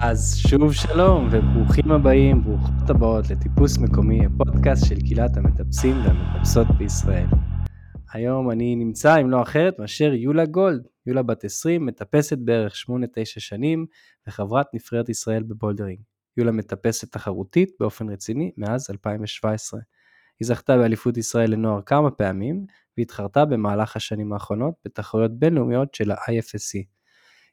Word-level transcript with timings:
אז 0.00 0.36
שוב 0.48 0.72
שלום 0.72 1.28
וברוכים 1.32 1.92
הבאים, 1.92 2.44
ברוכות 2.44 2.90
הבאות 2.90 3.30
לטיפוס 3.30 3.78
מקומי, 3.78 4.26
הפודקאסט 4.26 4.86
של 4.86 5.00
קהילת 5.00 5.36
המטפסים 5.36 5.96
והמטפסות 5.96 6.66
בישראל. 6.78 7.26
היום 8.12 8.50
אני 8.50 8.76
נמצא 8.76 9.14
עם 9.14 9.30
לא 9.30 9.42
אחרת 9.42 9.78
מאשר 9.78 10.14
יולה 10.14 10.46
גולד. 10.46 10.86
יולה 11.06 11.22
בת 11.22 11.44
20, 11.44 11.86
מטפסת 11.86 12.38
בערך 12.38 12.74
8-9 12.74 12.76
שנים 13.24 13.86
וחברת 14.26 14.66
נבחרת 14.74 15.08
ישראל 15.08 15.42
בבולדרינג. 15.42 15.98
יולה 16.36 16.52
מטפסת 16.52 17.12
תחרותית 17.12 17.70
באופן 17.80 18.08
רציני 18.08 18.52
מאז 18.56 18.90
2017. 18.90 19.80
היא 20.40 20.46
זכתה 20.46 20.76
באליפות 20.76 21.16
ישראל 21.16 21.50
לנוער 21.50 21.82
כמה 21.82 22.10
פעמים 22.10 22.66
והתחרתה 22.98 23.44
במהלך 23.44 23.96
השנים 23.96 24.32
האחרונות 24.32 24.74
בתחרויות 24.84 25.38
בינלאומיות 25.38 25.94
של 25.94 26.10
ה-IFSC. 26.10 26.84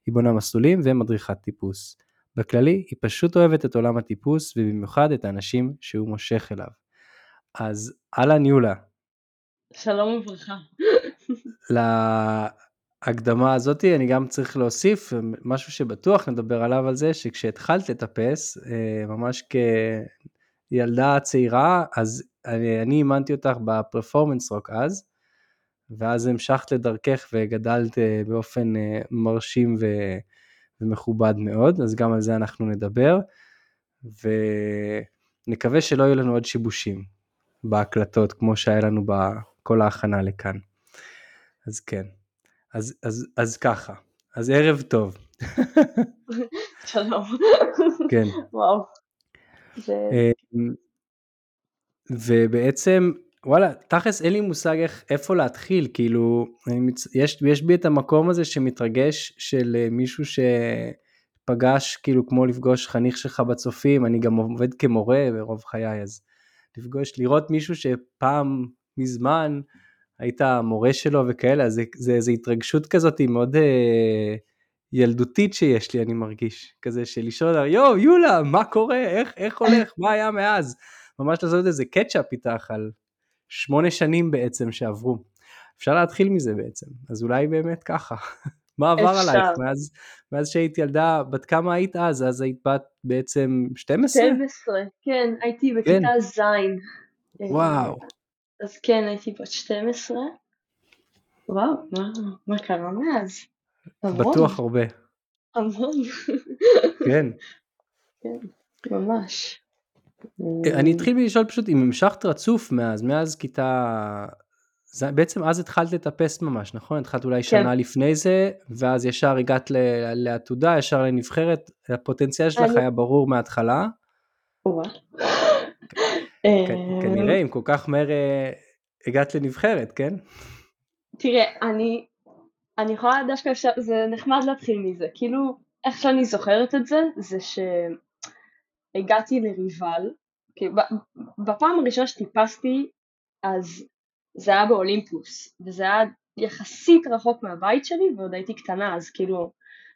היא 0.06 0.14
בונה 0.14 0.34
מסלולים 0.34 0.82
ומדריכת 0.84 1.38
טיפוס. 1.42 1.98
בכללי, 2.36 2.86
היא 2.90 2.98
פשוט 3.02 3.36
אוהבת 3.36 3.66
את 3.66 3.76
עולם 3.76 3.98
הטיפוס 3.98 4.58
ובמיוחד 4.58 5.12
את 5.12 5.26
האנשים 5.26 5.74
שהוא 5.82 6.10
מושך 6.10 6.52
אליו. 6.52 6.68
אז 7.60 7.94
אהלן 8.20 8.46
יולה. 8.46 8.74
שלום 9.74 10.14
וברכה. 10.14 10.58
להקדמה 13.06 13.54
הזאתי 13.54 13.96
אני 13.96 14.08
גם 14.08 14.28
צריך 14.28 14.58
להוסיף 14.58 15.14
משהו 15.46 15.72
שבטוח 15.72 16.30
נדבר 16.30 16.64
עליו 16.64 16.88
על 16.88 16.96
זה 16.96 17.14
שכשהתחלת 17.14 17.90
לטפס 17.90 18.58
אה, 18.58 19.06
ממש 19.08 19.44
כילדה 20.70 21.20
צעירה 21.20 21.86
אז 21.98 22.24
אני, 22.46 22.82
אני 22.82 22.96
אימנתי 22.96 23.34
אותך 23.34 23.58
בפרפורמנס 23.66 24.52
רוק 24.52 24.70
אז 24.70 25.06
ואז 25.98 26.28
המשכת 26.28 26.72
לדרכך 26.72 27.28
וגדלת 27.34 27.98
אה, 27.98 28.22
באופן 28.28 28.76
אה, 28.76 29.02
מרשים 29.12 29.76
ו... 29.80 29.86
ומכובד 30.82 31.34
מאוד, 31.38 31.82
אז 31.82 31.96
גם 31.96 32.14
על 32.14 32.22
זה 32.22 32.36
אנחנו 32.36 32.66
נדבר, 32.66 33.20
ונקווה 35.48 35.82
שלא 35.82 36.04
יהיו 36.04 36.16
לנו 36.16 36.34
עוד 36.34 36.46
שיבושים 36.46 37.04
בהקלטות, 37.64 38.34
כמו 38.34 38.56
שהיה 38.56 38.80
לנו 38.80 39.06
בכל 39.06 39.82
ההכנה 39.82 40.22
לכאן. 40.22 40.58
אז 41.68 41.80
כן, 41.80 42.06
אז, 42.74 42.94
אז, 43.04 43.28
אז 43.38 43.58
ככה, 43.58 43.94
אז 44.36 44.50
ערב 44.50 44.82
טוב. 44.82 45.18
שלום. 46.86 47.24
כן. 48.10 48.24
וואו. 48.54 48.86
אמ, 49.90 50.74
ובעצם 52.10 53.12
וואלה, 53.46 53.74
תכלס 53.88 54.22
אין 54.22 54.34
לי 54.34 54.42
מושג 54.42 54.78
איך, 54.78 55.04
איפה 55.10 55.36
להתחיל, 55.36 55.88
כאילו, 55.94 56.48
מצ... 56.68 57.16
יש, 57.16 57.42
יש 57.42 57.62
בי 57.62 57.76
את 57.76 57.86
המקום 57.86 58.30
הזה 58.30 58.46
שמתרגש 58.46 59.34
של 59.38 59.76
אה, 59.80 59.88
מישהו 59.92 60.24
שפגש, 60.26 61.96
כאילו, 61.96 62.28
כמו 62.28 62.46
לפגוש 62.46 62.88
חניך 62.88 63.18
שלך 63.18 63.40
בצופים, 63.40 64.06
אני 64.06 64.20
גם 64.20 64.36
עובד 64.36 64.74
כמורה 64.74 65.30
ברוב 65.34 65.64
חיי, 65.64 66.02
אז 66.02 66.22
לפגוש, 66.78 67.20
לראות 67.20 67.52
מישהו 67.52 67.76
שפעם, 67.76 68.66
מזמן, 68.98 69.62
היית 70.20 70.42
מורה 70.64 70.94
שלו 70.94 71.24
וכאלה, 71.28 71.64
אז 71.64 71.82
זה, 71.96 72.20
זה, 72.20 72.32
התרגשות 72.32 72.88
כזאת 72.88 73.22
מאוד 73.22 73.56
אה, 73.56 74.36
ילדותית 74.94 75.54
שיש 75.54 75.94
לי, 75.94 76.02
אני 76.02 76.14
מרגיש, 76.14 76.76
כזה 76.82 77.06
של 77.06 77.22
לשאול, 77.22 77.68
יואו, 77.68 77.98
יולה, 77.98 78.44
מה 78.44 78.66
קורה, 78.66 79.04
איך, 79.04 79.34
איך 79.38 79.62
הולך, 79.62 79.92
מה 79.98 80.12
היה 80.12 80.32
מאז? 80.32 80.76
ממש 81.20 81.44
לעשות 81.44 81.68
איזה 81.68 81.86
קטשאפ 81.86 82.26
איתך 82.32 82.72
על 82.72 82.92
שמונה 83.52 83.92
שנים 83.92 84.32
בעצם 84.32 84.72
שעברו. 84.72 85.18
אפשר 85.78 85.94
להתחיל 85.94 86.30
מזה 86.30 86.54
בעצם, 86.54 86.86
אז 87.10 87.24
אולי 87.24 87.48
באמת 87.48 87.84
ככה. 87.84 88.16
מה 88.78 88.92
עבר 88.92 89.20
אפשר. 89.20 89.32
עלייך 89.32 89.60
מאז, 89.60 89.92
מאז 90.32 90.50
שהיית 90.50 90.78
ילדה, 90.78 91.24
בת 91.24 91.46
כמה 91.46 91.74
היית 91.74 91.96
אז? 91.96 92.24
אז 92.24 92.42
היית 92.42 92.68
בת 92.68 92.84
בעצם 93.04 93.66
12? 93.76 94.24
12, 94.24 94.76
כן, 95.02 95.34
הייתי 95.42 95.74
בכיתה 95.74 96.08
כן. 96.14 96.20
ז'. 96.20 96.40
וואו. 97.40 98.00
אז 98.64 98.78
כן, 98.84 99.04
הייתי 99.08 99.32
בת 99.40 99.48
12. 99.48 100.18
וואו, 101.50 101.74
מה, 101.92 102.12
מה 102.48 102.60
קרה 102.60 102.92
מאז? 102.92 103.46
בטוח 104.04 104.60
הרבה. 104.60 104.82
המון. 105.56 105.92
כן. 107.08 107.26
כן, 108.22 108.38
ממש. 108.92 109.61
אני 110.74 110.94
אתחיל 110.94 111.14
מלשאול 111.14 111.46
פשוט 111.46 111.70
אם 111.70 111.82
המשכת 111.82 112.26
רצוף 112.26 112.72
מאז, 112.72 113.02
מאז 113.02 113.36
כיתה... 113.36 114.26
זה, 114.94 115.12
בעצם 115.12 115.44
אז 115.44 115.60
התחלת 115.60 115.94
לטפס 115.94 116.42
ממש, 116.42 116.74
נכון? 116.74 116.98
התחלת 116.98 117.26
אולי 117.26 117.44
כן. 117.44 117.50
שנה 117.50 117.76
לפני 117.76 118.16
זה, 118.16 118.52
ואז 118.70 119.06
ישר 119.06 119.38
הגעת 119.38 119.72
לעתודה, 120.16 120.76
ישר 120.78 121.04
לנבחרת, 121.04 121.72
הפוטנציאל 121.90 122.50
שלך. 122.50 122.76
היה 122.76 122.90
ברור 122.90 123.28
מההתחלה. 123.28 123.88
כנראה, 127.02 127.36
אם 127.42 127.48
כל 127.48 127.62
כך 127.64 127.90
מהר 127.90 128.10
אה, 128.10 128.52
הגעת 129.08 129.36
לנבחרת, 129.36 129.92
כן? 129.92 130.14
תראה, 131.18 131.44
אני, 131.62 132.06
אני 132.78 132.94
יכולה 132.94 133.22
דווקא, 133.28 133.52
זה 133.78 134.06
נחמד 134.12 134.40
להתחיל 134.46 134.80
מזה, 134.80 135.08
כאילו, 135.14 135.58
איך 135.86 135.98
שאני 135.98 136.26
זוכרת 136.26 136.76
את 136.76 136.86
זה, 136.86 137.02
זה 137.18 137.40
ש... 137.40 137.60
הגעתי 138.96 139.40
לריבל, 139.40 140.10
בפעם 141.38 141.80
הראשונה 141.80 142.08
שטיפסתי 142.08 142.90
אז 143.44 143.84
זה 144.38 144.52
היה 144.52 144.66
באולימפוס, 144.66 145.56
וזה 145.66 145.84
היה 145.84 146.04
יחסית 146.38 147.08
רחוק 147.08 147.44
מהבית 147.44 147.86
שלי 147.86 148.14
ועוד 148.18 148.34
הייתי 148.34 148.54
קטנה 148.54 148.96
אז 148.96 149.10
כאילו 149.10 149.52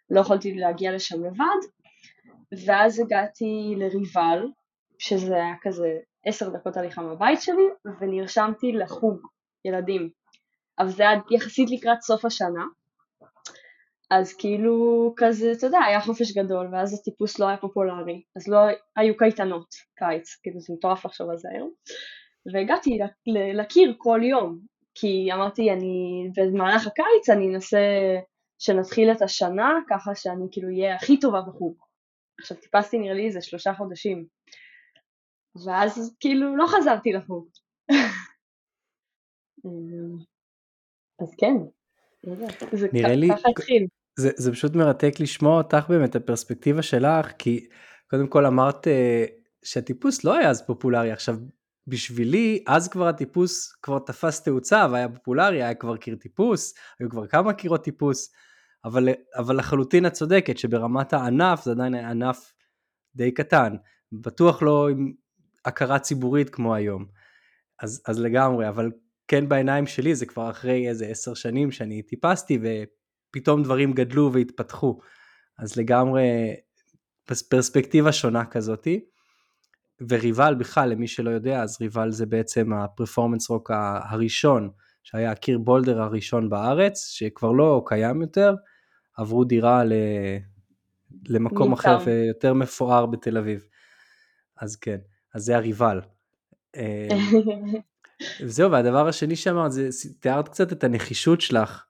לא 0.10 0.20
יכולתי 0.20 0.54
להגיע 0.54 0.92
לשם 0.96 1.26
לבד, 1.26 1.68
ואז 2.66 3.00
הגעתי 3.00 3.76
לריבל, 3.78 4.48
שזה 5.00 5.36
היה 5.36 5.54
כזה 5.62 5.98
עשר 6.26 6.50
דקות 6.50 6.78
הליכה 6.78 7.02
מהבית 7.02 7.42
שלי, 7.42 7.64
ונרשמתי 8.00 8.72
לחוג 8.72 9.28
ילדים, 9.66 10.10
אבל 10.80 10.90
זה 10.90 11.04
היה 11.04 11.20
יחסית 11.32 11.70
לקראת 11.72 12.02
סוף 12.02 12.26
השנה, 12.26 12.66
אז 14.12 14.34
כאילו 14.34 15.14
כזה, 15.18 15.52
אתה 15.52 15.66
יודע, 15.66 15.80
היה 15.88 16.02
חופש 16.02 16.38
גדול, 16.38 16.70
ואז 16.72 16.94
הטיפוס 16.94 17.40
לא 17.40 17.48
היה 17.48 17.58
פופולרי, 17.58 18.24
אז 18.36 18.48
לא 18.48 18.58
היו 18.96 19.18
קייטנות 19.18 19.68
קיץ, 20.00 20.40
כאילו 20.44 20.60
זה 20.60 20.74
מטורף 20.74 21.06
לחשוב 21.06 21.30
על 21.30 21.38
זה 21.38 21.50
היום, 21.52 21.72
והגעתי 22.54 23.00
לקיר 23.54 23.96
כל 23.98 24.20
יום, 24.24 24.60
כי 24.96 25.30
אמרתי, 25.34 25.72
אני 25.72 26.24
במהלך 26.36 26.88
הקיץ 26.88 27.30
אני 27.30 27.56
אנסה 27.56 27.80
שנתחיל 28.60 29.12
את 29.12 29.22
השנה 29.22 29.70
ככה 29.90 30.16
שאני 30.16 30.46
כאילו 30.52 30.68
אהיה 30.68 30.96
הכי 30.96 31.20
טובה 31.20 31.42
בחוג. 31.42 31.78
עכשיו 32.40 32.58
טיפסתי 32.58 32.98
נראה 32.98 33.14
לי 33.14 33.26
איזה 33.26 33.42
שלושה 33.42 33.74
חודשים, 33.74 34.26
ואז 35.66 36.16
כאילו 36.20 36.56
לא 36.56 36.66
חזרתי 36.68 37.14
לחוג. 37.14 37.50
אז 41.22 41.36
כן, 41.38 41.56
נראה 42.94 43.16
לי, 43.16 43.30
זה, 44.20 44.30
זה 44.36 44.52
פשוט 44.52 44.76
מרתק 44.76 45.14
לשמוע 45.20 45.58
אותך 45.58 45.86
באמת, 45.90 46.16
הפרספקטיבה 46.16 46.82
שלך, 46.82 47.32
כי 47.38 47.68
קודם 48.10 48.28
כל 48.28 48.46
אמרת 48.46 48.88
אה, 48.88 49.26
שהטיפוס 49.64 50.24
לא 50.24 50.38
היה 50.38 50.50
אז 50.50 50.66
פופולרי, 50.66 51.12
עכשיו 51.12 51.36
בשבילי, 51.88 52.64
אז 52.68 52.88
כבר 52.88 53.08
הטיפוס 53.08 53.72
כבר 53.82 54.00
תפס 54.00 54.44
תאוצה 54.44 54.88
והיה 54.92 55.10
פופולרי, 55.10 55.64
היה 55.64 55.74
כבר 55.74 55.98
קיר 55.98 56.16
טיפוס, 56.16 56.74
היו 57.00 57.10
כבר 57.10 57.28
כמה 57.28 57.54
קירות 57.54 57.84
טיפוס, 57.84 58.32
אבל, 58.86 59.10
אבל 59.38 59.58
לחלוטין 59.58 60.06
את 60.06 60.14
צודקת 60.14 60.58
שברמת 60.58 61.14
הענף 61.14 61.64
זה 61.64 61.72
עדיין 61.72 61.94
היה 61.94 62.10
ענף 62.10 62.54
די 63.16 63.32
קטן, 63.32 63.76
בטוח 64.12 64.62
לא 64.62 64.90
עם 64.90 65.14
הכרה 65.66 66.00
ציבורית 66.00 66.50
כמו 66.50 66.76
היום, 66.76 67.06
אז, 67.82 68.02
אז 68.08 68.20
לגמרי, 68.20 68.70
אבל 68.70 68.92
כן 69.28 69.50
בעיניים 69.50 69.88
שלי 69.88 70.16
זה 70.16 70.26
כבר 70.26 70.50
אחרי 70.50 70.90
איזה 70.90 71.06
עשר 71.06 71.34
שנים 71.34 71.72
שאני 71.72 72.02
טיפסתי 72.02 72.60
ופתאום 72.62 73.64
דברים 73.64 73.94
גדלו 73.94 74.34
והתפתחו. 74.34 75.00
אז 75.60 75.78
לגמרי 75.78 76.56
פרספקטיבה 77.50 78.12
שונה 78.12 78.46
כזאתי. 78.46 79.06
וריבל 80.10 80.56
בכלל, 80.56 80.90
למי 80.90 81.08
שלא 81.08 81.30
יודע, 81.30 81.62
אז 81.62 81.78
ריבל 81.82 82.12
זה 82.12 82.26
בעצם 82.26 82.74
הפרפורמנס 82.74 83.50
רוק 83.50 83.72
הראשון, 84.10 84.70
שהיה 85.04 85.32
הקיר 85.32 85.58
בולדר 85.58 86.02
הראשון 86.02 86.50
בארץ, 86.50 87.06
שכבר 87.08 87.52
לא 87.52 87.84
קיים 87.86 88.22
יותר, 88.22 88.56
עברו 89.18 89.44
דירה 89.44 89.84
ל... 89.84 89.94
למקום 91.28 91.74
אחר 91.74 91.98
ויותר 92.06 92.54
מפואר 92.54 93.06
בתל 93.06 93.38
אביב. 93.38 93.68
אז 94.58 94.76
כן, 94.76 94.98
אז 95.34 95.44
זה 95.44 95.56
הריבל. 95.56 96.02
וזהו, 98.42 98.72
והדבר 98.72 99.08
השני 99.08 99.36
שאמרת, 99.36 99.72
זה 99.72 99.90
תיארת 100.20 100.48
קצת 100.48 100.72
את 100.72 100.84
הנחישות 100.84 101.42
שלך, 101.42 101.86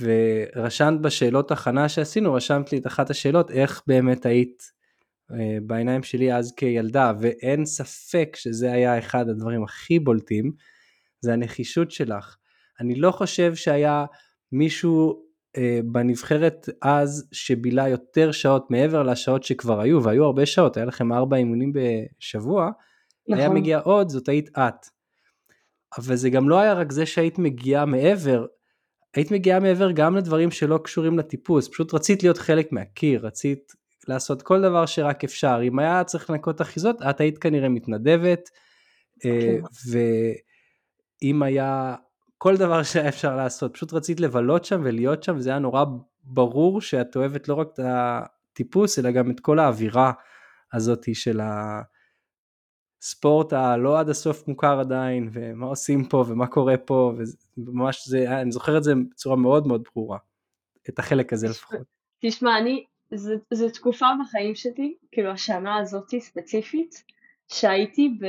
ורשמת 0.00 1.00
בשאלות 1.00 1.50
הכנה 1.50 1.88
שעשינו, 1.88 2.34
רשמת 2.34 2.72
לי 2.72 2.78
את 2.78 2.86
אחת 2.86 3.10
השאלות, 3.10 3.50
איך 3.50 3.82
באמת 3.86 4.26
היית 4.26 4.62
אה, 5.32 5.58
בעיניים 5.62 6.02
שלי 6.02 6.34
אז 6.34 6.54
כילדה, 6.56 7.12
ואין 7.20 7.64
ספק 7.64 8.36
שזה 8.36 8.72
היה 8.72 8.98
אחד 8.98 9.28
הדברים 9.28 9.62
הכי 9.64 9.98
בולטים, 9.98 10.52
זה 11.20 11.32
הנחישות 11.32 11.90
שלך. 11.90 12.36
אני 12.80 12.94
לא 12.94 13.10
חושב 13.10 13.54
שהיה 13.54 14.04
מישהו 14.52 15.22
אה, 15.56 15.80
בנבחרת 15.84 16.68
אז 16.82 17.28
שבילה 17.32 17.88
יותר 17.88 18.32
שעות 18.32 18.70
מעבר 18.70 19.02
לשעות 19.02 19.42
שכבר 19.42 19.80
היו, 19.80 20.02
והיו 20.02 20.24
הרבה 20.24 20.46
שעות, 20.46 20.76
היה 20.76 20.86
לכם 20.86 21.12
ארבע 21.12 21.36
אימונים 21.36 21.72
בשבוע, 21.72 22.70
נכון. 23.28 23.40
היה 23.40 23.48
מגיע 23.48 23.78
עוד, 23.78 24.08
זאת 24.08 24.28
היית 24.28 24.58
את. 24.58 24.95
אבל 25.98 26.16
זה 26.16 26.30
גם 26.30 26.48
לא 26.48 26.58
היה 26.60 26.72
רק 26.72 26.92
זה 26.92 27.06
שהיית 27.06 27.38
מגיעה 27.38 27.84
מעבר, 27.84 28.46
היית 29.14 29.30
מגיעה 29.30 29.60
מעבר 29.60 29.90
גם 29.90 30.16
לדברים 30.16 30.50
שלא 30.50 30.78
קשורים 30.84 31.18
לטיפוס, 31.18 31.68
פשוט 31.68 31.94
רצית 31.94 32.22
להיות 32.22 32.38
חלק 32.38 32.72
מהקיר, 32.72 33.26
רצית 33.26 33.72
לעשות 34.08 34.42
כל 34.42 34.62
דבר 34.62 34.86
שרק 34.86 35.24
אפשר, 35.24 35.60
אם 35.62 35.78
היה 35.78 36.04
צריך 36.04 36.30
לנקות 36.30 36.60
אחיזות, 36.60 37.02
את 37.02 37.20
היית 37.20 37.38
כנראה 37.38 37.68
מתנדבת. 37.68 38.50
אה, 39.24 39.30
אוקיי. 39.30 39.60
ואם 41.22 41.42
היה 41.42 41.94
כל 42.38 42.56
דבר 42.56 42.82
שהיה 42.82 43.08
אפשר 43.08 43.36
לעשות, 43.36 43.74
פשוט 43.74 43.92
רצית 43.92 44.20
לבלות 44.20 44.64
שם 44.64 44.80
ולהיות 44.84 45.22
שם, 45.22 45.36
וזה 45.36 45.50
היה 45.50 45.58
נורא 45.58 45.84
ברור 46.24 46.80
שאת 46.80 47.16
אוהבת 47.16 47.48
לא 47.48 47.54
רק 47.54 47.68
את 47.72 47.80
הטיפוס, 47.84 48.98
אלא 48.98 49.10
גם 49.10 49.30
את 49.30 49.40
כל 49.40 49.58
האווירה 49.58 50.12
הזאת 50.72 51.14
של 51.14 51.40
הספורט 53.02 53.52
הלא 53.52 54.00
עד 54.00 54.08
הסוף 54.08 54.48
מוכר 54.48 54.80
עדיין, 54.80 55.30
ומה 55.32 55.66
עושים 55.66 56.04
פה 56.04 56.24
ומה 56.28 56.46
קורה 56.46 56.76
פה, 56.76 57.12
וממש 57.56 58.08
זה, 58.08 58.40
אני 58.40 58.52
זוכר 58.52 58.78
את 58.78 58.84
זה 58.84 58.92
בצורה 59.10 59.36
מאוד 59.36 59.66
מאוד 59.66 59.82
ברורה, 59.94 60.18
את 60.88 60.98
החלק 60.98 61.32
הזה 61.32 61.48
לפחות. 61.48 61.80
תשמע, 62.20 62.58
אני, 62.58 62.84
זו 63.54 63.70
תקופה 63.74 64.06
בחיים 64.20 64.54
שלי, 64.54 64.94
כאילו 65.12 65.30
השנה 65.30 65.78
הזאתי 65.78 66.20
ספציפית, 66.20 67.04
שהייתי 67.48 68.08
ב... 68.20 68.26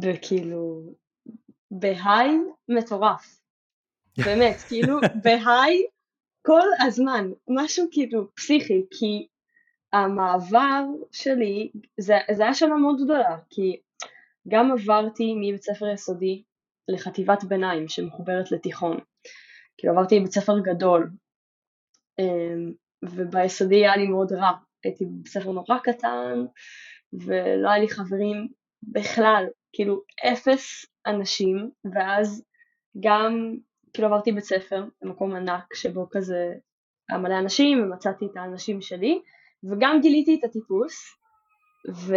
בכאילו 0.00 0.94
בהיי 1.70 2.38
מטורף. 2.68 3.40
באמת, 4.24 4.56
כאילו 4.68 4.98
בהיי 5.24 5.86
כל 6.42 6.68
הזמן, 6.86 7.30
משהו 7.48 7.86
כאילו 7.90 8.34
פסיכי, 8.34 8.82
כי 8.90 9.26
המעבר 9.92 10.84
שלי, 11.12 11.70
זה, 12.00 12.14
זה 12.32 12.42
היה 12.42 12.54
שנה 12.54 12.76
מאוד 12.76 12.96
גדולה, 13.04 13.38
כי 13.50 13.80
גם 14.48 14.72
עברתי 14.72 15.34
מבית 15.36 15.62
ספר 15.62 15.86
יסודי 15.88 16.42
לחטיבת 16.88 17.44
ביניים 17.44 17.88
שמחוברת 17.88 18.52
לתיכון. 18.52 18.98
כאילו 19.78 19.92
עברתי 19.92 20.20
בית 20.20 20.32
ספר 20.32 20.58
גדול, 20.58 21.10
אמ, 22.18 22.72
וביסודי 23.04 23.76
היה 23.76 23.96
לי 23.96 24.06
מאוד 24.06 24.32
רע, 24.32 24.52
הייתי 24.84 25.04
בבית 25.04 25.28
ספר 25.28 25.52
נורא 25.52 25.78
קטן, 25.78 26.44
ולא 27.12 27.70
היה 27.70 27.78
לי 27.78 27.88
חברים 27.88 28.48
בכלל, 28.82 29.44
כאילו 29.72 30.02
אפס 30.32 30.86
אנשים, 31.06 31.70
ואז 31.94 32.44
גם 33.00 33.54
כאילו 33.92 34.08
עברתי 34.08 34.32
בית 34.32 34.44
ספר 34.44 34.84
במקום 35.02 35.36
ענק 35.36 35.74
שבו 35.74 36.06
כזה 36.10 36.52
היה 37.08 37.18
מלא 37.18 37.38
אנשים 37.38 37.82
ומצאתי 37.82 38.26
את 38.26 38.36
האנשים 38.36 38.80
שלי 38.80 39.22
וגם 39.64 39.98
גיליתי 40.02 40.38
את 40.38 40.44
הטיפוס 40.44 40.94
ו... 41.94 42.14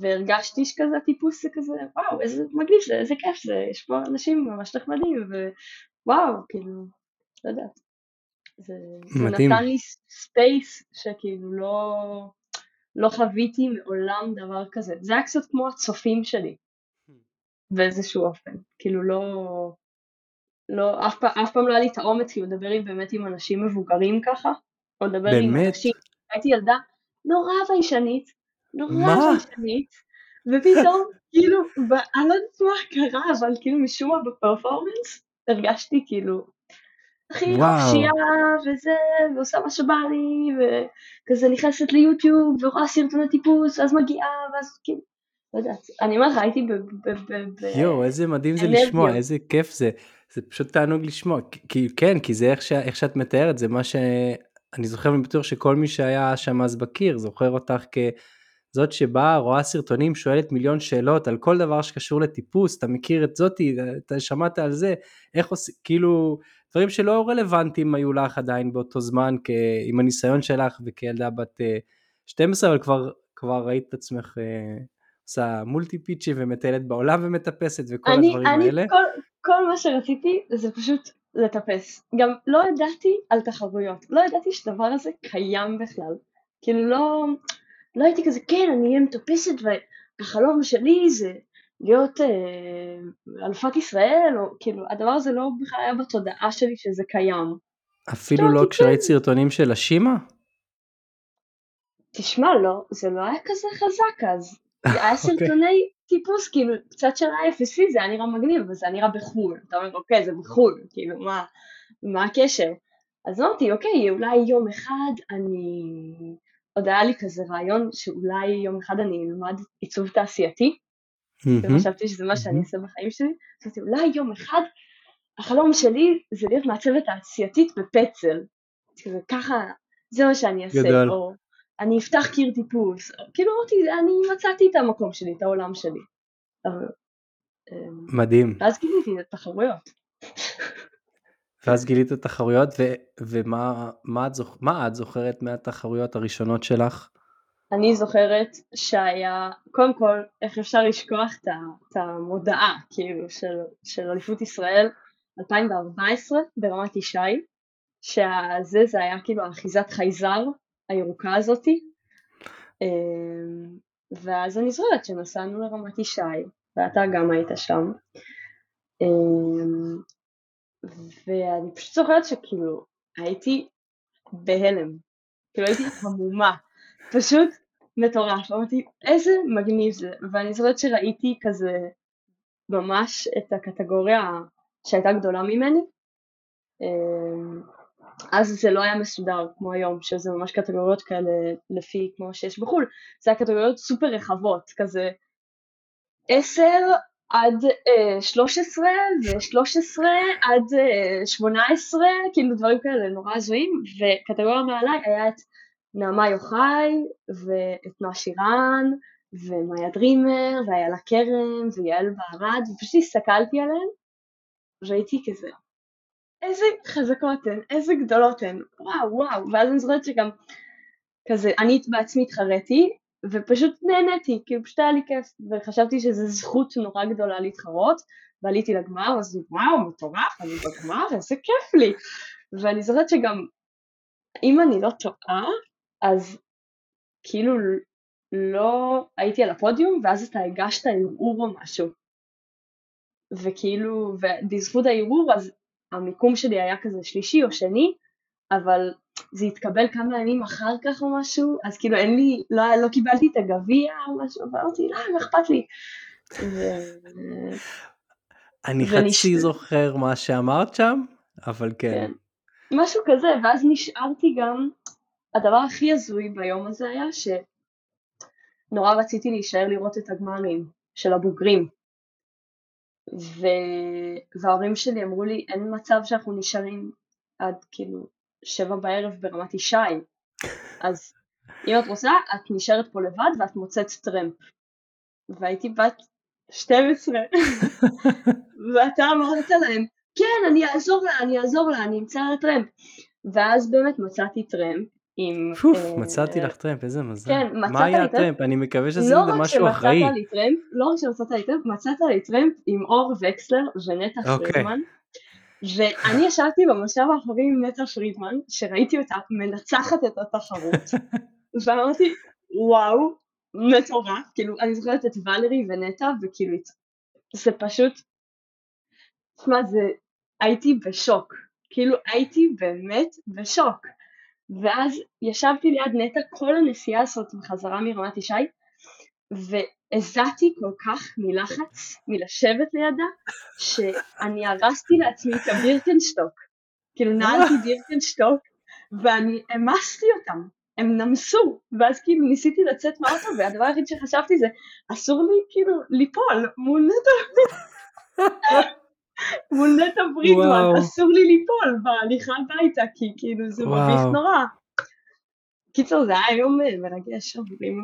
והרגשתי 0.00 0.64
שכזה 0.64 0.96
הטיפוס 0.96 1.42
זה 1.42 1.48
כזה 1.52 1.72
וואו 1.96 2.20
איזה 2.20 2.44
מגניב 2.52 2.80
זה 2.86 2.94
איזה 2.94 3.14
כיף 3.18 3.42
זה 3.44 3.66
יש 3.70 3.84
פה 3.84 3.98
אנשים 3.98 4.44
ממש 4.44 4.76
נחמדים 4.76 5.28
ווואו 6.06 6.42
כאילו 6.48 6.86
לא 7.44 7.50
יודעת. 7.50 7.80
זה, 8.58 8.74
זה 9.06 9.24
נתן 9.24 9.64
לי 9.64 9.76
space 10.10 10.82
שכאילו 10.92 11.52
לא 11.52 11.94
לא 12.96 13.08
חוויתי 13.08 13.68
מעולם 13.68 14.34
דבר 14.36 14.64
כזה. 14.72 14.94
זה 15.00 15.12
היה 15.12 15.22
קצת 15.22 15.40
כמו 15.50 15.68
הצופים 15.68 16.24
שלי. 16.24 16.56
באיזשהו 17.70 18.24
אופן. 18.24 18.52
כאילו 18.78 19.02
לא... 19.02 19.22
לא, 20.68 21.06
אף, 21.06 21.14
פעם, 21.20 21.30
אף 21.44 21.52
פעם 21.52 21.68
לא 21.68 21.72
היה 21.72 21.80
לי 21.80 21.88
את 21.92 21.98
האומץ 21.98 22.32
כאילו 22.32 22.46
לדבר 22.46 22.68
באמת 22.84 23.12
עם 23.12 23.26
אנשים 23.26 23.66
מבוגרים 23.66 24.20
ככה, 24.24 24.52
או 25.04 25.08
לדבר 25.08 25.30
באמת? 25.30 25.44
עם 25.44 25.66
אנשים, 25.66 25.92
הייתי 26.32 26.48
ילדה 26.48 26.76
נורא 27.24 27.52
ביישנית, 27.68 28.30
נורא 28.74 29.14
ביישנית, 29.16 29.90
ופתאום 30.46 31.02
כאילו, 31.32 31.62
אני 32.16 32.28
לא 32.28 32.34
יודעת 32.34 32.60
מה 32.60 33.10
קרה, 33.10 33.22
אבל 33.38 33.52
כאילו 33.60 33.78
משום 33.78 34.10
מה 34.10 34.16
בפרפורמנס 34.26 35.22
הרגשתי 35.48 36.04
כאילו 36.06 36.46
הכי 37.30 37.44
חופשייה 37.44 38.10
וזה, 38.60 38.94
ועושה 39.36 39.60
מה 39.60 39.70
שבא 39.70 39.94
לי, 40.10 40.54
וכזה 40.58 41.48
נכנסת 41.48 41.92
ליוטיוב 41.92 42.64
ורואה 42.64 42.86
סרטוני 42.86 43.28
טיפוס, 43.28 43.78
ואז 43.78 43.94
מגיעה, 43.94 44.28
ואז 44.54 44.78
כאילו 44.84 45.00
לא 45.54 45.58
יודעת, 45.58 45.78
אני 46.02 46.16
אומרת 46.16 46.32
לך, 46.32 46.38
הייתי 46.38 46.66
ב... 46.66 47.78
יואו, 47.78 48.04
איזה 48.04 48.26
מדהים 48.26 48.56
זה 48.56 48.66
לשמוע, 48.66 49.16
איזה 49.16 49.36
כיף 49.48 49.72
זה. 49.72 49.90
זה 50.32 50.42
פשוט 50.42 50.72
תענוג 50.72 51.04
לשמוע, 51.04 51.40
כי 51.68 51.88
כן, 51.96 52.18
כי 52.18 52.34
זה 52.34 52.50
איך, 52.50 52.62
ש, 52.62 52.72
איך 52.72 52.96
שאת 52.96 53.16
מתארת, 53.16 53.58
זה 53.58 53.68
מה 53.68 53.84
שאני 54.76 54.86
זוכר 54.86 55.12
ובטוח 55.12 55.42
שכל 55.42 55.76
מי 55.76 55.86
שהיה 55.86 56.36
שם 56.36 56.62
אז 56.62 56.76
בקיר, 56.76 57.18
זוכר 57.18 57.50
אותך 57.50 57.84
כזאת 58.72 58.92
שבאה, 58.92 59.36
רואה 59.36 59.62
סרטונים, 59.62 60.14
שואלת 60.14 60.52
מיליון 60.52 60.80
שאלות 60.80 61.28
על 61.28 61.36
כל 61.36 61.58
דבר 61.58 61.82
שקשור 61.82 62.20
לטיפוס, 62.20 62.78
אתה 62.78 62.86
מכיר 62.86 63.24
את 63.24 63.36
זאתי, 63.36 63.76
אתה 63.96 64.20
שמעת 64.20 64.58
על 64.58 64.72
זה, 64.72 64.94
איך 65.34 65.48
עושים, 65.48 65.74
כאילו, 65.84 66.38
דברים 66.72 66.90
שלא 66.90 67.28
רלוונטיים 67.28 67.94
היו 67.94 68.12
לך 68.12 68.38
עדיין 68.38 68.72
באותו 68.72 69.00
זמן, 69.00 69.36
כ, 69.44 69.50
עם 69.86 70.00
הניסיון 70.00 70.42
שלך 70.42 70.80
וכילדה 70.86 71.30
בת 71.30 71.60
12, 72.26 72.68
אה, 72.70 72.74
אבל 72.74 72.82
כבר, 72.82 73.10
כבר 73.36 73.66
ראית 73.66 73.84
את 73.88 73.94
עצמך 73.94 74.34
אה, 74.38 74.84
עושה 75.28 75.62
מולטי 75.66 75.98
פיצ'י 75.98 76.32
ומטיילת 76.36 76.86
בעולם 76.86 77.20
ומטפסת 77.24 77.84
וכל 77.90 78.12
אני, 78.12 78.28
הדברים 78.28 78.46
אני, 78.46 78.64
האלה. 78.64 78.84
כל, 78.88 79.20
כל 79.40 79.68
מה 79.68 79.76
שרציתי 79.76 80.46
זה 80.54 80.70
פשוט 80.70 81.10
לטפס. 81.34 82.04
גם 82.16 82.34
לא 82.46 82.62
ידעתי 82.72 83.20
על 83.30 83.40
תחרויות, 83.40 84.06
לא 84.10 84.20
ידעתי 84.20 84.52
שדבר 84.52 84.84
הזה 84.84 85.10
קיים 85.22 85.78
בכלל. 85.78 86.14
כאילו 86.62 86.88
לא, 86.88 87.24
לא 87.96 88.04
הייתי 88.04 88.24
כזה, 88.24 88.40
כן, 88.48 88.70
אני 88.72 88.88
אהיה 88.88 89.00
מטפסת 89.00 89.54
והחלום 89.62 90.62
שלי 90.62 91.10
זה 91.10 91.32
להיות 91.80 92.20
אה, 92.20 93.46
אלופת 93.46 93.76
ישראל, 93.76 94.34
או 94.38 94.44
כאילו, 94.60 94.84
הדבר 94.90 95.10
הזה 95.10 95.32
לא 95.32 95.48
בכלל 95.60 95.80
היה 95.80 95.94
בתודעה 95.94 96.52
שלי 96.52 96.76
שזה 96.76 97.02
קיים. 97.08 97.56
אפילו 98.12 98.48
לא 98.48 98.66
כשראית 98.70 99.00
כן. 99.00 99.06
סרטונים 99.06 99.50
של 99.50 99.72
השימה? 99.72 100.16
תשמע, 102.16 102.48
לא, 102.62 102.84
זה 102.90 103.10
לא 103.10 103.20
היה 103.20 103.40
כזה 103.44 103.68
חזק 103.74 104.24
אז. 104.28 104.58
היה 104.84 104.94
אוקיי. 105.12 105.16
סרטוני 105.16 105.88
טיפוס, 106.08 106.48
כאילו, 106.48 106.74
קצת 106.90 107.16
של 107.16 107.26
ה-FSC 107.26 107.92
זה 107.92 108.02
היה 108.02 108.12
נראה 108.12 108.26
מגניב, 108.26 108.62
אבל 108.62 108.74
זה 108.74 108.86
היה 108.86 108.96
נראה 108.96 109.08
בחו"ל. 109.08 109.60
אתה 109.68 109.76
אומר, 109.76 109.94
אוקיי, 109.94 110.24
זה 110.24 110.32
בחו"ל, 110.32 110.82
כאילו, 110.90 111.18
מה, 111.18 111.44
מה 112.02 112.24
הקשר? 112.24 112.72
אז 113.26 113.40
אמרתי, 113.40 113.72
אוקיי, 113.72 114.10
אולי 114.10 114.36
יום 114.36 114.68
אחד 114.68 115.12
אני... 115.30 116.36
עוד 116.76 116.88
היה 116.88 117.04
לי 117.04 117.12
כזה 117.18 117.42
רעיון 117.50 117.88
שאולי 117.92 118.46
יום 118.46 118.78
אחד 118.78 119.00
אני 119.00 119.16
אלמד 119.16 119.60
עיצוב 119.80 120.08
תעשייתי, 120.08 120.78
וחשבתי 121.62 122.08
שזה 122.08 122.24
מה 122.24 122.36
שאני 122.36 122.60
אעשה 122.60 122.78
בחיים 122.78 123.10
שלי, 123.10 123.34
חשבתי, 123.62 123.80
אולי 123.80 124.12
יום 124.14 124.32
אחד 124.32 124.60
החלום 125.38 125.72
שלי 125.72 126.22
זה 126.34 126.46
להיות 126.50 126.66
מעצבת 126.66 127.04
תעשייתית 127.04 127.72
בפצל. 127.76 128.40
כזה 129.04 129.18
ככה, 129.28 129.54
זה 130.10 130.24
מה 130.24 130.34
שאני 130.34 130.64
אעשה. 130.64 130.82
גדול. 130.82 131.10
או 131.10 131.32
אני 131.80 131.98
אפתח 131.98 132.26
קיר 132.34 132.52
טיפוס, 132.54 133.10
כאילו 133.34 133.52
אמרתי, 133.58 133.74
אני 134.00 134.34
מצאתי 134.34 134.68
את 134.70 134.76
המקום 134.76 135.12
שלי, 135.12 135.34
את 135.36 135.42
העולם 135.42 135.74
שלי. 135.74 136.00
אמ, 136.66 138.06
מדהים. 138.16 138.56
ואז 138.60 138.78
גיליתי 138.78 139.20
את 139.20 139.26
התחרויות. 139.26 139.90
ואז 141.66 141.84
גילית 141.84 142.06
את 142.06 142.12
התחרויות, 142.12 142.68
ו- 142.78 142.94
ומה 143.20 143.90
מה 144.04 144.26
את, 144.26 144.34
זוכ- 144.34 144.58
מה 144.60 144.86
את 144.86 144.94
זוכרת 144.94 145.42
מהתחרויות 145.42 146.16
הראשונות 146.16 146.62
שלך? 146.62 147.08
אני 147.72 147.96
זוכרת 147.96 148.48
שהיה, 148.74 149.50
קודם 149.70 149.94
כל, 149.98 150.22
איך 150.42 150.58
אפשר 150.58 150.82
לשכוח 150.82 151.34
את 151.44 151.96
המודעה, 151.96 152.74
כאילו, 152.90 153.30
של, 153.30 153.56
של 153.84 154.02
אליפות 154.10 154.42
ישראל 154.42 154.90
2014 155.40 156.38
ברמת 156.56 156.96
ישי, 156.96 157.18
שזה, 158.02 158.86
זה 158.86 158.98
היה 159.00 159.20
כאילו 159.24 159.48
אחיזת 159.48 159.90
חייזר 159.90 160.44
הירוקה 160.88 161.34
הזאתי. 161.36 161.80
אמ, 162.82 163.78
ואז 164.12 164.58
אני 164.58 164.70
זוכרת 164.70 165.04
שנסענו 165.04 165.60
לרמת 165.60 165.98
ישי, 165.98 166.20
ואתה 166.76 167.00
גם 167.14 167.30
היית 167.30 167.48
שם. 167.56 167.92
אמ, 169.00 169.98
ואני 171.26 171.74
פשוט 171.74 171.94
זוכרת 171.94 172.24
שכאילו 172.24 172.84
הייתי 173.16 173.68
בהלם, 174.32 174.96
כאילו 175.54 175.66
הייתי 175.68 175.82
המומה, 176.02 176.56
פשוט 177.12 177.48
מטורף, 177.96 178.52
אמרתי 178.52 178.84
איזה 179.04 179.30
מגניב 179.56 179.92
זה, 179.92 180.10
ואני 180.32 180.54
זוכרת 180.54 180.78
שראיתי 180.78 181.38
כזה 181.42 181.88
ממש 182.68 183.28
את 183.38 183.52
הקטגוריה 183.52 184.22
שהייתה 184.86 185.12
גדולה 185.12 185.42
ממני, 185.42 185.80
אמ, 186.80 187.62
אז 188.32 188.48
זה 188.48 188.70
לא 188.70 188.82
היה 188.82 188.94
מסודר 188.94 189.46
כמו 189.58 189.72
היום, 189.72 189.98
שזה 190.02 190.30
ממש 190.30 190.52
קטגוריות 190.52 191.02
כאלה 191.02 191.30
לפי 191.70 192.12
כמו 192.16 192.34
שיש 192.34 192.58
בחו"ל, 192.58 192.86
זה 193.22 193.30
היה 193.30 193.38
קטגוריות 193.38 193.78
סופר 193.78 194.06
רחבות, 194.06 194.70
כזה 194.76 195.10
עשר 196.28 196.80
עד 197.28 197.64
uh, 197.64 198.20
13 198.20 198.84
ו-13 199.24 200.04
עד 200.42 200.62
uh, 201.22 201.26
18, 201.26 202.00
כאילו 202.32 202.56
דברים 202.56 202.78
כאלה 202.82 203.08
נורא 203.08 203.32
הזויים, 203.36 203.82
וקטגוריה 203.98 204.62
מעליי 204.62 205.00
היה 205.04 205.28
את 205.28 205.40
נעמה 205.94 206.28
יוחאי 206.28 206.92
ואת 207.28 208.00
נועה 208.00 208.14
שירן 208.14 208.90
ומאיה 209.32 209.90
דרימר 209.90 210.60
ואיילה 210.66 210.96
כרם 211.06 211.68
ויעל 211.76 212.06
בערד, 212.06 212.62
ופשוט 212.74 212.94
הסתכלתי 213.02 213.60
עליהן 213.60 213.88
והייתי 214.88 215.22
כזה, 215.26 215.48
איזה 216.44 216.64
חזקות 216.86 217.46
הן, 217.46 217.60
איזה 217.70 217.94
גדולות 217.94 218.42
הן, 218.42 218.62
וואו 218.80 219.12
וואו, 219.12 219.52
ואז 219.52 219.68
אני 219.68 219.78
זוכרת 219.78 220.04
שגם 220.04 220.30
כזה, 221.28 221.50
אני 221.58 221.80
בעצמי 221.88 222.22
התחרתי, 222.22 222.96
ופשוט 223.30 223.74
נהניתי, 223.82 224.42
כי 224.46 224.54
פשוט 224.64 224.78
היה 224.78 224.92
לי 224.92 225.02
כיף, 225.06 225.32
וחשבתי 225.50 226.00
שזו 226.00 226.26
זכות 226.26 226.76
נורא 226.76 227.04
גדולה 227.04 227.40
להתחרות, 227.40 228.00
ועליתי 228.42 228.74
לגמר, 228.74 229.16
אז 229.18 229.38
וואו, 229.50 229.88
מטורף, 229.88 230.40
אני 230.40 230.50
בגמר, 230.50 231.06
איזה 231.14 231.36
כיף 231.36 231.74
לי. 231.74 231.92
ואני 232.52 232.82
זוכרת 232.82 233.08
שגם, 233.08 233.46
אם 234.42 234.60
אני 234.60 234.80
לא 234.80 234.90
טועה, 234.90 235.44
אז 236.02 236.38
כאילו 237.22 237.52
לא 238.32 239.06
הייתי 239.16 239.42
על 239.42 239.50
הפודיום, 239.50 240.00
ואז 240.04 240.28
אתה 240.28 240.40
הגשת 240.40 240.86
ערעור 240.86 241.36
או 241.40 241.54
משהו. 241.60 241.88
וכאילו, 243.32 244.16
ובזכות 244.20 244.86
הערעור, 244.86 245.32
אז 245.34 245.52
המיקום 245.96 246.36
שלי 246.36 246.60
היה 246.60 246.76
כזה 246.82 246.98
שלישי 247.02 247.42
או 247.42 247.52
שני, 247.52 247.92
אבל 248.50 248.92
זה 249.32 249.46
התקבל 249.46 249.88
כמה 249.92 250.20
ימים 250.20 250.42
אחר 250.42 250.74
כך 250.84 251.02
או 251.02 251.16
משהו, 251.18 251.58
אז 251.64 251.78
כאילו 251.78 251.96
אין 251.96 252.16
לי, 252.16 252.42
לא, 252.50 252.62
לא 252.82 252.88
קיבלתי 252.88 253.28
את 253.32 253.36
הגביע 253.36 253.92
או 254.08 254.24
משהו, 254.24 254.42
ואמרתי, 254.52 254.88
לא, 254.88 254.98
מה 255.12 255.18
אכפת 255.18 255.50
לי. 255.50 255.66
אני 258.66 258.86
חצי 258.86 259.38
זוכר 259.38 259.96
מה 259.96 260.16
שאמרת 260.16 260.74
שם, 260.74 261.04
אבל 261.46 261.72
כן. 261.78 261.90
כן. 261.90 262.12
משהו 262.72 263.02
כזה, 263.06 263.28
ואז 263.44 263.62
נשארתי 263.68 264.34
גם, 264.38 264.68
הדבר 265.34 265.56
הכי 265.56 265.92
הזוי 265.92 266.28
ביום 266.28 266.66
הזה 266.66 266.88
היה 266.88 267.04
שנורא 268.72 268.94
רציתי 268.94 269.30
להישאר 269.30 269.68
לראות 269.68 269.98
את 269.98 270.10
הגמרים 270.10 270.66
של 270.94 271.12
הבוגרים. 271.12 271.68
ו... 273.12 273.46
וההורים 274.42 274.76
שלי 274.76 275.02
אמרו 275.02 275.24
לי, 275.24 275.46
אין 275.48 275.74
מצב 275.74 276.00
שאנחנו 276.04 276.38
נשארים 276.38 276.90
עד 277.38 277.54
כאילו 277.72 278.06
שבע 278.44 278.76
בערב 278.76 279.12
ברמת 279.20 279.54
ישי, 279.54 279.76
אז 280.80 281.12
אם 281.66 281.74
את 281.78 281.88
רוצה, 281.88 282.10
את 282.34 282.50
נשארת 282.50 282.92
פה 282.92 283.02
לבד 283.02 283.30
ואת 283.38 283.56
מוצאת 283.56 283.86
טרמפ. 284.02 284.34
והייתי 285.28 285.68
בת 285.68 286.02
12, 286.50 287.14
ואתה 288.74 289.04
אמרת 289.12 289.50
להם, 289.50 289.86
כן, 290.18 290.50
אני 290.50 290.66
אעזור 290.66 291.02
לה, 291.04 291.18
אני 291.22 291.38
אעזור 291.38 291.70
לה, 291.70 291.84
אני 291.84 291.98
אמצא 291.98 292.20
לה 292.20 292.36
טרמפ. 292.40 292.68
ואז 293.34 293.70
באמת 293.70 293.98
מצאתי 293.98 294.46
טרמפ 294.46 294.88
עם... 295.16 295.54
פוף, 295.54 295.76
אה, 295.76 295.96
מצאתי 295.96 296.40
לך 296.40 296.56
טרמפ, 296.56 296.84
איזה 296.84 297.02
מזל. 297.02 297.30
כן, 297.30 297.46
מצאת 297.58 297.70
מה 297.70 297.84
היה 297.84 298.04
הטרמפ? 298.04 298.40
אני 298.40 298.56
מקווה 298.56 298.92
שזה 298.92 299.14
לא 299.14 299.38
משהו 299.38 299.68
אחראי. 299.68 300.00
לא 300.00 300.06
רק 300.06 300.12
שמצאת 300.12 300.16
לי 300.16 300.24
טרמפ, 300.24 300.58
לא 300.72 300.84
רק 300.84 300.98
שמצאת 301.00 301.30
לי 301.30 301.42
טרמפ, 301.42 301.66
מצאת 301.66 301.96
לי 302.08 302.20
טרמפ 302.20 302.52
עם 302.66 302.84
אור 302.84 303.12
וקסלר 303.20 303.64
ונטע 303.86 304.32
אוקיי. 304.32 304.52
פרידמן. 304.52 304.80
ואני 305.76 306.26
ישבתי 306.26 306.66
במושב 306.68 307.02
האחורי 307.14 307.42
עם 307.42 307.64
נטע 307.64 307.86
פרידמן, 307.86 308.34
שראיתי 308.48 308.98
אותה 308.98 309.14
מנצחת 309.30 310.04
את 310.04 310.18
התחרות, 310.18 310.90
ואמרתי, 311.66 312.14
וואו, 312.68 313.14
מטורף, 313.54 314.30
כאילו, 314.34 314.54
אני 314.60 314.74
זוכרת 314.74 315.06
את 315.06 315.12
ולרי 315.16 315.66
ונטע, 315.68 316.10
וכאילו, 316.22 316.56
זה 317.36 317.52
פשוט, 317.52 317.92
תשמע, 319.36 319.56
זה, 319.66 319.78
הייתי 320.40 320.74
בשוק, 320.86 321.34
כאילו, 321.70 321.96
הייתי 322.06 322.54
באמת 322.58 323.08
בשוק. 323.28 323.86
ואז 324.62 325.00
ישבתי 325.22 325.70
ליד 325.70 325.92
נטע 325.94 326.20
כל 326.30 326.56
הנסיעה 326.56 327.02
הזאת 327.02 327.34
בחזרה 327.34 327.80
מרמת 327.80 328.16
ישי, 328.16 328.34
הזעתי 329.92 330.54
כל 330.60 330.70
כך 330.86 331.14
מלחץ, 331.18 331.96
מלשבת 332.08 332.68
לידה, 332.74 333.04
שאני 333.58 334.46
הרסתי 334.46 334.94
לעצמי 334.98 335.32
את 335.34 335.48
הבירקנשטוק. 335.52 336.32
כאילו 336.96 337.12
נעלתי 337.12 337.54
בירקנשטוק, 337.64 338.40
ואני 339.02 339.42
המסתי 339.50 340.06
אותם, 340.18 340.48
הם 340.78 340.96
נמסו, 340.96 341.60
ואז 341.80 342.00
כאילו 342.04 342.28
ניסיתי 342.28 342.64
לצאת 342.64 343.00
מהאוטו, 343.00 343.28
והדבר 343.38 343.64
היחיד 343.64 343.86
שחשבתי 343.86 344.38
זה, 344.38 344.46
אסור 344.92 345.22
לי 345.22 345.42
כאילו 345.50 345.72
ליפול 345.90 346.52
מול 346.58 346.88
נטע, 346.88 347.10
מול 349.52 349.68
נטע 349.68 350.02
ברידמן, 350.14 350.72
אסור 350.78 351.08
לי 351.08 351.24
ליפול 351.24 351.78
בהליכה 351.82 352.32
הביתה, 352.32 352.82
כי 352.94 353.12
כאילו 353.16 353.50
זה 353.50 353.66
מביך 353.66 354.00
נורא. 354.12 354.44
קיצור 355.72 356.04
זה 356.04 356.12
היה 356.12 356.38
יום 356.38 356.60
אה, 356.60 356.76
מרגש 356.78 357.36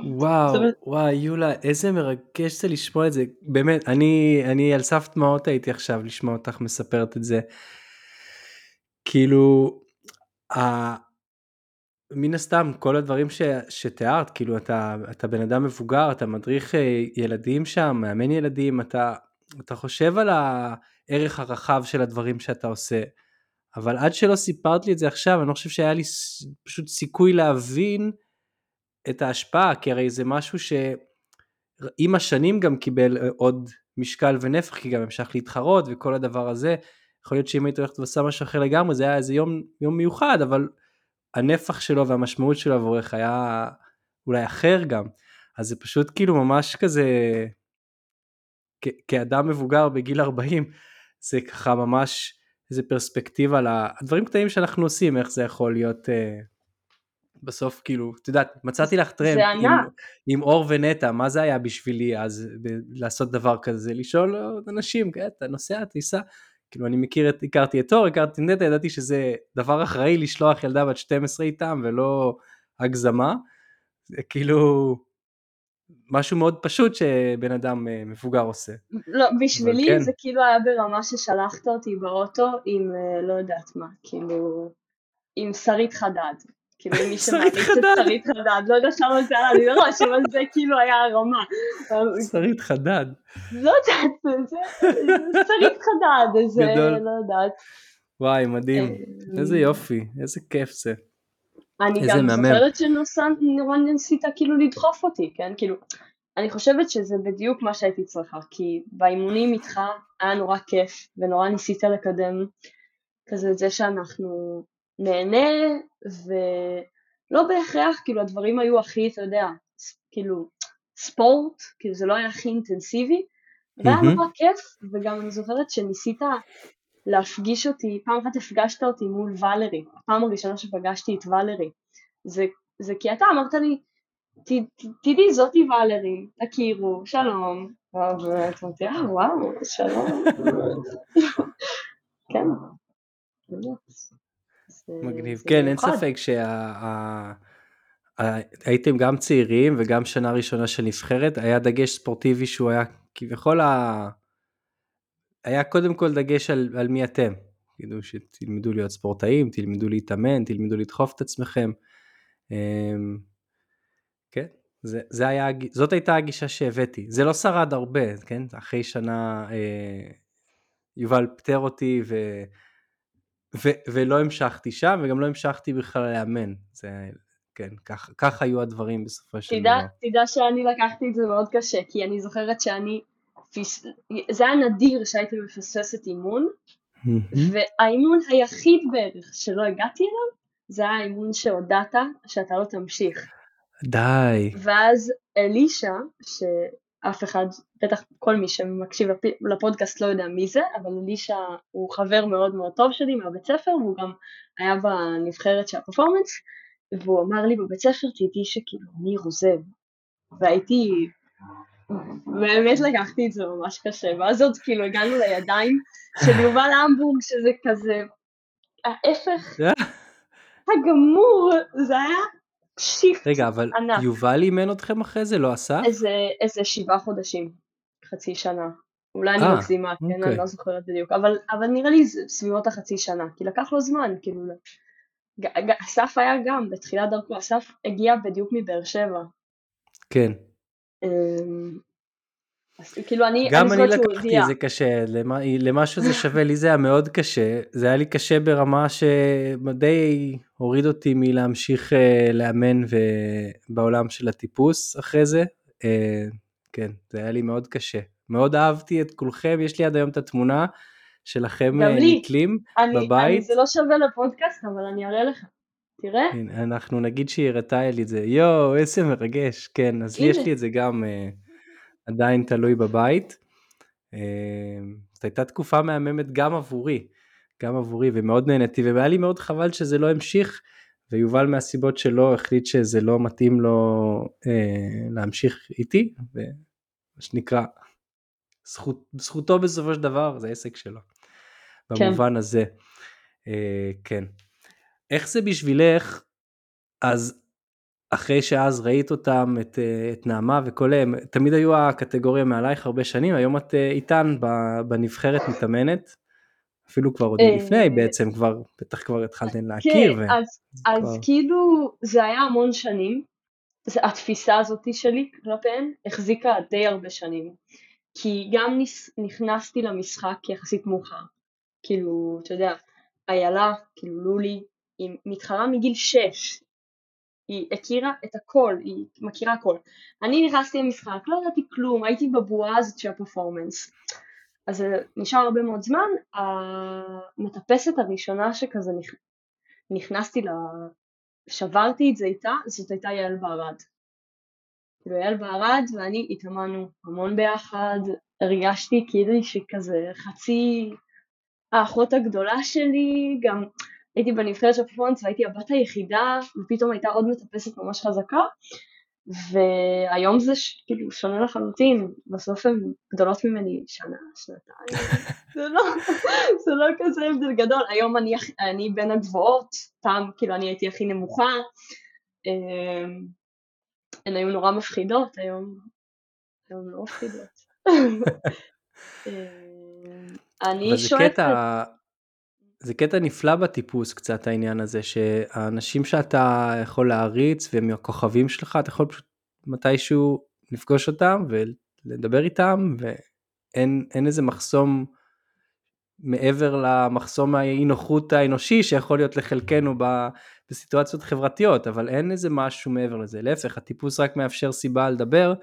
וואו 0.04 0.62
וואי 0.86 1.14
יולה 1.14 1.52
איזה 1.52 1.92
מרגש 1.92 2.60
זה 2.60 2.68
לשמוע 2.68 3.06
את 3.06 3.12
זה 3.12 3.24
באמת 3.42 3.88
אני 3.88 4.42
אני 4.44 4.74
על 4.74 4.82
סף 4.82 5.08
דמעות 5.14 5.48
הייתי 5.48 5.70
עכשיו 5.70 6.02
לשמוע 6.04 6.34
אותך 6.34 6.60
מספרת 6.60 7.16
את 7.16 7.24
זה. 7.24 7.40
כאילו 9.04 9.80
ה... 10.56 10.60
מן 12.12 12.34
הסתם 12.34 12.72
כל 12.78 12.96
הדברים 12.96 13.30
ש, 13.30 13.42
שתיארת 13.68 14.30
כאילו 14.30 14.56
אתה 14.56 14.96
אתה 15.10 15.26
בן 15.26 15.40
אדם 15.40 15.64
מבוגר 15.64 16.12
אתה 16.12 16.26
מדריך 16.26 16.74
אה, 16.74 17.04
ילדים 17.16 17.64
שם 17.64 17.96
מאמן 18.00 18.30
ילדים 18.30 18.80
אתה 18.80 19.14
אתה 19.60 19.74
חושב 19.74 20.18
על 20.18 20.28
הערך 21.10 21.40
הרחב 21.40 21.82
של 21.84 22.00
הדברים 22.00 22.40
שאתה 22.40 22.66
עושה. 22.66 23.02
אבל 23.76 23.96
עד 23.96 24.14
שלא 24.14 24.36
סיפרת 24.36 24.86
לי 24.86 24.92
את 24.92 24.98
זה 24.98 25.08
עכשיו, 25.08 25.40
אני 25.40 25.48
לא 25.48 25.54
חושב 25.54 25.70
שהיה 25.70 25.94
לי 25.94 26.02
פשוט 26.64 26.88
סיכוי 26.88 27.32
להבין 27.32 28.12
את 29.10 29.22
ההשפעה, 29.22 29.74
כי 29.74 29.92
הרי 29.92 30.10
זה 30.10 30.24
משהו 30.24 30.58
שעם 30.58 32.14
השנים 32.14 32.60
גם 32.60 32.76
קיבל 32.76 33.18
אה, 33.18 33.28
עוד 33.36 33.70
משקל 33.96 34.38
ונפח, 34.40 34.76
כי 34.76 34.90
גם 34.90 35.02
המשך 35.02 35.30
להתחרות 35.34 35.84
וכל 35.90 36.14
הדבר 36.14 36.48
הזה. 36.48 36.76
יכול 37.26 37.36
להיות 37.38 37.48
שאם 37.48 37.66
היית 37.66 37.78
הולכת 37.78 37.98
ועושה 37.98 38.22
משהו 38.22 38.44
אחר 38.44 38.60
לגמרי, 38.60 38.94
זה 38.94 39.04
היה 39.04 39.16
איזה 39.16 39.34
יום, 39.34 39.62
יום 39.80 39.96
מיוחד, 39.96 40.42
אבל 40.42 40.68
הנפח 41.34 41.80
שלו 41.80 42.08
והמשמעות 42.08 42.56
שלו 42.56 42.74
עבורך 42.74 43.14
היה 43.14 43.68
אולי 44.26 44.44
אחר 44.44 44.82
גם. 44.86 45.04
אז 45.58 45.68
זה 45.68 45.76
פשוט 45.76 46.10
כאילו 46.14 46.44
ממש 46.44 46.76
כזה, 46.76 47.04
כאדם 49.08 49.48
מבוגר 49.48 49.88
בגיל 49.88 50.20
40, 50.20 50.70
זה 51.20 51.40
ככה 51.40 51.74
ממש 51.74 52.34
איזה 52.70 52.82
פרספקטיבה 52.82 53.58
על 53.58 53.66
הדברים 53.70 54.24
קטנים 54.24 54.48
שאנחנו 54.48 54.82
עושים, 54.82 55.16
איך 55.16 55.30
זה 55.30 55.42
יכול 55.42 55.74
להיות 55.74 56.08
אה, 56.08 56.38
בסוף 57.42 57.80
כאילו, 57.84 58.12
את 58.22 58.28
יודעת, 58.28 58.52
מצאתי 58.64 58.96
לך 58.96 59.10
טרמפ 59.10 59.40
עם, 59.54 59.70
עם 60.26 60.42
אור 60.42 60.64
ונטע, 60.68 61.12
מה 61.12 61.28
זה 61.28 61.42
היה 61.42 61.58
בשבילי 61.58 62.18
אז 62.18 62.48
ב- 62.62 62.68
לעשות 62.90 63.30
דבר 63.30 63.56
כזה, 63.62 63.94
לשאול 63.94 64.36
אנשים, 64.68 65.12
כן, 65.12 65.26
אתה 65.38 65.46
נוסע, 65.48 65.84
תיסע, 65.84 66.20
כאילו 66.70 66.86
אני 66.86 66.96
מכיר 66.96 67.28
את, 67.28 67.42
הכרתי 67.42 67.80
את 67.80 67.92
אור, 67.92 68.06
הכרתי 68.06 68.32
את 68.32 68.50
נטע, 68.50 68.64
ידעתי 68.64 68.90
שזה 68.90 69.34
דבר 69.56 69.82
אחראי 69.82 70.16
לשלוח 70.18 70.64
ילדה 70.64 70.84
בת 70.84 70.96
12 70.96 71.46
איתם 71.46 71.80
ולא 71.84 72.36
הגזמה, 72.80 73.34
זה 74.08 74.22
כאילו 74.28 74.96
משהו 76.10 76.36
מאוד 76.36 76.56
פשוט 76.62 76.94
שבן 76.94 77.52
אדם 77.52 77.88
אה, 77.88 78.02
מבוגר 78.06 78.40
עושה. 78.40 78.72
לא, 79.06 79.26
בשבילי 79.40 79.86
כן. 79.86 79.98
זה 79.98 80.12
כאילו 80.18 80.44
היה 80.44 80.58
ברמה 80.58 81.02
ששלחת 81.02 81.68
אותי 81.68 81.96
באוטו 81.96 82.48
עם 82.64 82.92
אה, 82.94 83.22
לא 83.22 83.32
יודעת 83.32 83.76
מה, 83.76 83.86
כאילו, 84.02 84.70
עם 85.36 85.52
שרית 85.52 85.94
חדד. 85.94 86.34
כאילו 86.78 86.96
מי 87.08 87.18
שמעריץ 87.26 87.54
את 87.54 87.84
שרית 87.96 88.26
חדד, 88.26 88.62
לא 88.68 88.74
יודעת 88.74 89.00
למה 89.00 89.22
זה 89.22 89.38
היה 89.38 89.52
לי 89.52 89.66
לראש, 89.66 90.02
אבל 90.02 90.22
זה 90.30 90.40
כאילו 90.52 90.78
היה 90.78 90.94
הרמה. 91.04 91.44
שרית 92.30 92.60
חדד. 92.60 93.06
לא 93.52 93.70
יודעת, 93.70 94.10
זה 95.32 95.40
שרית 95.48 95.78
חדד, 95.86 96.48
זה 96.48 96.64
לא 97.00 97.10
יודעת. 97.20 97.52
וואי, 98.20 98.46
מדהים, 98.46 98.84
אה, 98.84 99.40
איזה 99.40 99.58
יופי, 99.58 100.06
איזה 100.20 100.40
כיף 100.50 100.70
זה. 100.70 100.94
אני 101.80 102.00
גם 102.08 102.28
זוכרת 102.28 102.76
שנורא 102.76 103.76
ניסית 103.76 104.22
כאילו 104.36 104.56
לדחוף 104.56 105.04
אותי, 105.04 105.32
כן? 105.34 105.52
כאילו, 105.56 105.76
אני 106.36 106.50
חושבת 106.50 106.90
שזה 106.90 107.14
בדיוק 107.24 107.62
מה 107.62 107.74
שהייתי 107.74 108.04
צריכה, 108.04 108.38
כי 108.50 108.82
באימונים 108.92 109.52
איתך 109.52 109.80
היה 110.20 110.34
נורא 110.34 110.58
כיף, 110.58 111.08
ונורא 111.16 111.48
ניסית 111.48 111.84
לקדם 111.84 112.46
כזה 113.28 113.50
את 113.50 113.58
זה 113.58 113.70
שאנחנו 113.70 114.62
נהנה, 114.98 115.48
ולא 116.26 117.42
בהכרח, 117.48 118.00
כאילו 118.04 118.20
הדברים 118.20 118.58
היו 118.58 118.78
הכי, 118.78 119.08
אתה 119.08 119.22
יודע, 119.22 119.46
כאילו, 120.10 120.48
ספורט, 120.96 121.62
כאילו 121.78 121.94
זה 121.94 122.06
לא 122.06 122.14
היה 122.14 122.26
הכי 122.26 122.48
אינטנסיבי, 122.48 123.22
והיה 123.76 124.00
נורא 124.00 124.26
כיף, 124.34 124.60
וגם 124.92 125.20
אני 125.20 125.30
זוכרת 125.30 125.70
שניסית 125.70 126.22
להפגיש 127.06 127.66
אותי, 127.66 128.02
פעם 128.04 128.18
אחת 128.18 128.36
הפגשת 128.36 128.82
אותי 128.82 129.04
מול 129.04 129.32
ולרי, 129.32 129.84
הפעם 129.96 130.24
הראשונה 130.24 130.56
שפגשתי 130.56 131.14
את 131.14 131.26
ולרי, 131.26 131.70
זה, 132.24 132.46
זה 132.78 132.94
כי 133.00 133.12
אתה 133.12 133.24
אמרת 133.32 133.54
לי, 133.54 133.80
תדעי 135.02 135.32
זאתי 135.32 135.66
ואלרי, 135.70 136.26
תכירו, 136.50 137.02
שלום. 137.04 137.72
ואמרתי, 137.94 138.86
אה 138.86 139.10
וואו, 139.10 139.52
שלום. 139.62 140.24
כן. 142.32 142.46
מגניב, 144.88 145.42
כן, 145.48 145.66
אין 145.66 145.76
ספק 145.76 146.14
שהייתם 148.56 148.96
גם 148.96 149.16
צעירים 149.16 149.76
וגם 149.78 150.04
שנה 150.04 150.32
ראשונה 150.32 150.66
של 150.66 150.82
נבחרת, 150.82 151.38
היה 151.38 151.58
דגש 151.58 151.90
ספורטיבי 151.90 152.46
שהוא 152.46 152.70
היה 152.70 152.84
כביכול, 153.14 153.60
היה 155.44 155.64
קודם 155.64 155.94
כל 155.94 156.14
דגש 156.14 156.50
על, 156.50 156.68
על 156.78 156.88
מי 156.88 157.04
אתם, 157.04 157.32
כאילו 157.76 158.02
שתלמדו 158.02 158.72
להיות 158.72 158.90
ספורטאים, 158.90 159.50
תלמדו 159.50 159.88
להתאמן, 159.88 160.44
תלמדו 160.44 160.76
לדחוף 160.76 161.12
את 161.16 161.20
עצמכם. 161.20 161.70
אמ, 162.50 163.18
כן, 164.32 164.46
זה, 164.82 165.00
זה 165.10 165.28
היה, 165.28 165.46
זאת 165.70 165.92
הייתה 165.92 166.16
הגישה 166.16 166.48
שהבאתי. 166.48 167.06
זה 167.08 167.24
לא 167.24 167.34
שרד 167.34 167.74
הרבה, 167.74 168.16
כן? 168.16 168.42
אחרי 168.58 168.82
שנה 168.82 169.46
אה, 169.50 170.10
יובל 170.96 171.26
פיטר 171.36 171.58
אותי 171.58 172.02
ו, 172.04 172.16
ו, 173.64 173.68
ולא 173.92 174.20
המשכתי 174.20 174.72
שם, 174.72 175.00
וגם 175.04 175.20
לא 175.20 175.26
המשכתי 175.26 175.72
בכלל 175.72 176.12
לאמן. 176.12 176.54
זה, 176.72 176.90
כן, 177.54 177.68
כך, 177.84 178.10
כך 178.18 178.42
היו 178.42 178.60
הדברים 178.60 179.04
בסופו 179.04 179.42
של 179.42 179.60
דבר. 179.60 179.80
תדע 180.10 180.26
שאני 180.26 180.64
לקחתי 180.64 181.08
את 181.08 181.14
זה 181.14 181.22
מאוד 181.26 181.48
קשה, 181.52 181.78
כי 181.88 182.04
אני 182.04 182.20
זוכרת 182.20 182.60
שאני, 182.60 183.00
זה 184.30 184.46
היה 184.46 184.54
נדיר 184.54 185.04
שהייתי 185.04 185.36
מפספסת 185.44 186.06
אימון, 186.06 186.48
והאימון 187.52 188.18
היחיד 188.28 188.80
בערך 188.92 189.30
שלא 189.32 189.62
הגעתי 189.62 190.02
אליו, 190.02 190.40
זה 190.68 190.82
היה 190.82 190.92
האימון 190.92 191.32
שהודעת 191.32 191.94
שאתה 192.26 192.58
לא 192.58 192.64
תמשיך. 192.64 193.26
די. 193.84 194.52
ואז 194.62 195.12
אלישע, 195.36 195.92
שאף 196.22 197.24
אחד, 197.24 197.46
בטח 197.82 198.04
כל 198.18 198.36
מי 198.36 198.48
שמקשיב 198.48 199.08
לפודקאסט 199.50 200.00
לא 200.00 200.06
יודע 200.06 200.26
מי 200.26 200.46
זה, 200.46 200.60
אבל 200.76 200.90
אלישע 201.02 201.36
הוא 201.70 201.90
חבר 201.90 202.26
מאוד 202.26 202.54
מאוד 202.54 202.72
טוב 202.76 202.92
שלי 202.92 203.14
מהבית 203.14 203.46
ספר, 203.46 203.70
והוא 203.70 203.96
גם 203.96 204.12
היה 204.58 204.76
בנבחרת 204.76 205.68
של 205.68 205.78
הפרפורמנס, 205.78 206.30
והוא 207.00 207.22
אמר 207.22 207.46
לי 207.46 207.56
בבית 207.56 207.80
ספר, 207.80 208.08
תדעי 208.14 208.44
שכאילו 208.44 208.86
אני 209.00 209.14
עוזב. 209.24 209.58
והייתי, 210.40 211.08
באמת 212.26 212.80
לקחתי 212.80 213.26
את 213.26 213.32
זה 213.32 213.44
ממש 213.46 213.80
קשה, 213.86 214.08
ואז 214.18 214.42
עוד 214.42 214.58
כאילו 214.58 214.84
הגענו 214.84 215.16
לידיים 215.16 215.78
של 216.24 216.40
יובל 216.40 216.70
המבורג, 216.84 217.18
שזה 217.20 217.50
כזה 217.66 218.02
ההפך 218.84 219.60
הגמור, 220.72 221.50
זה 221.86 221.98
היה 221.98 222.18
שיפט 222.80 223.26
רגע, 223.26 223.48
אבל 223.48 223.70
ענק. 223.76 224.02
יובל 224.02 224.42
אימן 224.42 224.70
אתכם 224.70 225.00
אחרי 225.00 225.24
זה, 225.24 225.38
לא 225.38 225.52
עשה? 225.52 225.80
איזה, 225.84 226.08
איזה 226.40 226.64
שבעה 226.64 226.98
חודשים, 226.98 227.52
חצי 228.04 228.34
שנה. 228.34 228.68
אולי 229.14 229.34
אני 229.34 229.44
אה, 229.44 229.54
מגזימה, 229.54 229.94
כן, 229.96 230.04
אוקיי. 230.04 230.28
אני 230.28 230.36
לא 230.36 230.46
זוכרת 230.46 230.82
בדיוק, 230.86 231.12
אבל, 231.12 231.38
אבל 231.50 231.66
נראה 231.66 231.90
לי 231.90 232.06
סביבות 232.06 232.66
החצי 232.66 232.98
שנה, 232.98 233.24
כי 233.36 233.44
לקח 233.44 233.72
לו 233.72 233.80
זמן, 233.80 234.14
כאילו, 234.22 234.40
אסף 235.84 236.18
היה 236.18 236.34
גם, 236.46 236.70
בתחילת 236.70 237.10
דרכו, 237.10 237.38
אסף 237.38 237.72
הגיע 237.84 238.16
בדיוק 238.16 238.48
מבאר 238.52 238.84
שבע. 238.84 239.22
כן. 240.10 240.32
אמ, 241.02 241.78
אז 242.78 242.94
כאילו 243.06 243.26
אני, 243.26 243.48
גם 243.52 243.72
אני, 243.72 243.86
לקחתי 243.86 244.40
את 244.40 244.46
זה 244.46 244.54
קשה, 244.54 245.04
למשהו 245.58 246.02
זה 246.02 246.12
שווה, 246.12 246.44
לי 246.44 246.56
זה 246.56 246.66
היה 246.66 246.76
מאוד 246.76 247.08
קשה, 247.08 247.60
זה 247.72 247.86
היה 247.86 247.96
לי 247.96 248.06
קשה 248.06 248.40
ברמה 248.40 248.86
שדי 248.88 250.38
הוריד 250.56 250.86
אותי 250.86 251.14
מלהמשיך 251.14 251.92
uh, 251.92 252.32
לאמן 252.32 252.82
בעולם 253.68 254.08
של 254.08 254.28
הטיפוס 254.28 254.98
אחרי 254.98 255.26
זה, 255.26 255.44
uh, 255.68 256.36
כן, 256.72 256.90
זה 257.10 257.18
היה 257.18 257.30
לי 257.30 257.42
מאוד 257.42 257.66
קשה, 257.66 258.00
מאוד 258.28 258.54
אהבתי 258.54 259.02
את 259.02 259.10
כולכם, 259.10 259.58
יש 259.60 259.78
לי 259.78 259.84
עד 259.84 259.96
היום 259.96 260.10
את 260.10 260.16
התמונה 260.16 260.66
שלכם 261.24 261.82
אה, 261.82 261.96
נתלים 262.00 262.58
בבית. 262.94 263.34
אני, 263.34 263.40
זה 263.40 263.54
לא 263.54 263.66
שווה 263.66 263.98
לפודקאסט, 263.98 264.64
אבל 264.64 264.84
אני 264.92 265.06
אראה 265.06 265.24
לך. 265.24 265.44
תראה. 266.00 266.30
אנחנו 266.62 267.00
נגיד 267.00 267.28
שהיא 267.28 267.48
הראתה 267.48 267.90
לי 267.90 268.02
את 268.02 268.08
זה, 268.08 268.20
יואו, 268.20 268.76
איזה 268.76 269.02
מרגש, 269.04 269.66
כן, 269.66 270.02
אז 270.02 270.20
יש 270.20 270.38
לי 270.38 270.52
את 270.52 270.58
זה 270.58 270.68
גם. 270.68 271.04
Uh, 271.04 271.50
עדיין 272.10 272.42
תלוי 272.42 272.74
בבית. 272.74 273.38
אמ, 274.12 274.96
זאת 275.12 275.24
הייתה 275.24 275.44
תקופה 275.44 275.82
מהממת 275.82 276.32
גם 276.32 276.54
עבורי, 276.54 277.06
גם 277.62 277.76
עבורי, 277.76 278.10
ומאוד 278.14 278.46
נהניתי, 278.46 278.92
והיה 278.92 279.08
לי 279.08 279.18
מאוד 279.18 279.38
חבל 279.38 279.72
שזה 279.72 279.98
לא 279.98 280.10
המשיך, 280.10 280.60
ויובל 281.12 281.46
מהסיבות 281.46 281.98
שלו 281.98 282.34
החליט 282.34 282.66
שזה 282.66 283.00
לא 283.00 283.20
מתאים 283.20 283.60
לו 283.60 284.28
אה, 284.46 285.08
להמשיך 285.10 285.70
איתי, 285.78 286.14
ומה 286.34 287.20
שנקרא, 287.20 287.62
זכות, 288.64 289.04
זכותו 289.12 289.58
בסופו 289.58 289.94
של 289.94 290.00
דבר, 290.00 290.38
זה 290.38 290.48
עסק 290.48 290.76
שלו, 290.76 291.00
כן. 291.94 292.08
במובן 292.08 292.30
כן. 292.30 292.36
הזה. 292.36 292.64
אה, 293.48 293.90
כן. 294.04 294.24
איך 295.10 295.28
זה 295.28 295.42
בשבילך, 295.42 296.22
אז 297.02 297.40
אחרי 298.10 298.42
שאז 298.42 298.80
ראית 298.80 299.10
אותם, 299.10 299.54
את, 299.60 299.78
אה, 299.78 300.10
את 300.12 300.26
נעמה 300.26 300.60
וכל 300.66 300.92
הם, 300.92 301.14
תמיד 301.20 301.52
היו 301.52 301.76
הקטגוריה 301.76 302.44
מעלייך 302.44 302.86
הרבה 302.86 303.04
שנים, 303.04 303.34
היום 303.34 303.56
את 303.56 303.74
אה, 303.74 303.90
איתן 303.90 304.36
בנבחרת 304.88 305.40
מתאמנת, 305.48 306.16
אפילו 306.90 307.14
כבר 307.14 307.26
עוד 307.26 307.40
לפני 307.56 307.82
אה, 307.82 307.90
בעצם, 307.90 308.32
כבר, 308.32 308.62
בטח 308.80 309.02
כבר 309.02 309.24
התחלתם 309.24 309.66
להכיר. 309.66 310.14
כן, 310.14 310.18
ו... 310.18 310.22
אז, 310.22 310.60
אז 310.86 311.02
כבר... 311.02 311.22
כאילו 311.22 311.90
זה 312.02 312.24
היה 312.24 312.40
המון 312.40 312.72
שנים, 312.72 313.24
התפיסה 314.02 314.58
הזאת 314.58 314.94
שלי 314.94 315.30
כלפיהם 315.44 315.92
החזיקה 316.06 316.54
די 316.70 316.86
הרבה 316.86 317.10
שנים, 317.10 317.54
כי 318.14 318.50
גם 318.52 318.78
נכנסתי 319.18 319.82
למשחק 319.82 320.38
יחסית 320.48 320.86
מאוחר, 320.86 321.22
כאילו, 321.82 322.40
אתה 322.42 322.54
יודע, 322.54 322.74
איילה, 323.28 323.72
כאילו 323.96 324.20
לולי, 324.24 324.62
היא 325.00 325.16
מתחרה 325.26 325.66
מגיל 325.66 325.94
6, 325.94 326.62
היא 327.48 327.66
הכירה 327.72 328.12
את 328.24 328.34
הכל, 328.34 328.76
היא 328.84 329.06
מכירה 329.20 329.52
הכל. 329.52 329.76
אני 330.22 330.46
נכנסתי 330.46 330.78
למשחק, 330.78 331.22
לא 331.26 331.40
ידעתי 331.42 331.62
כלום, 331.72 332.04
הייתי 332.04 332.28
בבועה 332.28 332.76
הזאת 332.76 332.98
של 332.98 333.08
הפרפורמנס. 333.08 333.92
אז 334.66 334.84
נשאר 335.16 335.38
הרבה 335.38 335.62
מאוד 335.62 335.82
זמן, 335.82 336.08
המטפסת 336.34 337.98
הראשונה 337.98 338.54
שכזה 338.54 338.92
נכנסתי 339.90 340.42
לה, 340.42 340.52
שברתי 341.50 342.10
את 342.10 342.16
זה 342.16 342.26
איתה, 342.26 342.52
זאת 342.66 342.90
הייתה 342.90 343.08
יעל 343.08 343.36
בערד. 343.36 343.76
כאילו 345.02 345.16
יעל 345.16 345.36
בערד 345.36 345.84
ואני 345.94 346.26
התאמנו 346.30 346.90
המון 347.04 347.36
ביחד, 347.36 347.98
הרגשתי 348.40 349.06
כאילו 349.08 349.44
שכזה 349.44 350.10
חצי 350.14 350.90
האחות 351.72 352.12
הגדולה 352.12 352.62
שלי, 352.62 353.38
גם 353.42 353.64
הייתי 354.16 354.32
בנבחרת 354.32 354.74
של 354.74 354.82
פרפורמנס 354.82 355.24
והייתי 355.24 355.46
הבת 355.46 355.70
היחידה 355.70 356.38
ופתאום 356.62 356.90
הייתה 356.90 357.08
עוד 357.08 357.28
מטפסת 357.28 357.78
ממש 357.78 358.06
חזקה 358.06 358.40
והיום 359.52 360.40
זה 360.40 360.54
ש... 360.54 360.84
כאילו 360.86 361.10
שונה 361.10 361.44
לחלוטין, 361.44 362.12
בסוף 362.26 362.66
הן 362.66 362.92
גדולות 363.14 363.44
ממני 363.44 363.84
שנה, 363.86 364.16
שנתיים, 364.36 365.04
זה, 365.54 365.68
לא, 365.68 365.82
זה 366.64 366.70
לא 366.74 366.86
כזה 366.98 367.20
הבדל 367.26 367.52
גדול, 367.52 367.82
היום 367.88 368.16
אני, 368.16 368.34
אני 368.60 368.90
בין 368.90 369.10
הגבוהות, 369.10 369.68
פעם 370.00 370.30
כאילו 370.36 370.54
אני 370.54 370.66
הייתי 370.66 370.88
הכי 370.88 371.04
נמוכה, 371.04 371.52
אמ, 372.46 373.26
הן 374.26 374.36
היו 374.36 374.48
נורא 374.48 374.70
מפחידות, 374.70 375.38
היום, 375.38 375.78
היום 376.70 376.90
לא 376.90 377.02
מפחידות. 377.02 377.70
אמ, 379.26 380.36
אני 380.62 380.98
שואלת... 380.98 381.38
זה 382.82 382.94
קטע 382.94 383.18
נפלא 383.18 383.56
בטיפוס 383.56 384.14
קצת 384.14 384.46
העניין 384.46 384.80
הזה 384.80 385.02
שהאנשים 385.02 386.04
שאתה 386.04 386.74
יכול 386.82 387.08
להריץ 387.08 387.74
והם 387.74 387.90
הכוכבים 387.90 388.48
שלך 388.48 388.78
אתה 388.80 388.88
יכול 388.88 389.06
פשוט 389.06 389.24
מתישהו 389.66 390.44
לפגוש 390.72 391.08
אותם 391.08 391.44
ולדבר 391.48 392.44
איתם 392.44 392.96
ואין 392.98 394.26
איזה 394.26 394.42
מחסום 394.42 395.06
מעבר 396.18 396.82
למחסום 396.84 397.54
האי 397.54 397.84
נוחות 397.84 398.32
האנושי 398.32 398.82
שיכול 398.82 399.18
להיות 399.18 399.36
לחלקנו 399.36 399.94
בסיטואציות 400.70 401.22
חברתיות 401.22 401.86
אבל 401.86 402.08
אין 402.08 402.30
איזה 402.30 402.50
משהו 402.50 402.90
מעבר 402.90 403.16
לזה. 403.16 403.42
להפך 403.42 403.78
הטיפוס 403.78 404.20
רק 404.20 404.36
מאפשר 404.36 404.72
סיבה 404.72 405.10
לדבר 405.10 405.54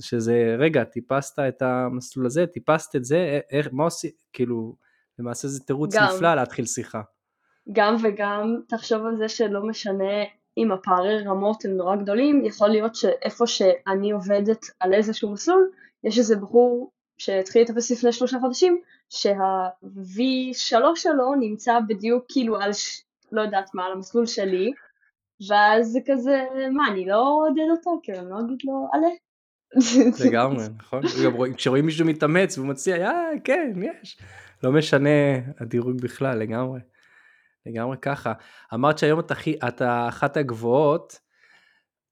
שזה 0.00 0.56
רגע 0.58 0.84
טיפסת 0.84 1.38
את 1.38 1.62
המסלול 1.62 2.26
הזה 2.26 2.46
טיפסת 2.46 2.96
את 2.96 3.04
זה 3.04 3.40
איך 3.50 3.68
מה 3.72 3.84
עושים? 3.84 4.10
כאילו 4.32 4.76
למעשה 5.18 5.48
זה 5.48 5.60
תירוץ 5.60 5.94
גם, 5.94 6.04
נפלא 6.14 6.34
להתחיל 6.34 6.66
שיחה. 6.66 7.00
גם 7.72 7.96
וגם 8.02 8.60
תחשוב 8.68 9.06
על 9.06 9.16
זה 9.16 9.28
שלא 9.28 9.66
משנה 9.66 10.24
אם 10.58 10.72
הפערי 10.72 11.24
רמות 11.24 11.64
הם 11.64 11.70
נורא 11.70 11.96
גדולים, 11.96 12.44
יכול 12.44 12.68
להיות 12.68 12.94
שאיפה 12.94 13.46
שאני 13.46 14.10
עובדת 14.10 14.66
על 14.80 14.94
איזשהו 14.94 15.32
מסלול, 15.32 15.70
יש 16.04 16.18
איזה 16.18 16.36
בחור 16.36 16.90
שהתחיל 17.18 17.62
לטפס 17.62 17.90
לפני 17.90 18.12
שלושה 18.12 18.38
חודשים, 18.40 18.80
שה-V3 19.08 20.76
שלו 20.94 21.34
נמצא 21.40 21.78
בדיוק 21.88 22.24
כאילו 22.28 22.60
על, 22.60 22.72
ש... 22.72 23.02
לא 23.32 23.40
יודעת 23.40 23.70
מה, 23.74 23.84
על 23.84 23.92
המסלול 23.92 24.26
שלי, 24.26 24.72
ואז 25.48 25.86
זה 25.86 25.98
כזה, 26.06 26.44
מה, 26.72 26.88
אני 26.88 27.06
לא 27.06 27.28
אעודד 27.28 27.70
אותו? 27.70 28.00
כאילו, 28.02 28.18
אני 28.18 28.30
לא 28.30 28.40
אגיד 28.40 28.58
לו, 28.64 28.88
עלה. 28.92 29.08
לגמרי, 30.26 30.64
נכון? 30.78 31.02
כשרואים 31.56 31.86
מישהו 31.86 32.06
מתאמץ 32.06 32.58
והוא 32.58 32.68
מציע, 32.68 32.96
אה, 32.96 33.30
כן, 33.44 33.72
יש. 34.02 34.18
לא 34.62 34.72
משנה 34.72 35.08
הדירוג 35.60 36.00
בכלל, 36.00 36.38
לגמרי. 36.38 36.80
לגמרי 37.66 37.96
ככה. 38.02 38.32
אמרת 38.74 38.98
שהיום 38.98 39.20
את, 39.20 39.30
הכי, 39.30 39.56
את 39.68 39.82
אחת 40.08 40.36
הגבוהות, 40.36 41.18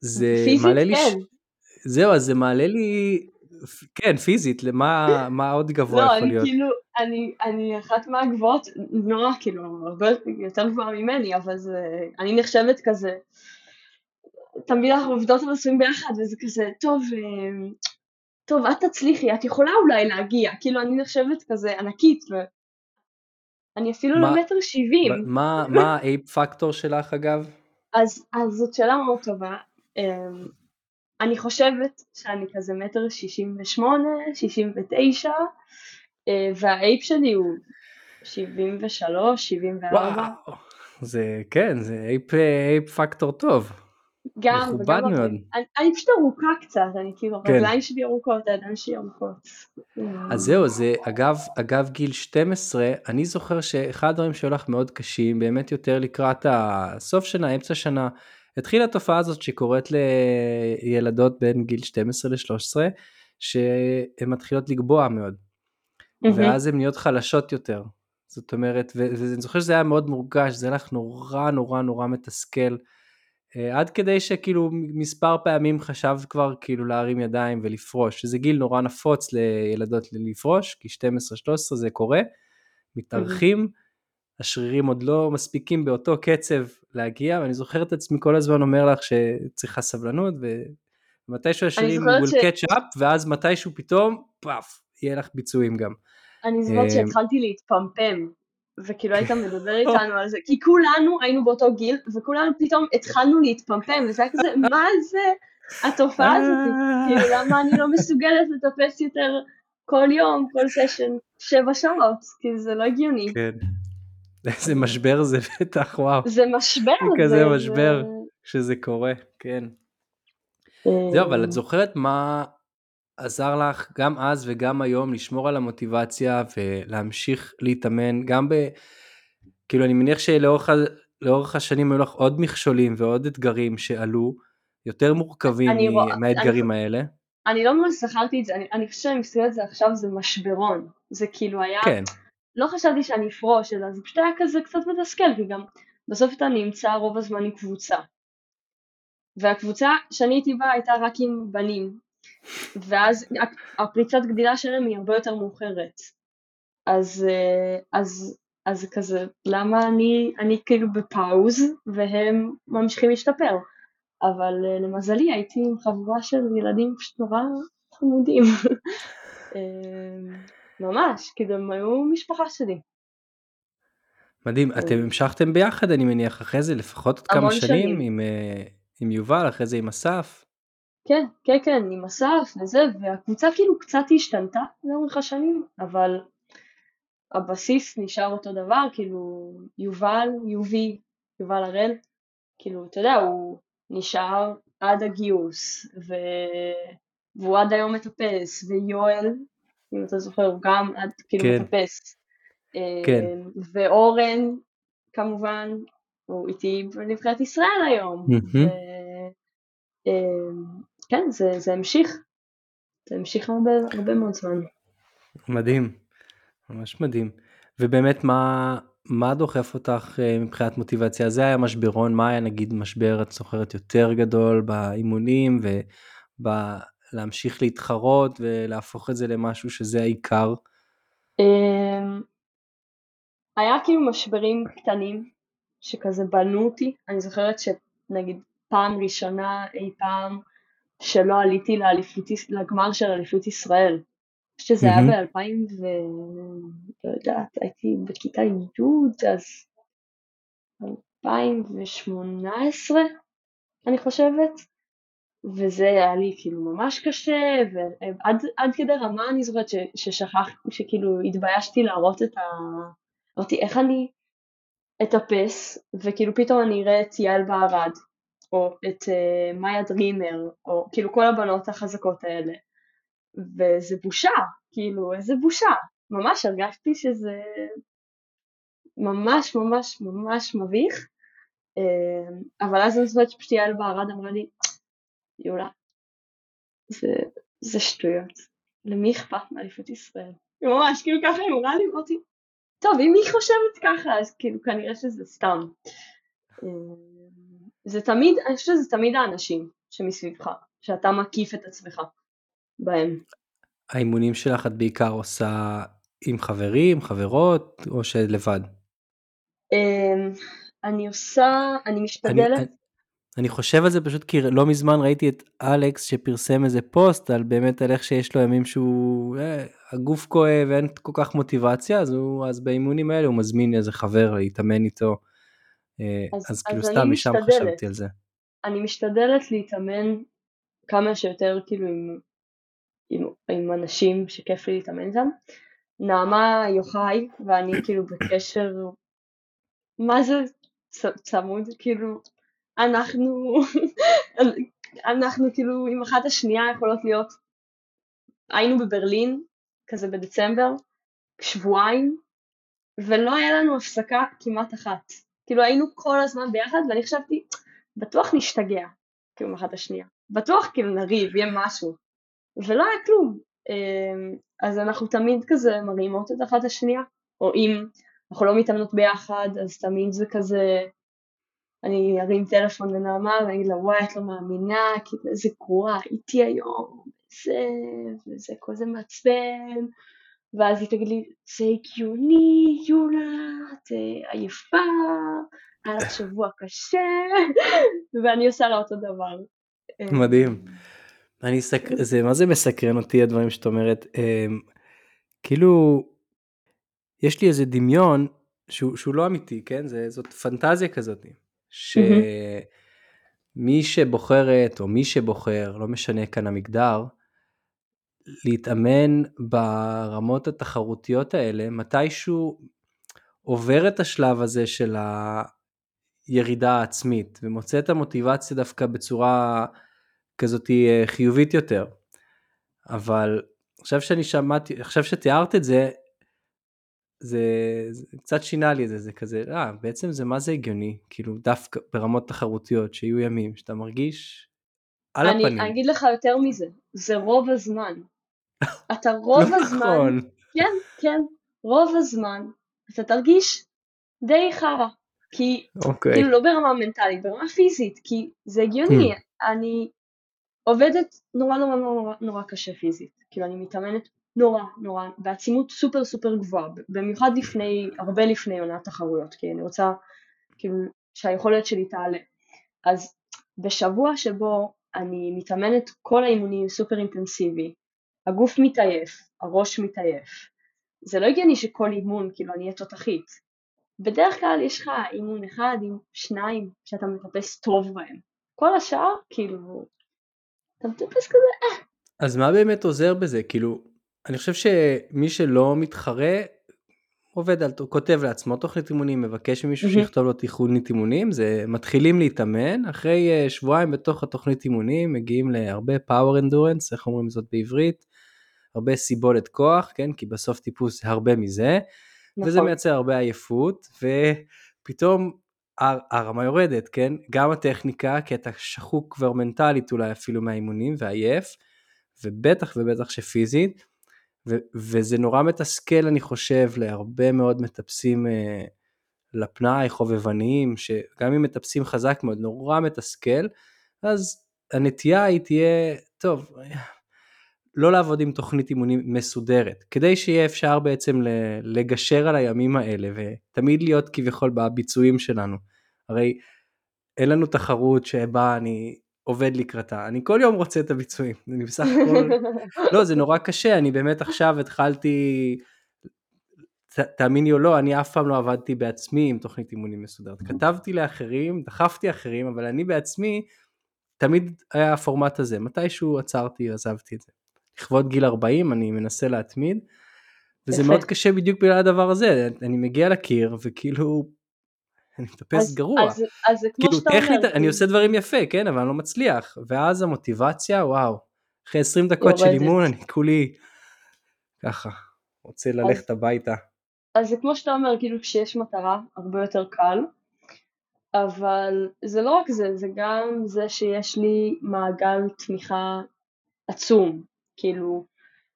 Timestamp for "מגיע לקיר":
562.76-563.56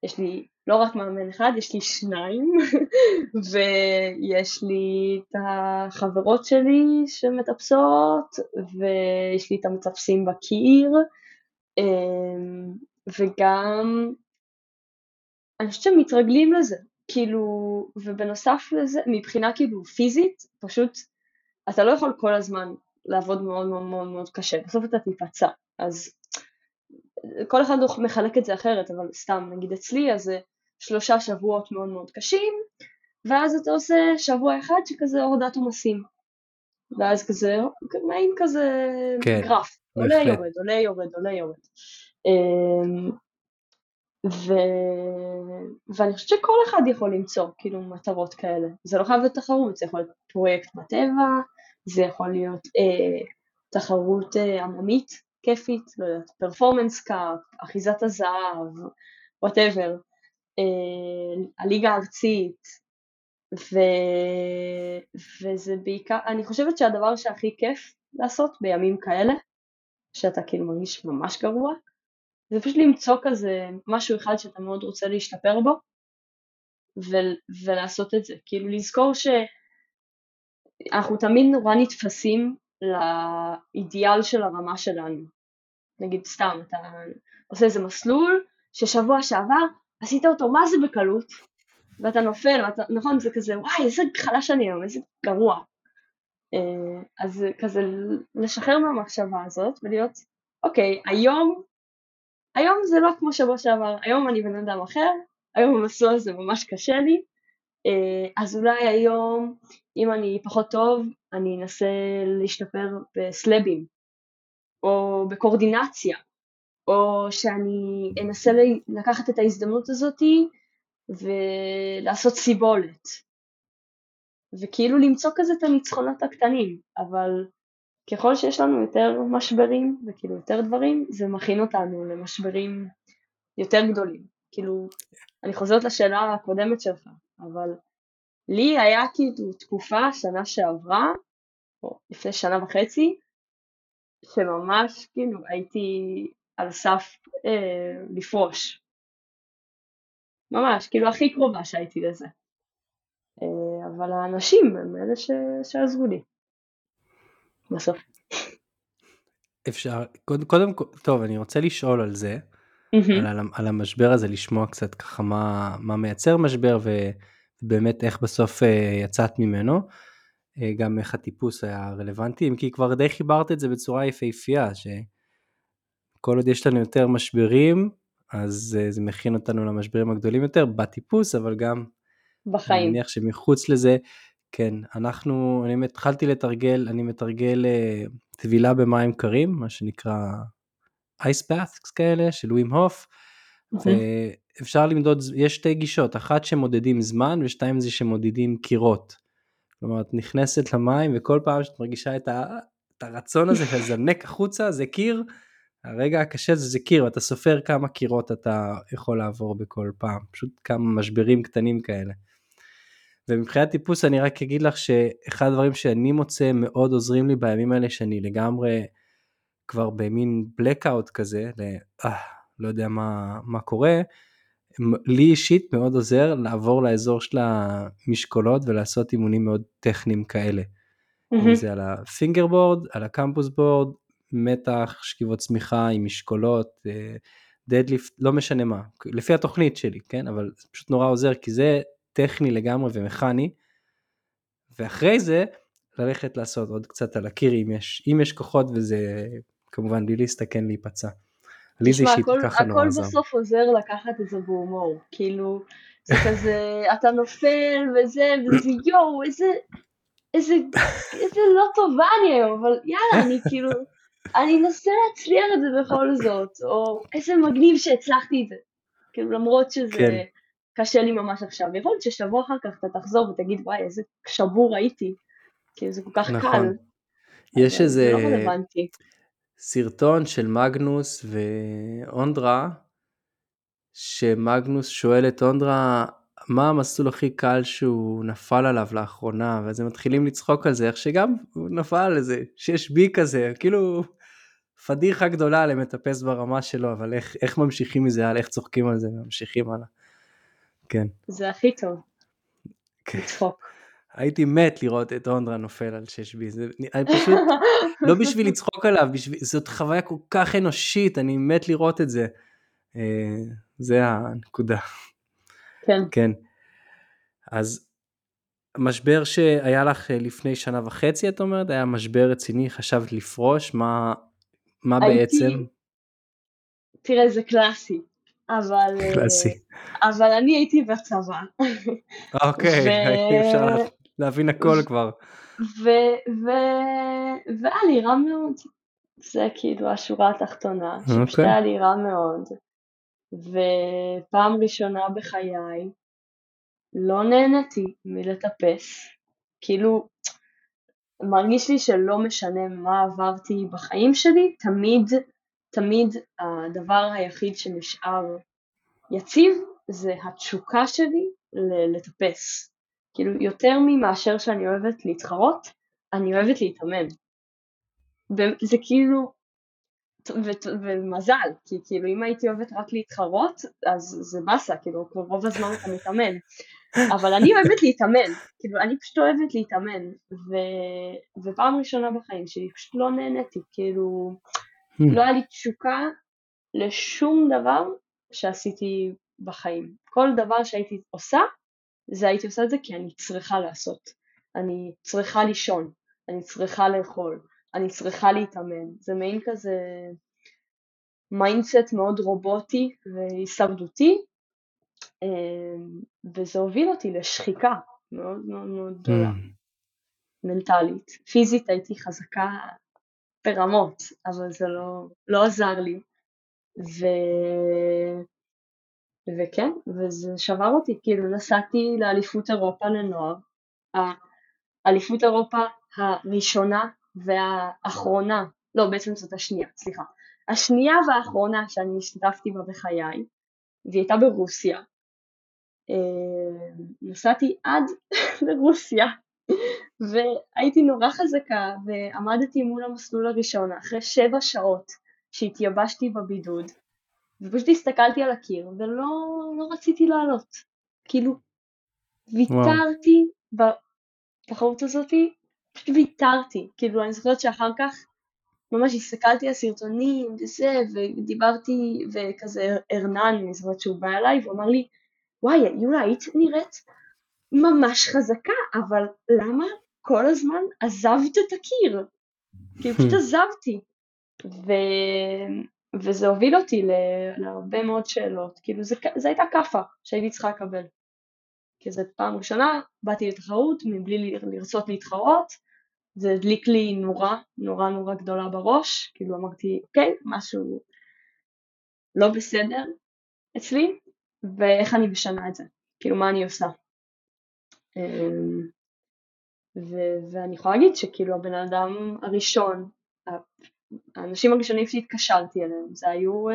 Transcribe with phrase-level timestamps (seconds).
[0.03, 2.57] יש לי לא רק מאמן אחד, יש לי שניים,
[3.51, 10.91] ויש לי את החברות שלי שמטפסות, ויש לי את המטפסים בקיר,
[11.77, 12.73] אמ,
[13.19, 14.13] וגם
[15.59, 16.75] אני חושבת שמתרגלים לזה,
[17.11, 17.45] כאילו,
[17.95, 20.97] ובנוסף לזה, מבחינה כאילו פיזית, פשוט
[21.69, 22.73] אתה לא יכול כל הזמן
[23.05, 26.13] לעבוד מאוד מאוד מאוד מאוד קשה, בסוף אתה תיפצע, אז
[27.47, 30.39] כל אחד מחלק את זה אחרת, אבל סתם, נגיד אצלי, אז זה
[30.79, 32.53] שלושה שבועות מאוד מאוד קשים,
[33.25, 36.03] ואז אתה עושה שבוע אחד שכזה הורדת עומסים.
[36.97, 37.57] ואז כזה,
[38.07, 38.89] מעין כזה
[39.21, 41.59] כן, גרף, עולה יורד, עולה יורד, עולה יורד.
[42.25, 43.11] אמ,
[44.25, 44.53] ו...
[45.95, 49.85] ואני חושבת שכל אחד יכול למצוא כאילו מטרות כאלה, זה לא חייב להיות תחרות, זה
[49.85, 51.41] יכול להיות פרויקט בטבע,
[51.85, 53.25] זה יכול להיות אה,
[53.69, 58.67] תחרות אה, עממית כיפית, לא יודעת, Performance Cup, אחיזת הזהב,
[59.43, 59.95] whatever,
[60.59, 62.67] אה, הליגה הארצית,
[63.53, 63.79] ו...
[65.41, 69.33] וזה בעיקר, אני חושבת שהדבר שהכי כיף לעשות בימים כאלה,
[70.13, 71.73] שאתה כאילו מרגיש ממש גרוע,
[72.49, 75.79] זה פשוט למצוא כזה משהו אחד שאתה מאוד רוצה להשתפר בו,
[76.97, 78.35] ו- ולעשות את זה.
[78.45, 85.23] כאילו לזכור שאנחנו תמיד נורא נתפסים לאידיאל של הרמה שלנו.
[85.99, 86.77] נגיד סתם, אתה
[87.47, 89.65] עושה איזה מסלול ששבוע שעבר
[90.01, 91.25] עשית אותו מה זה בקלות,
[91.99, 95.59] ואתה נופל, ואתה, נכון, זה כזה, וואי, איזה חלש אני היום, איזה גרוע.
[96.53, 97.81] אה, אז כזה
[98.35, 100.11] לשחרר מהמחשבה הזאת ולהיות,
[100.63, 101.63] אוקיי, היום
[102.55, 105.09] היום זה לא כמו שבוע שעבר, היום אני בן אדם אחר,
[105.55, 107.21] היום המסלול הזה ממש קשה לי,
[108.37, 109.55] אז אולי היום,
[109.97, 111.85] אם אני פחות טוב, אני אנסה
[112.41, 112.87] להשתפר
[113.17, 113.85] בסלאבים,
[114.83, 116.17] או בקורדינציה,
[116.87, 118.51] או שאני אנסה
[118.87, 120.47] לקחת את ההזדמנות הזאתי
[121.09, 123.07] ולעשות סיבולת.
[124.61, 127.47] וכאילו למצוא כזה את הניצחונות הקטנים, אבל
[128.11, 132.87] ככל שיש לנו יותר משברים וכאילו יותר דברים, זה מכין אותנו למשברים
[133.57, 134.23] יותר גדולים.
[134.51, 134.89] כאילו,
[135.43, 137.07] אני חוזרת לשאלה הקודמת שלך,
[137.39, 137.69] אבל
[138.47, 141.13] לי היה כאילו תקופה, שנה שעברה,
[141.83, 143.19] או לפני שנה וחצי,
[144.25, 145.87] שממש כאילו הייתי
[146.57, 148.81] על סף אה, לפרוש.
[150.51, 152.25] ממש, כאילו הכי קרובה שהייתי לזה.
[153.41, 155.31] אה, אבל האנשים הם אלה ש...
[155.63, 156.21] שעזרו לי.
[157.71, 157.97] בסוף.
[159.69, 160.73] אפשר, קודם, קודם
[161.03, 162.37] טוב, אני רוצה לשאול על זה.
[163.25, 166.79] על, על המשבר הזה, לשמוע קצת ככה מה, מה מייצר משבר
[167.63, 169.81] ובאמת איך בסוף אה, יצאת ממנו.
[170.61, 174.69] אה, גם איך הטיפוס היה רלוונטי, אם כי כבר די חיברת את זה בצורה יפהפייה,
[174.75, 177.89] שכל עוד יש לנו יותר משברים,
[178.33, 181.85] אז אה, זה מכין אותנו למשברים הגדולים יותר בטיפוס, אבל גם
[182.45, 182.81] בחיים.
[182.81, 183.97] אני מניח שמחוץ לזה
[184.51, 190.21] כן, אנחנו, אני התחלתי לתרגל, אני מתרגל uh, טבילה במים קרים, מה שנקרא
[191.25, 193.07] אייס באת'ס כאלה, של ווים הוף,
[193.71, 199.15] ואפשר למדוד, יש שתי גישות, אחת שמודדים זמן ושתיים זה שמודדים קירות.
[199.79, 202.45] כלומר, את נכנסת למים וכל פעם שאת מרגישה את, ה,
[202.97, 205.23] את הרצון הזה לזנק החוצה, זה קיר,
[205.83, 210.49] הרגע הקשה זה, זה קיר, ואתה סופר כמה קירות אתה יכול לעבור בכל פעם, פשוט
[210.63, 212.13] כמה משברים קטנים כאלה.
[213.29, 217.89] ומבחינת טיפוס אני רק אגיד לך שאחד הדברים שאני מוצא מאוד עוזרים לי בימים האלה
[217.89, 218.85] שאני לגמרי
[219.69, 221.61] כבר במין blackout כזה, ל...
[222.05, 222.15] אה,
[222.59, 224.01] לא יודע מה, מה קורה,
[225.05, 230.61] לי אישית מאוד עוזר לעבור לאזור של המשקולות ולעשות אימונים מאוד טכניים כאלה.
[230.61, 231.37] Mm-hmm.
[231.49, 233.93] אם זה על הפינגר בורד, על הקמפוס בורד,
[234.31, 236.67] מתח, שכיבות צמיחה עם משקולות,
[237.67, 240.27] דדליפט, אה, לא משנה מה, לפי התוכנית שלי, כן?
[240.27, 241.81] אבל זה פשוט נורא עוזר כי זה
[242.13, 243.49] טכני לגמרי ומכני,
[244.79, 245.45] ואחרי זה
[245.99, 249.27] ללכת לעשות עוד קצת על הקיר אם יש, אם יש כוחות וזה
[249.71, 251.07] כמובן בלי להסתכן להיפצע.
[251.81, 253.01] לי זה אישית ככה נורא עזר.
[253.01, 255.61] הכל בסוף עוזר לקחת את זה בהומור, כאילו
[256.03, 259.45] זה כזה אתה נופל וזה וזה יואו איזה
[260.33, 260.53] איזה
[261.13, 263.69] איזה לא טובה אני היום אבל יאללה אני כאילו
[264.35, 268.55] אני אנסה להצליח את זה בכל זאת או איזה מגניב שהצלחתי את זה
[269.13, 270.23] כאילו למרות שזה כן.
[270.73, 274.75] קשה לי ממש עכשיו, יכול להיות ששבוע אחר כך אתה תחזור ותגיד וואי איזה שבור
[274.75, 275.15] הייתי,
[275.75, 276.51] כי זה כל כך נכון.
[276.51, 276.73] קל.
[277.57, 278.17] יש איזה לא
[279.59, 282.69] סרטון של מגנוס ואונדרה,
[283.93, 286.05] שמגנוס שואל את אונדרה
[286.47, 290.97] מה המסלול הכי קל שהוא נפל עליו לאחרונה, ואז הם מתחילים לצחוק על זה, איך
[290.97, 294.03] שגם הוא נפל על איזה שש בי כזה, כאילו
[294.85, 299.07] פדיחה גדולה למטפס ברמה שלו, אבל איך, איך ממשיכים מזה הלאה, איך צוחקים על זה
[299.07, 299.87] וממשיכים הלאה.
[300.89, 301.07] כן.
[301.27, 302.01] זה הכי טוב.
[303.05, 303.19] כן.
[303.19, 303.65] לצחוק.
[304.13, 307.39] הייתי מת לראות את אונדרה נופל על 6B, זה אני פשוט,
[308.01, 312.27] לא בשביל לצחוק עליו, בשביל, זאת חוויה כל כך אנושית, אני מת לראות את זה.
[312.95, 313.35] אה,
[313.77, 314.77] זה הנקודה.
[315.85, 316.01] כן.
[316.11, 316.31] כן.
[317.51, 317.87] אז
[318.77, 324.13] משבר שהיה לך לפני שנה וחצי, את אומרת, היה משבר רציני, חשבת לפרוש, מה,
[324.83, 325.39] מה הייתי...
[325.39, 325.63] בעצם?
[327.01, 328.01] תראה, זה קלאסי,
[328.49, 329.13] אבל...
[329.13, 329.59] קלאסי.
[330.03, 331.41] אבל אני הייתי בצבא.
[332.43, 332.89] אוקיי, ו...
[333.41, 335.09] אפשר להבין הכל כבר.
[335.83, 338.53] והיה לי רע מאוד.
[339.17, 341.45] זה כאילו השורה התחתונה, שפשוט אוקיי.
[341.45, 342.47] היה לי רע מאוד.
[343.33, 345.89] ופעם ראשונה בחיי
[346.93, 349.07] לא נהניתי מלטפס.
[349.61, 350.07] כאילו,
[351.23, 355.09] מרגיש לי שלא משנה מה עברתי בחיים שלי, תמיד,
[355.69, 358.37] תמיד הדבר היחיד שנשאר
[359.11, 359.53] יציב
[359.87, 361.29] זה התשוקה שלי
[361.93, 362.71] לטפס.
[363.13, 365.67] כאילו, יותר ממאשר שאני אוהבת להתחרות,
[366.13, 367.07] אני אוהבת להתאמן.
[368.61, 369.31] זה כאילו,
[370.29, 375.67] ו- ומזל, כי כאילו אם הייתי אוהבת רק להתחרות, אז זה באסה, כאילו רוב הזמן
[375.81, 376.35] אתה מתאמן.
[377.15, 380.55] אבל אני אוהבת להתאמן, כאילו אני פשוט אוהבת להתאמן, ו...
[381.43, 384.35] ופעם ראשונה בחיים שלי פשוט לא נהניתי, כאילו
[384.93, 385.15] hmm.
[385.15, 386.07] לא היה לי תשוקה
[386.73, 387.83] לשום דבר
[388.31, 389.93] שעשיתי בחיים.
[390.09, 391.39] כל דבר שהייתי עושה,
[392.11, 394.09] זה הייתי עושה את זה כי אני צריכה לעשות.
[394.55, 395.91] אני צריכה לישון,
[396.29, 397.41] אני צריכה לאכול,
[397.75, 398.87] אני צריכה להתאמן.
[398.99, 399.77] זה מעין כזה
[401.31, 404.21] mindset מאוד רובוטי והישרדותי,
[405.23, 406.01] אמ,
[406.35, 407.73] וזה הוביל אותי לשחיקה
[408.11, 409.59] מאוד מאוד מאוד גדולה, mm.
[410.43, 411.11] מנטלית.
[411.31, 412.49] פיזית הייתי חזקה
[413.47, 415.99] ברמות, אבל זה לא, לא עזר לי.
[416.79, 417.05] ו...
[419.37, 423.35] וכן, וזה שבר אותי, כאילו נסעתי לאליפות אירופה לנוער,
[424.87, 425.57] אליפות אירופה
[425.97, 430.03] הראשונה והאחרונה, לא בעצם זאת השנייה, סליחה,
[430.47, 433.25] השנייה והאחרונה שאני השתתפתי בה בחיי,
[433.85, 434.81] והיא הייתה ברוסיה,
[435.89, 436.69] אה,
[437.01, 437.83] נסעתי עד
[438.47, 439.05] לרוסיה
[439.99, 444.91] והייתי נורא חזקה ועמדתי מול המסלול הראשון אחרי שבע שעות
[445.31, 446.65] שהתייבשתי בבידוד
[447.41, 449.05] ופשוט הסתכלתי על הקיר ולא
[449.57, 450.55] לא רציתי לעלות
[451.05, 451.35] כאילו
[452.33, 455.33] ויתרתי בתחרות הזאתי
[455.73, 458.05] פשוט ויתרתי, כאילו אני זוכרת שאחר כך
[458.71, 464.87] ממש הסתכלתי על סרטונים וזה, ודיברתי, וכזה ארנן, אני זוכרת שהוא בא אליי ואמר לי,
[465.43, 466.75] וואי, יולה, היית נראית
[467.51, 469.65] ממש חזקה, אבל למה
[470.01, 472.05] כל הזמן עזבת את הקיר?
[472.81, 473.79] כי פשוט עזבתי.
[474.45, 474.71] ו...
[475.95, 476.81] וזה הוביל אותי
[477.37, 480.83] להרבה מאוד שאלות, כאילו זה, זה הייתה כאפה שהייתי צריכה לקבל.
[481.79, 485.53] כי זו פעם ראשונה, באתי לתחרות מבלי לרצות להתחרות,
[486.15, 490.79] זה הדליק לי נורה, נורה נורה גדולה בראש, כאילו אמרתי, אוקיי, משהו
[492.15, 492.83] לא בסדר
[493.57, 493.99] אצלי,
[494.57, 495.63] ואיך אני משנה את זה,
[495.99, 496.65] כאילו מה אני עושה.
[497.97, 498.67] אמ,
[499.75, 502.89] ו- ואני יכולה להגיד שכאילו הבן אדם הראשון,
[504.15, 506.53] האנשים הראשונים שהתקשרתי אליהם, זה היו uh,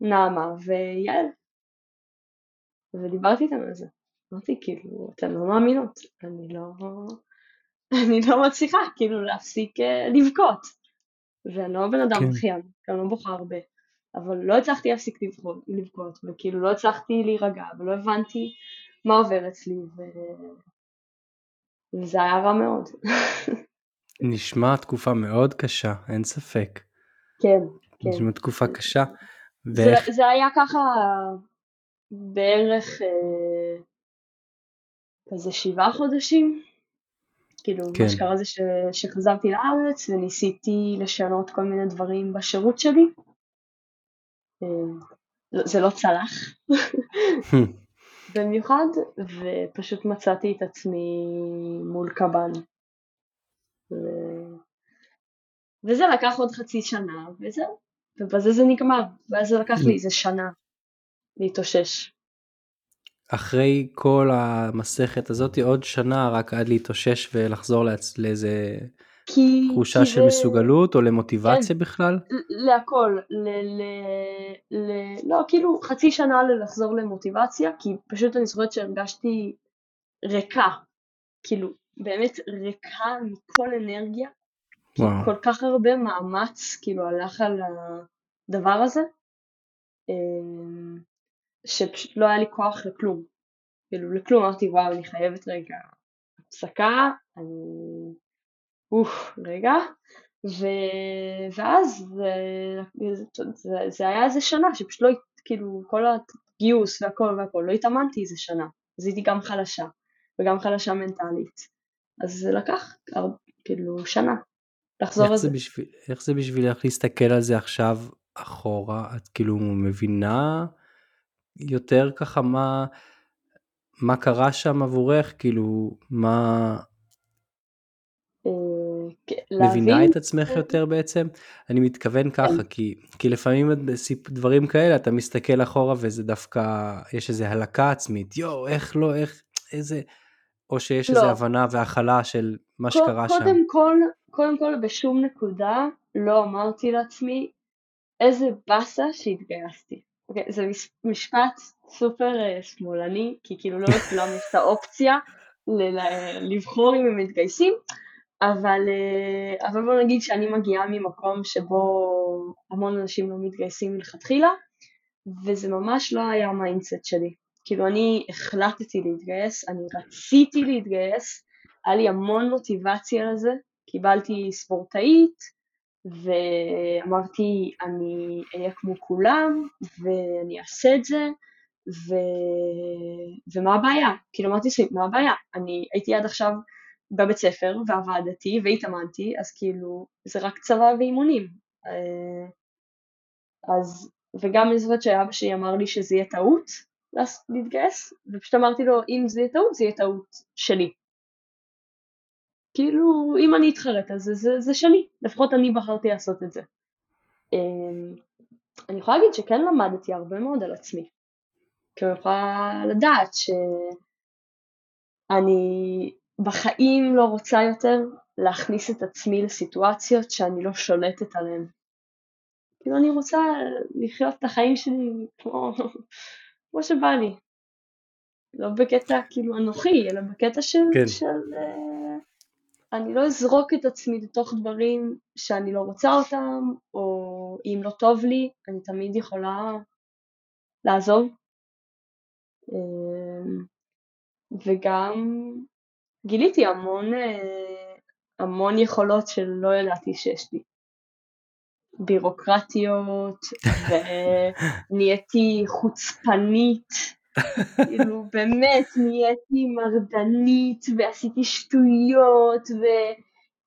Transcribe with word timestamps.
נעמה 0.00 0.54
ויעל, 0.66 1.26
ודיברתי 2.94 3.44
איתם 3.44 3.60
על 3.66 3.74
זה. 3.74 3.86
אמרתי 4.32 4.58
כאילו, 4.60 5.12
אתן 5.14 5.30
לא 5.30 5.48
מאמינות, 5.48 6.00
אני 6.24 6.48
לא, 6.48 6.72
אני 8.04 8.20
לא 8.28 8.42
מצליחה 8.46 8.78
כאילו 8.96 9.24
להפסיק 9.24 9.80
uh, 9.80 10.18
לבכות. 10.18 10.60
ואני 11.54 11.72
לא 11.72 11.88
בן 11.88 12.00
אדם 12.00 12.30
בכיין, 12.30 12.62
כן. 12.84 12.92
אני 12.92 12.98
לא 13.02 13.08
בוכה 13.08 13.30
הרבה. 13.30 13.56
אבל 14.14 14.36
לא 14.36 14.58
הצלחתי 14.58 14.88
להפסיק 14.88 15.18
לבכות, 15.22 15.64
לבכות, 15.68 16.18
וכאילו 16.24 16.60
לא 16.60 16.70
הצלחתי 16.70 17.22
להירגע, 17.24 17.64
ולא 17.78 17.94
הבנתי 17.94 18.54
מה 19.04 19.16
עובר 19.16 19.48
אצלי, 19.48 19.74
ו... 19.74 20.02
וזה 22.02 22.22
היה 22.22 22.38
רע 22.38 22.52
מאוד. 22.52 22.88
נשמע 24.20 24.76
תקופה 24.76 25.14
מאוד 25.14 25.54
קשה, 25.54 25.94
אין 26.08 26.24
ספק. 26.24 26.80
כן, 27.42 27.58
כן. 27.98 28.08
נשמע 28.08 28.30
תקופה 28.30 28.66
קשה. 28.66 29.04
ואיך... 29.74 30.06
זה, 30.06 30.12
זה 30.12 30.28
היה 30.28 30.48
ככה 30.54 30.78
בערך 32.10 33.02
אה, 33.02 33.82
כזה 35.30 35.52
שבעה 35.52 35.92
חודשים. 35.92 36.62
כאילו, 37.64 37.84
כן. 37.94 38.02
מה 38.02 38.08
שקרה 38.08 38.36
זה 38.36 38.44
ש, 38.44 38.60
שחזרתי 38.92 39.48
לארץ 39.48 40.08
וניסיתי 40.08 40.96
לשנות 41.00 41.50
כל 41.50 41.64
מיני 41.64 41.86
דברים 41.86 42.32
בשירות 42.32 42.78
שלי. 42.78 43.06
אה, 44.62 45.58
זה 45.64 45.80
לא 45.80 45.90
צלח. 45.90 46.30
במיוחד, 48.34 48.86
ופשוט 49.18 50.04
מצאתי 50.04 50.54
את 50.56 50.62
עצמי 50.62 51.26
מול 51.92 52.12
קב"ן. 52.16 52.52
ו... 53.92 53.94
וזה 55.84 56.04
לקח 56.14 56.34
עוד 56.38 56.50
חצי 56.50 56.82
שנה, 56.82 57.28
וזהו. 57.40 57.78
ובזה 58.20 58.52
זה 58.52 58.64
נגמר, 58.64 59.02
ואז 59.30 59.48
זה 59.48 59.58
לקח 59.58 59.78
לי 59.86 59.94
איזה 59.94 60.10
שנה 60.10 60.50
להתאושש. 61.36 62.12
אחרי 63.28 63.88
כל 63.94 64.30
המסכת 64.32 65.30
הזאת 65.30 65.58
עוד 65.58 65.84
שנה 65.84 66.30
רק 66.30 66.54
עד 66.54 66.68
להתאושש 66.68 67.34
ולחזור 67.34 67.84
לעצ... 67.84 68.18
לאיזה 68.18 68.78
כי... 69.26 69.68
תחושה 69.72 70.00
כי 70.00 70.06
של 70.06 70.20
זה... 70.20 70.26
מסוגלות 70.26 70.94
או 70.94 71.00
למוטיבציה 71.00 71.74
כן, 71.74 71.78
בכלל? 71.78 72.18
להכל, 72.48 73.18
ל, 73.30 73.48
ל, 73.48 73.82
ל... 74.70 74.90
לא, 75.24 75.44
כאילו 75.48 75.80
חצי 75.82 76.10
שנה 76.10 76.42
ללחזור 76.42 76.96
למוטיבציה, 76.96 77.70
כי 77.78 77.88
פשוט 78.08 78.36
אני 78.36 78.46
זוכרת 78.46 78.72
שהרגשתי 78.72 79.56
ריקה, 80.24 80.68
כאילו 81.42 81.68
באמת 81.96 82.40
ריקה 82.48 83.16
מכל 83.24 83.68
אנרגיה, 83.74 84.28
כי 84.94 85.02
וואו. 85.02 85.24
כל 85.24 85.36
כך 85.42 85.62
הרבה 85.62 85.96
מאמץ 85.96 86.76
כאילו 86.82 87.08
הלך 87.08 87.40
על 87.40 87.60
הדבר 88.48 88.82
הזה, 88.84 89.00
אמ, 90.08 90.98
שפשוט 91.66 92.16
לא 92.16 92.26
היה 92.26 92.38
לי 92.38 92.46
כוח 92.50 92.86
לכלום, 92.86 93.22
כאילו 93.88 94.12
לכלום. 94.12 94.44
אמרתי 94.44 94.68
וואו 94.68 94.92
אני 94.92 95.04
חייבת 95.04 95.48
רגע 95.48 95.76
הפסקה, 96.38 97.10
אני 97.36 98.14
אוף, 98.92 99.38
רגע, 99.46 99.72
ו... 100.46 100.66
ואז 101.56 102.04
זה, 103.12 103.24
זה, 103.54 103.74
זה 103.88 104.08
היה 104.08 104.24
איזה 104.24 104.40
שנה 104.40 104.74
שפשוט 104.74 105.02
לא, 105.02 105.08
כאילו, 105.44 105.82
כל 105.86 106.02
הגיוס 106.06 107.02
והכל 107.02 107.36
והכל, 107.38 107.64
לא 107.66 107.72
התאמנתי 107.72 108.20
איזה 108.20 108.34
שנה, 108.36 108.66
אז 108.98 109.06
הייתי 109.06 109.20
גם 109.20 109.40
חלשה, 109.40 109.86
וגם 110.40 110.58
חלשה 110.60 110.94
מנטלית, 110.94 111.75
אז 112.24 112.32
זה 112.32 112.52
לקח 112.52 112.94
כאילו 113.64 114.06
שנה 114.06 114.34
לחזור 115.00 115.28
לזה. 115.28 115.50
בשביל, 115.50 115.86
איך 116.08 116.22
זה 116.22 116.34
בשבילך 116.34 116.84
להסתכל 116.84 117.24
על 117.24 117.40
זה 117.40 117.56
עכשיו 117.56 117.98
אחורה? 118.34 119.16
את 119.16 119.28
כאילו 119.28 119.56
מבינה 119.58 120.66
יותר 121.56 122.10
ככה 122.16 122.42
מה, 122.42 122.86
מה 124.00 124.16
קרה 124.16 124.52
שם 124.52 124.82
עבורך? 124.82 125.34
כאילו, 125.38 125.98
מה... 126.10 126.76
מבינה 129.52 130.04
את 130.04 130.16
עצמך 130.16 130.50
יותר 130.56 130.86
בעצם? 130.86 131.26
אני 131.70 131.80
מתכוון 131.80 132.30
ככה, 132.30 132.56
כן. 132.56 132.62
כי, 132.62 132.94
כי 133.18 133.28
לפעמים 133.28 133.70
בדברים 134.28 134.66
כאלה 134.66 134.96
אתה 134.96 135.10
מסתכל 135.10 135.62
אחורה 135.62 135.94
וזה 135.98 136.22
דווקא, 136.22 136.92
יש 137.12 137.30
איזה 137.30 137.50
הלקה 137.50 137.90
עצמית, 137.90 138.36
יואו, 138.36 138.68
איך 138.68 138.96
לא, 138.96 139.14
איך, 139.14 139.42
איזה, 139.72 140.00
או 140.70 140.80
שיש 140.80 141.10
לא. 141.10 141.16
איזה 141.16 141.30
הבנה 141.30 141.66
והכלה 141.70 142.24
של 142.24 142.56
מה 142.78 142.90
כל, 142.90 142.98
שקרה 142.98 143.28
קודם 143.28 143.46
שם. 143.46 143.62
כל, 143.66 143.96
קודם 144.30 144.58
כל 144.58 144.74
בשום 144.82 145.24
נקודה 145.24 145.86
לא 146.14 146.44
אמרתי 146.44 146.92
לעצמי 146.92 147.50
איזה 148.20 148.46
באסה 148.68 149.04
שהתגייסתי. 149.12 149.94
Okay, 149.94 150.28
אוקיי, 150.28 150.44
זה 150.48 150.70
משפט 151.04 151.60
סופר 151.88 152.40
אה, 152.40 152.62
שמאלני, 152.62 153.38
כי 153.44 153.56
כאילו 153.58 153.78
לא 153.78 153.86
לכולם 153.88 154.28
יש 154.36 154.42
את 154.50 154.54
האופציה 154.54 155.18
לבחור 156.40 156.96
אם 156.96 157.06
הם 157.06 157.16
מתגייסים, 157.16 157.74
אבל, 158.42 158.80
אה, 158.88 159.68
אבל 159.68 159.82
בוא 159.84 159.94
נגיד 160.02 160.22
שאני 160.22 160.48
מגיעה 160.48 160.86
ממקום 160.88 161.44
שבו 161.44 162.54
המון 162.70 162.98
אנשים 163.00 163.30
לא 163.30 163.36
מתגייסים 163.40 163.94
מלכתחילה, 163.94 164.50
וזה 165.44 165.68
ממש 165.68 166.12
לא 166.12 166.20
היה 166.20 166.48
ה 166.48 166.55
mindset 166.55 167.04
שלי. 167.04 167.34
כאילו 167.66 167.86
אני 167.86 168.26
החלטתי 168.28 169.00
להתגייס, 169.00 169.68
אני 169.68 169.82
רציתי 169.98 170.62
להתגייס, 170.62 171.46
היה 171.86 171.96
לי 171.96 172.08
המון 172.08 172.50
מוטיבציה 172.50 173.32
לזה, 173.32 173.50
קיבלתי 173.90 174.52
ספורטאית, 174.52 175.56
ואמרתי 176.04 177.74
אני 177.82 178.42
אהיה 178.54 178.70
כמו 178.76 178.94
כולם, 179.00 179.68
ואני 180.02 180.60
אעשה 180.60 180.94
את 180.94 181.04
זה, 181.04 181.28
ו... 181.88 182.14
ומה 183.56 183.74
הבעיה? 183.74 184.08
כאילו 184.32 184.50
אמרתי 184.50 184.68
לי, 184.78 184.88
מה 184.90 185.04
הבעיה? 185.04 185.32
אני 185.54 185.88
הייתי 185.94 186.14
עד 186.14 186.24
עכשיו 186.24 186.52
בבית 187.10 187.36
ספר 187.36 187.76
ועבדתי 187.86 188.60
והתאמנתי, 188.64 189.34
אז 189.40 189.52
כאילו 189.58 190.06
זה 190.24 190.38
רק 190.38 190.58
צבא 190.58 190.92
ואימונים. 190.98 191.48
אה, 191.86 192.48
אז, 193.76 194.10
וגם 194.40 194.68
אני 194.68 194.78
זוכרת 194.78 195.02
שאבא 195.02 195.32
שלי 195.32 195.54
אמר 195.54 195.76
לי 195.76 195.86
שזה 195.86 196.14
יהיה 196.14 196.26
טעות 196.30 196.85
להתגייס, 197.48 198.12
ופשוט 198.32 198.54
אמרתי 198.54 198.84
לו, 198.84 199.00
אם 199.08 199.24
זה 199.28 199.40
יהיה 199.40 199.52
טעות, 199.52 199.74
זה 199.74 199.84
יהיה 199.84 199.96
טעות 199.96 200.26
שלי. 200.54 200.92
כאילו, 202.74 203.34
אם 203.40 203.54
אני 203.54 203.70
אתחרט 203.70 204.10
על 204.10 204.18
זה, 204.18 204.34
זה, 204.34 204.60
זה 204.60 204.74
שלי, 204.74 205.08
לפחות 205.22 205.54
אני 205.54 205.70
בחרתי 205.70 206.08
לעשות 206.08 206.42
את 206.42 206.52
זה. 206.52 206.60
אה, 207.54 207.58
אני 208.88 208.98
יכולה 208.98 209.18
להגיד 209.18 209.34
שכן 209.34 209.60
למדתי 209.60 210.12
הרבה 210.12 210.38
מאוד 210.38 210.62
על 210.62 210.72
עצמי. 210.72 211.08
כי 211.96 212.04
אני 212.04 212.12
יכולה 212.12 212.82
לדעת 212.88 213.34
שאני 213.34 214.92
בחיים 216.38 217.16
לא 217.16 217.24
רוצה 217.24 217.62
יותר 217.62 217.98
להכניס 218.38 218.90
את 218.90 219.02
עצמי 219.02 219.42
לסיטואציות 219.42 220.30
שאני 220.30 220.64
לא 220.64 220.72
שולטת 220.72 221.36
עליהן. 221.36 221.66
כאילו 222.80 222.96
אני 222.96 223.10
רוצה 223.10 223.38
לחיות 223.94 224.34
את 224.38 224.44
החיים 224.44 224.76
שלי 224.76 225.26
כמו, 225.38 225.72
כמו 226.76 226.82
שבא 226.82 227.06
לי. 227.06 227.36
לא 228.54 228.68
בקטע 228.76 229.20
כאילו 229.30 229.56
אנוכי, 229.56 230.08
אלא 230.10 230.20
בקטע 230.20 230.62
של, 230.62 230.78
כן. 230.94 231.06
של 231.06 231.54
uh, 231.54 232.22
אני 232.92 233.14
לא 233.14 233.26
אזרוק 233.26 233.74
את 233.74 233.84
עצמי 233.84 234.20
לתוך 234.20 234.54
דברים 234.60 235.18
שאני 235.36 235.72
לא 235.72 235.80
רוצה 235.80 236.14
אותם, 236.14 236.62
או 236.94 237.58
אם 237.64 237.80
לא 237.82 237.90
טוב 237.90 238.24
לי, 238.24 238.50
אני 238.68 238.80
תמיד 238.80 239.16
יכולה 239.16 239.72
לעזוב. 240.84 241.28
Uh, 242.70 243.64
וגם 244.66 245.52
גיליתי 246.26 246.66
המון, 246.66 247.14
אה, 247.14 247.94
המון 248.38 248.78
יכולות 248.78 249.28
שלא 249.28 249.74
ידעתי 249.74 250.14
שיש 250.14 250.52
לי. 250.52 250.62
בירוקרטיות, 251.98 253.46
ונהייתי 254.90 255.64
חוצפנית, 255.66 256.88
כאילו 257.86 258.24
באמת 258.32 258.86
נהייתי 258.96 259.66
מרדנית, 259.66 260.86
ועשיתי 260.98 261.44
שטויות, 261.44 262.68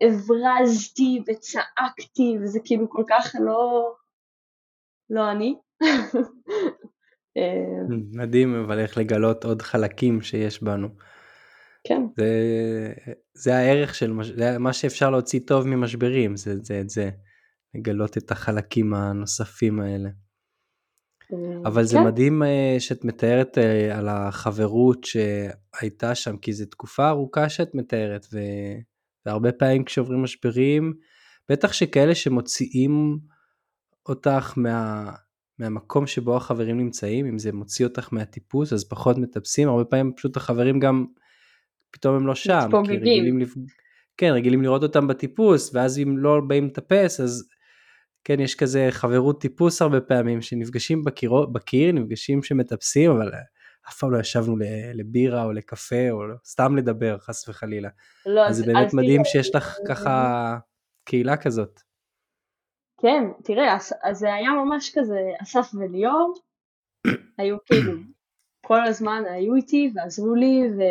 והברזתי 0.01 1.21
וצעקתי, 1.27 2.37
וזה 2.41 2.59
כאילו 2.63 2.89
כל 2.89 3.03
כך 3.09 3.35
לא, 3.39 3.93
לא 5.09 5.31
אני. 5.31 5.55
אה, 7.37 7.95
מדהים 8.13 8.55
אבל 8.55 8.79
איך 8.79 8.97
לגלות 8.97 9.45
עוד 9.45 9.61
חלקים 9.61 10.21
שיש 10.21 10.63
בנו. 10.63 10.87
כן. 11.83 12.01
זה, 12.17 12.29
זה 13.33 13.55
הערך 13.55 13.95
של, 13.95 14.13
זה 14.37 14.57
מה 14.57 14.73
שאפשר 14.73 15.09
להוציא 15.09 15.39
טוב 15.47 15.67
ממשברים, 15.67 16.37
זה 16.37 16.55
זה, 16.61 16.83
זה, 16.87 17.09
לגלות 17.73 18.17
את 18.17 18.31
החלקים 18.31 18.93
הנוספים 18.93 19.79
האלה. 19.79 20.09
אה, 21.33 21.37
אבל 21.65 21.83
זה 21.83 21.97
כן. 21.97 22.03
מדהים 22.03 22.43
אה, 22.43 22.75
שאת 22.79 23.05
מתארת 23.05 23.57
אה, 23.57 23.97
על 23.97 24.07
החברות 24.09 25.03
שהייתה 25.03 26.15
שם, 26.15 26.37
כי 26.37 26.53
זו 26.53 26.65
תקופה 26.65 27.09
ארוכה 27.09 27.49
שאת 27.49 27.75
מתארת, 27.75 28.25
והרבה 29.25 29.51
פעמים 29.51 29.83
כשעוברים 29.83 30.23
משברים, 30.23 30.93
בטח 31.49 31.73
שכאלה 31.73 32.15
שמוציאים 32.15 33.19
אותך 34.09 34.53
מה, 34.57 35.11
מהמקום 35.59 36.07
שבו 36.07 36.37
החברים 36.37 36.77
נמצאים, 36.77 37.25
אם 37.25 37.39
זה 37.39 37.51
מוציא 37.51 37.85
אותך 37.85 38.13
מהטיפוס, 38.13 38.73
אז 38.73 38.89
פחות 38.89 39.17
מטפסים, 39.17 39.69
הרבה 39.69 39.85
פעמים 39.85 40.13
פשוט 40.15 40.37
החברים 40.37 40.79
גם 40.79 41.05
פתאום 41.91 42.15
הם 42.15 42.27
לא 42.27 42.35
שם, 42.35 42.69
כי 42.85 42.91
רגילים, 42.91 43.39
לפ... 43.39 43.53
כן, 44.17 44.31
רגילים 44.31 44.61
לראות 44.61 44.83
אותם 44.83 45.07
בטיפוס, 45.07 45.71
ואז 45.73 45.99
אם 45.99 46.17
לא 46.17 46.41
באים 46.47 46.65
לטפס, 46.65 47.19
אז 47.19 47.49
כן, 48.29 48.39
יש 48.39 48.55
כזה 48.55 48.87
חברות 48.91 49.41
טיפוס 49.41 49.81
הרבה 49.81 50.01
פעמים, 50.01 50.41
שנפגשים 50.41 51.03
בקיר, 51.03 51.31
בקיר 51.45 51.91
נפגשים 51.91 52.43
שמטפסים, 52.43 53.11
אבל 53.11 53.31
אף 53.89 53.97
פעם 53.99 54.11
לא 54.11 54.19
ישבנו 54.19 54.55
לבירה 54.93 55.43
או 55.43 55.51
לקפה, 55.51 56.09
או 56.11 56.27
לא, 56.27 56.35
סתם 56.45 56.75
לדבר, 56.75 57.17
חס 57.17 57.49
וחלילה. 57.49 57.89
לא, 58.25 58.47
אז 58.47 58.57
זה 58.57 58.65
באמת 58.65 58.87
אז 58.87 58.93
מדהים 58.93 59.21
תראה, 59.21 59.31
שיש 59.31 59.55
לך 59.55 59.77
ככה 59.87 60.57
קהילה 61.05 61.37
כזאת. 61.37 61.79
כן, 63.01 63.23
תראה, 63.43 63.75
אז 64.03 64.17
זה 64.17 64.33
היה 64.33 64.51
ממש 64.51 64.91
כזה, 64.97 65.19
אסף 65.43 65.71
וליאור, 65.73 66.33
היו 67.37 67.57
כאילו, 67.65 67.93
כל 68.65 68.85
הזמן 68.85 69.23
היו 69.29 69.55
איתי 69.55 69.91
ועזרו 69.95 70.35
לי, 70.35 70.61
ו... 70.77 70.81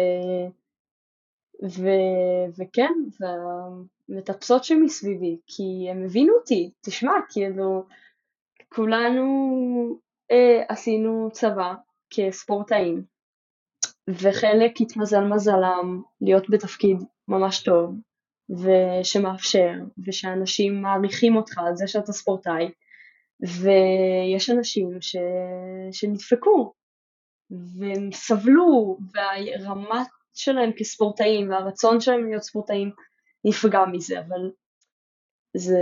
ו- 1.65 2.59
וכן, 2.59 2.93
והמטפסות 3.21 4.65
שמסביבי, 4.65 5.39
כי 5.47 5.87
הם 5.91 6.05
הבינו 6.05 6.35
אותי, 6.35 6.71
תשמע, 6.85 7.13
כאילו, 7.31 7.85
כולנו 8.69 9.25
אה, 10.31 10.63
עשינו 10.69 11.29
צבא 11.33 11.75
כספורטאים, 12.11 13.03
וחלק 14.09 14.81
התמזל 14.81 15.25
מזלם 15.25 16.03
להיות 16.21 16.51
בתפקיד 16.51 16.97
ממש 17.29 17.63
טוב, 17.63 17.95
ושמאפשר, 18.51 19.73
ושאנשים 20.07 20.83
מעריכים 20.83 21.37
אותך 21.37 21.59
על 21.59 21.77
זה 21.77 21.87
שאתה 21.87 22.13
ספורטאי, 22.13 22.71
ויש 23.41 24.51
אנשים 24.51 25.01
ש... 25.01 25.17
שנדפקו, 25.93 26.73
והם 27.51 28.13
סבלו, 28.13 28.99
והרמת 29.15 30.07
שלהם 30.39 30.71
כספורטאים 30.77 31.51
והרצון 31.51 32.01
שלהם 32.01 32.27
להיות 32.29 32.43
ספורטאים 32.43 32.91
נפגע 33.45 33.85
מזה, 33.93 34.21
אבל 34.21 34.51
זה... 35.57 35.79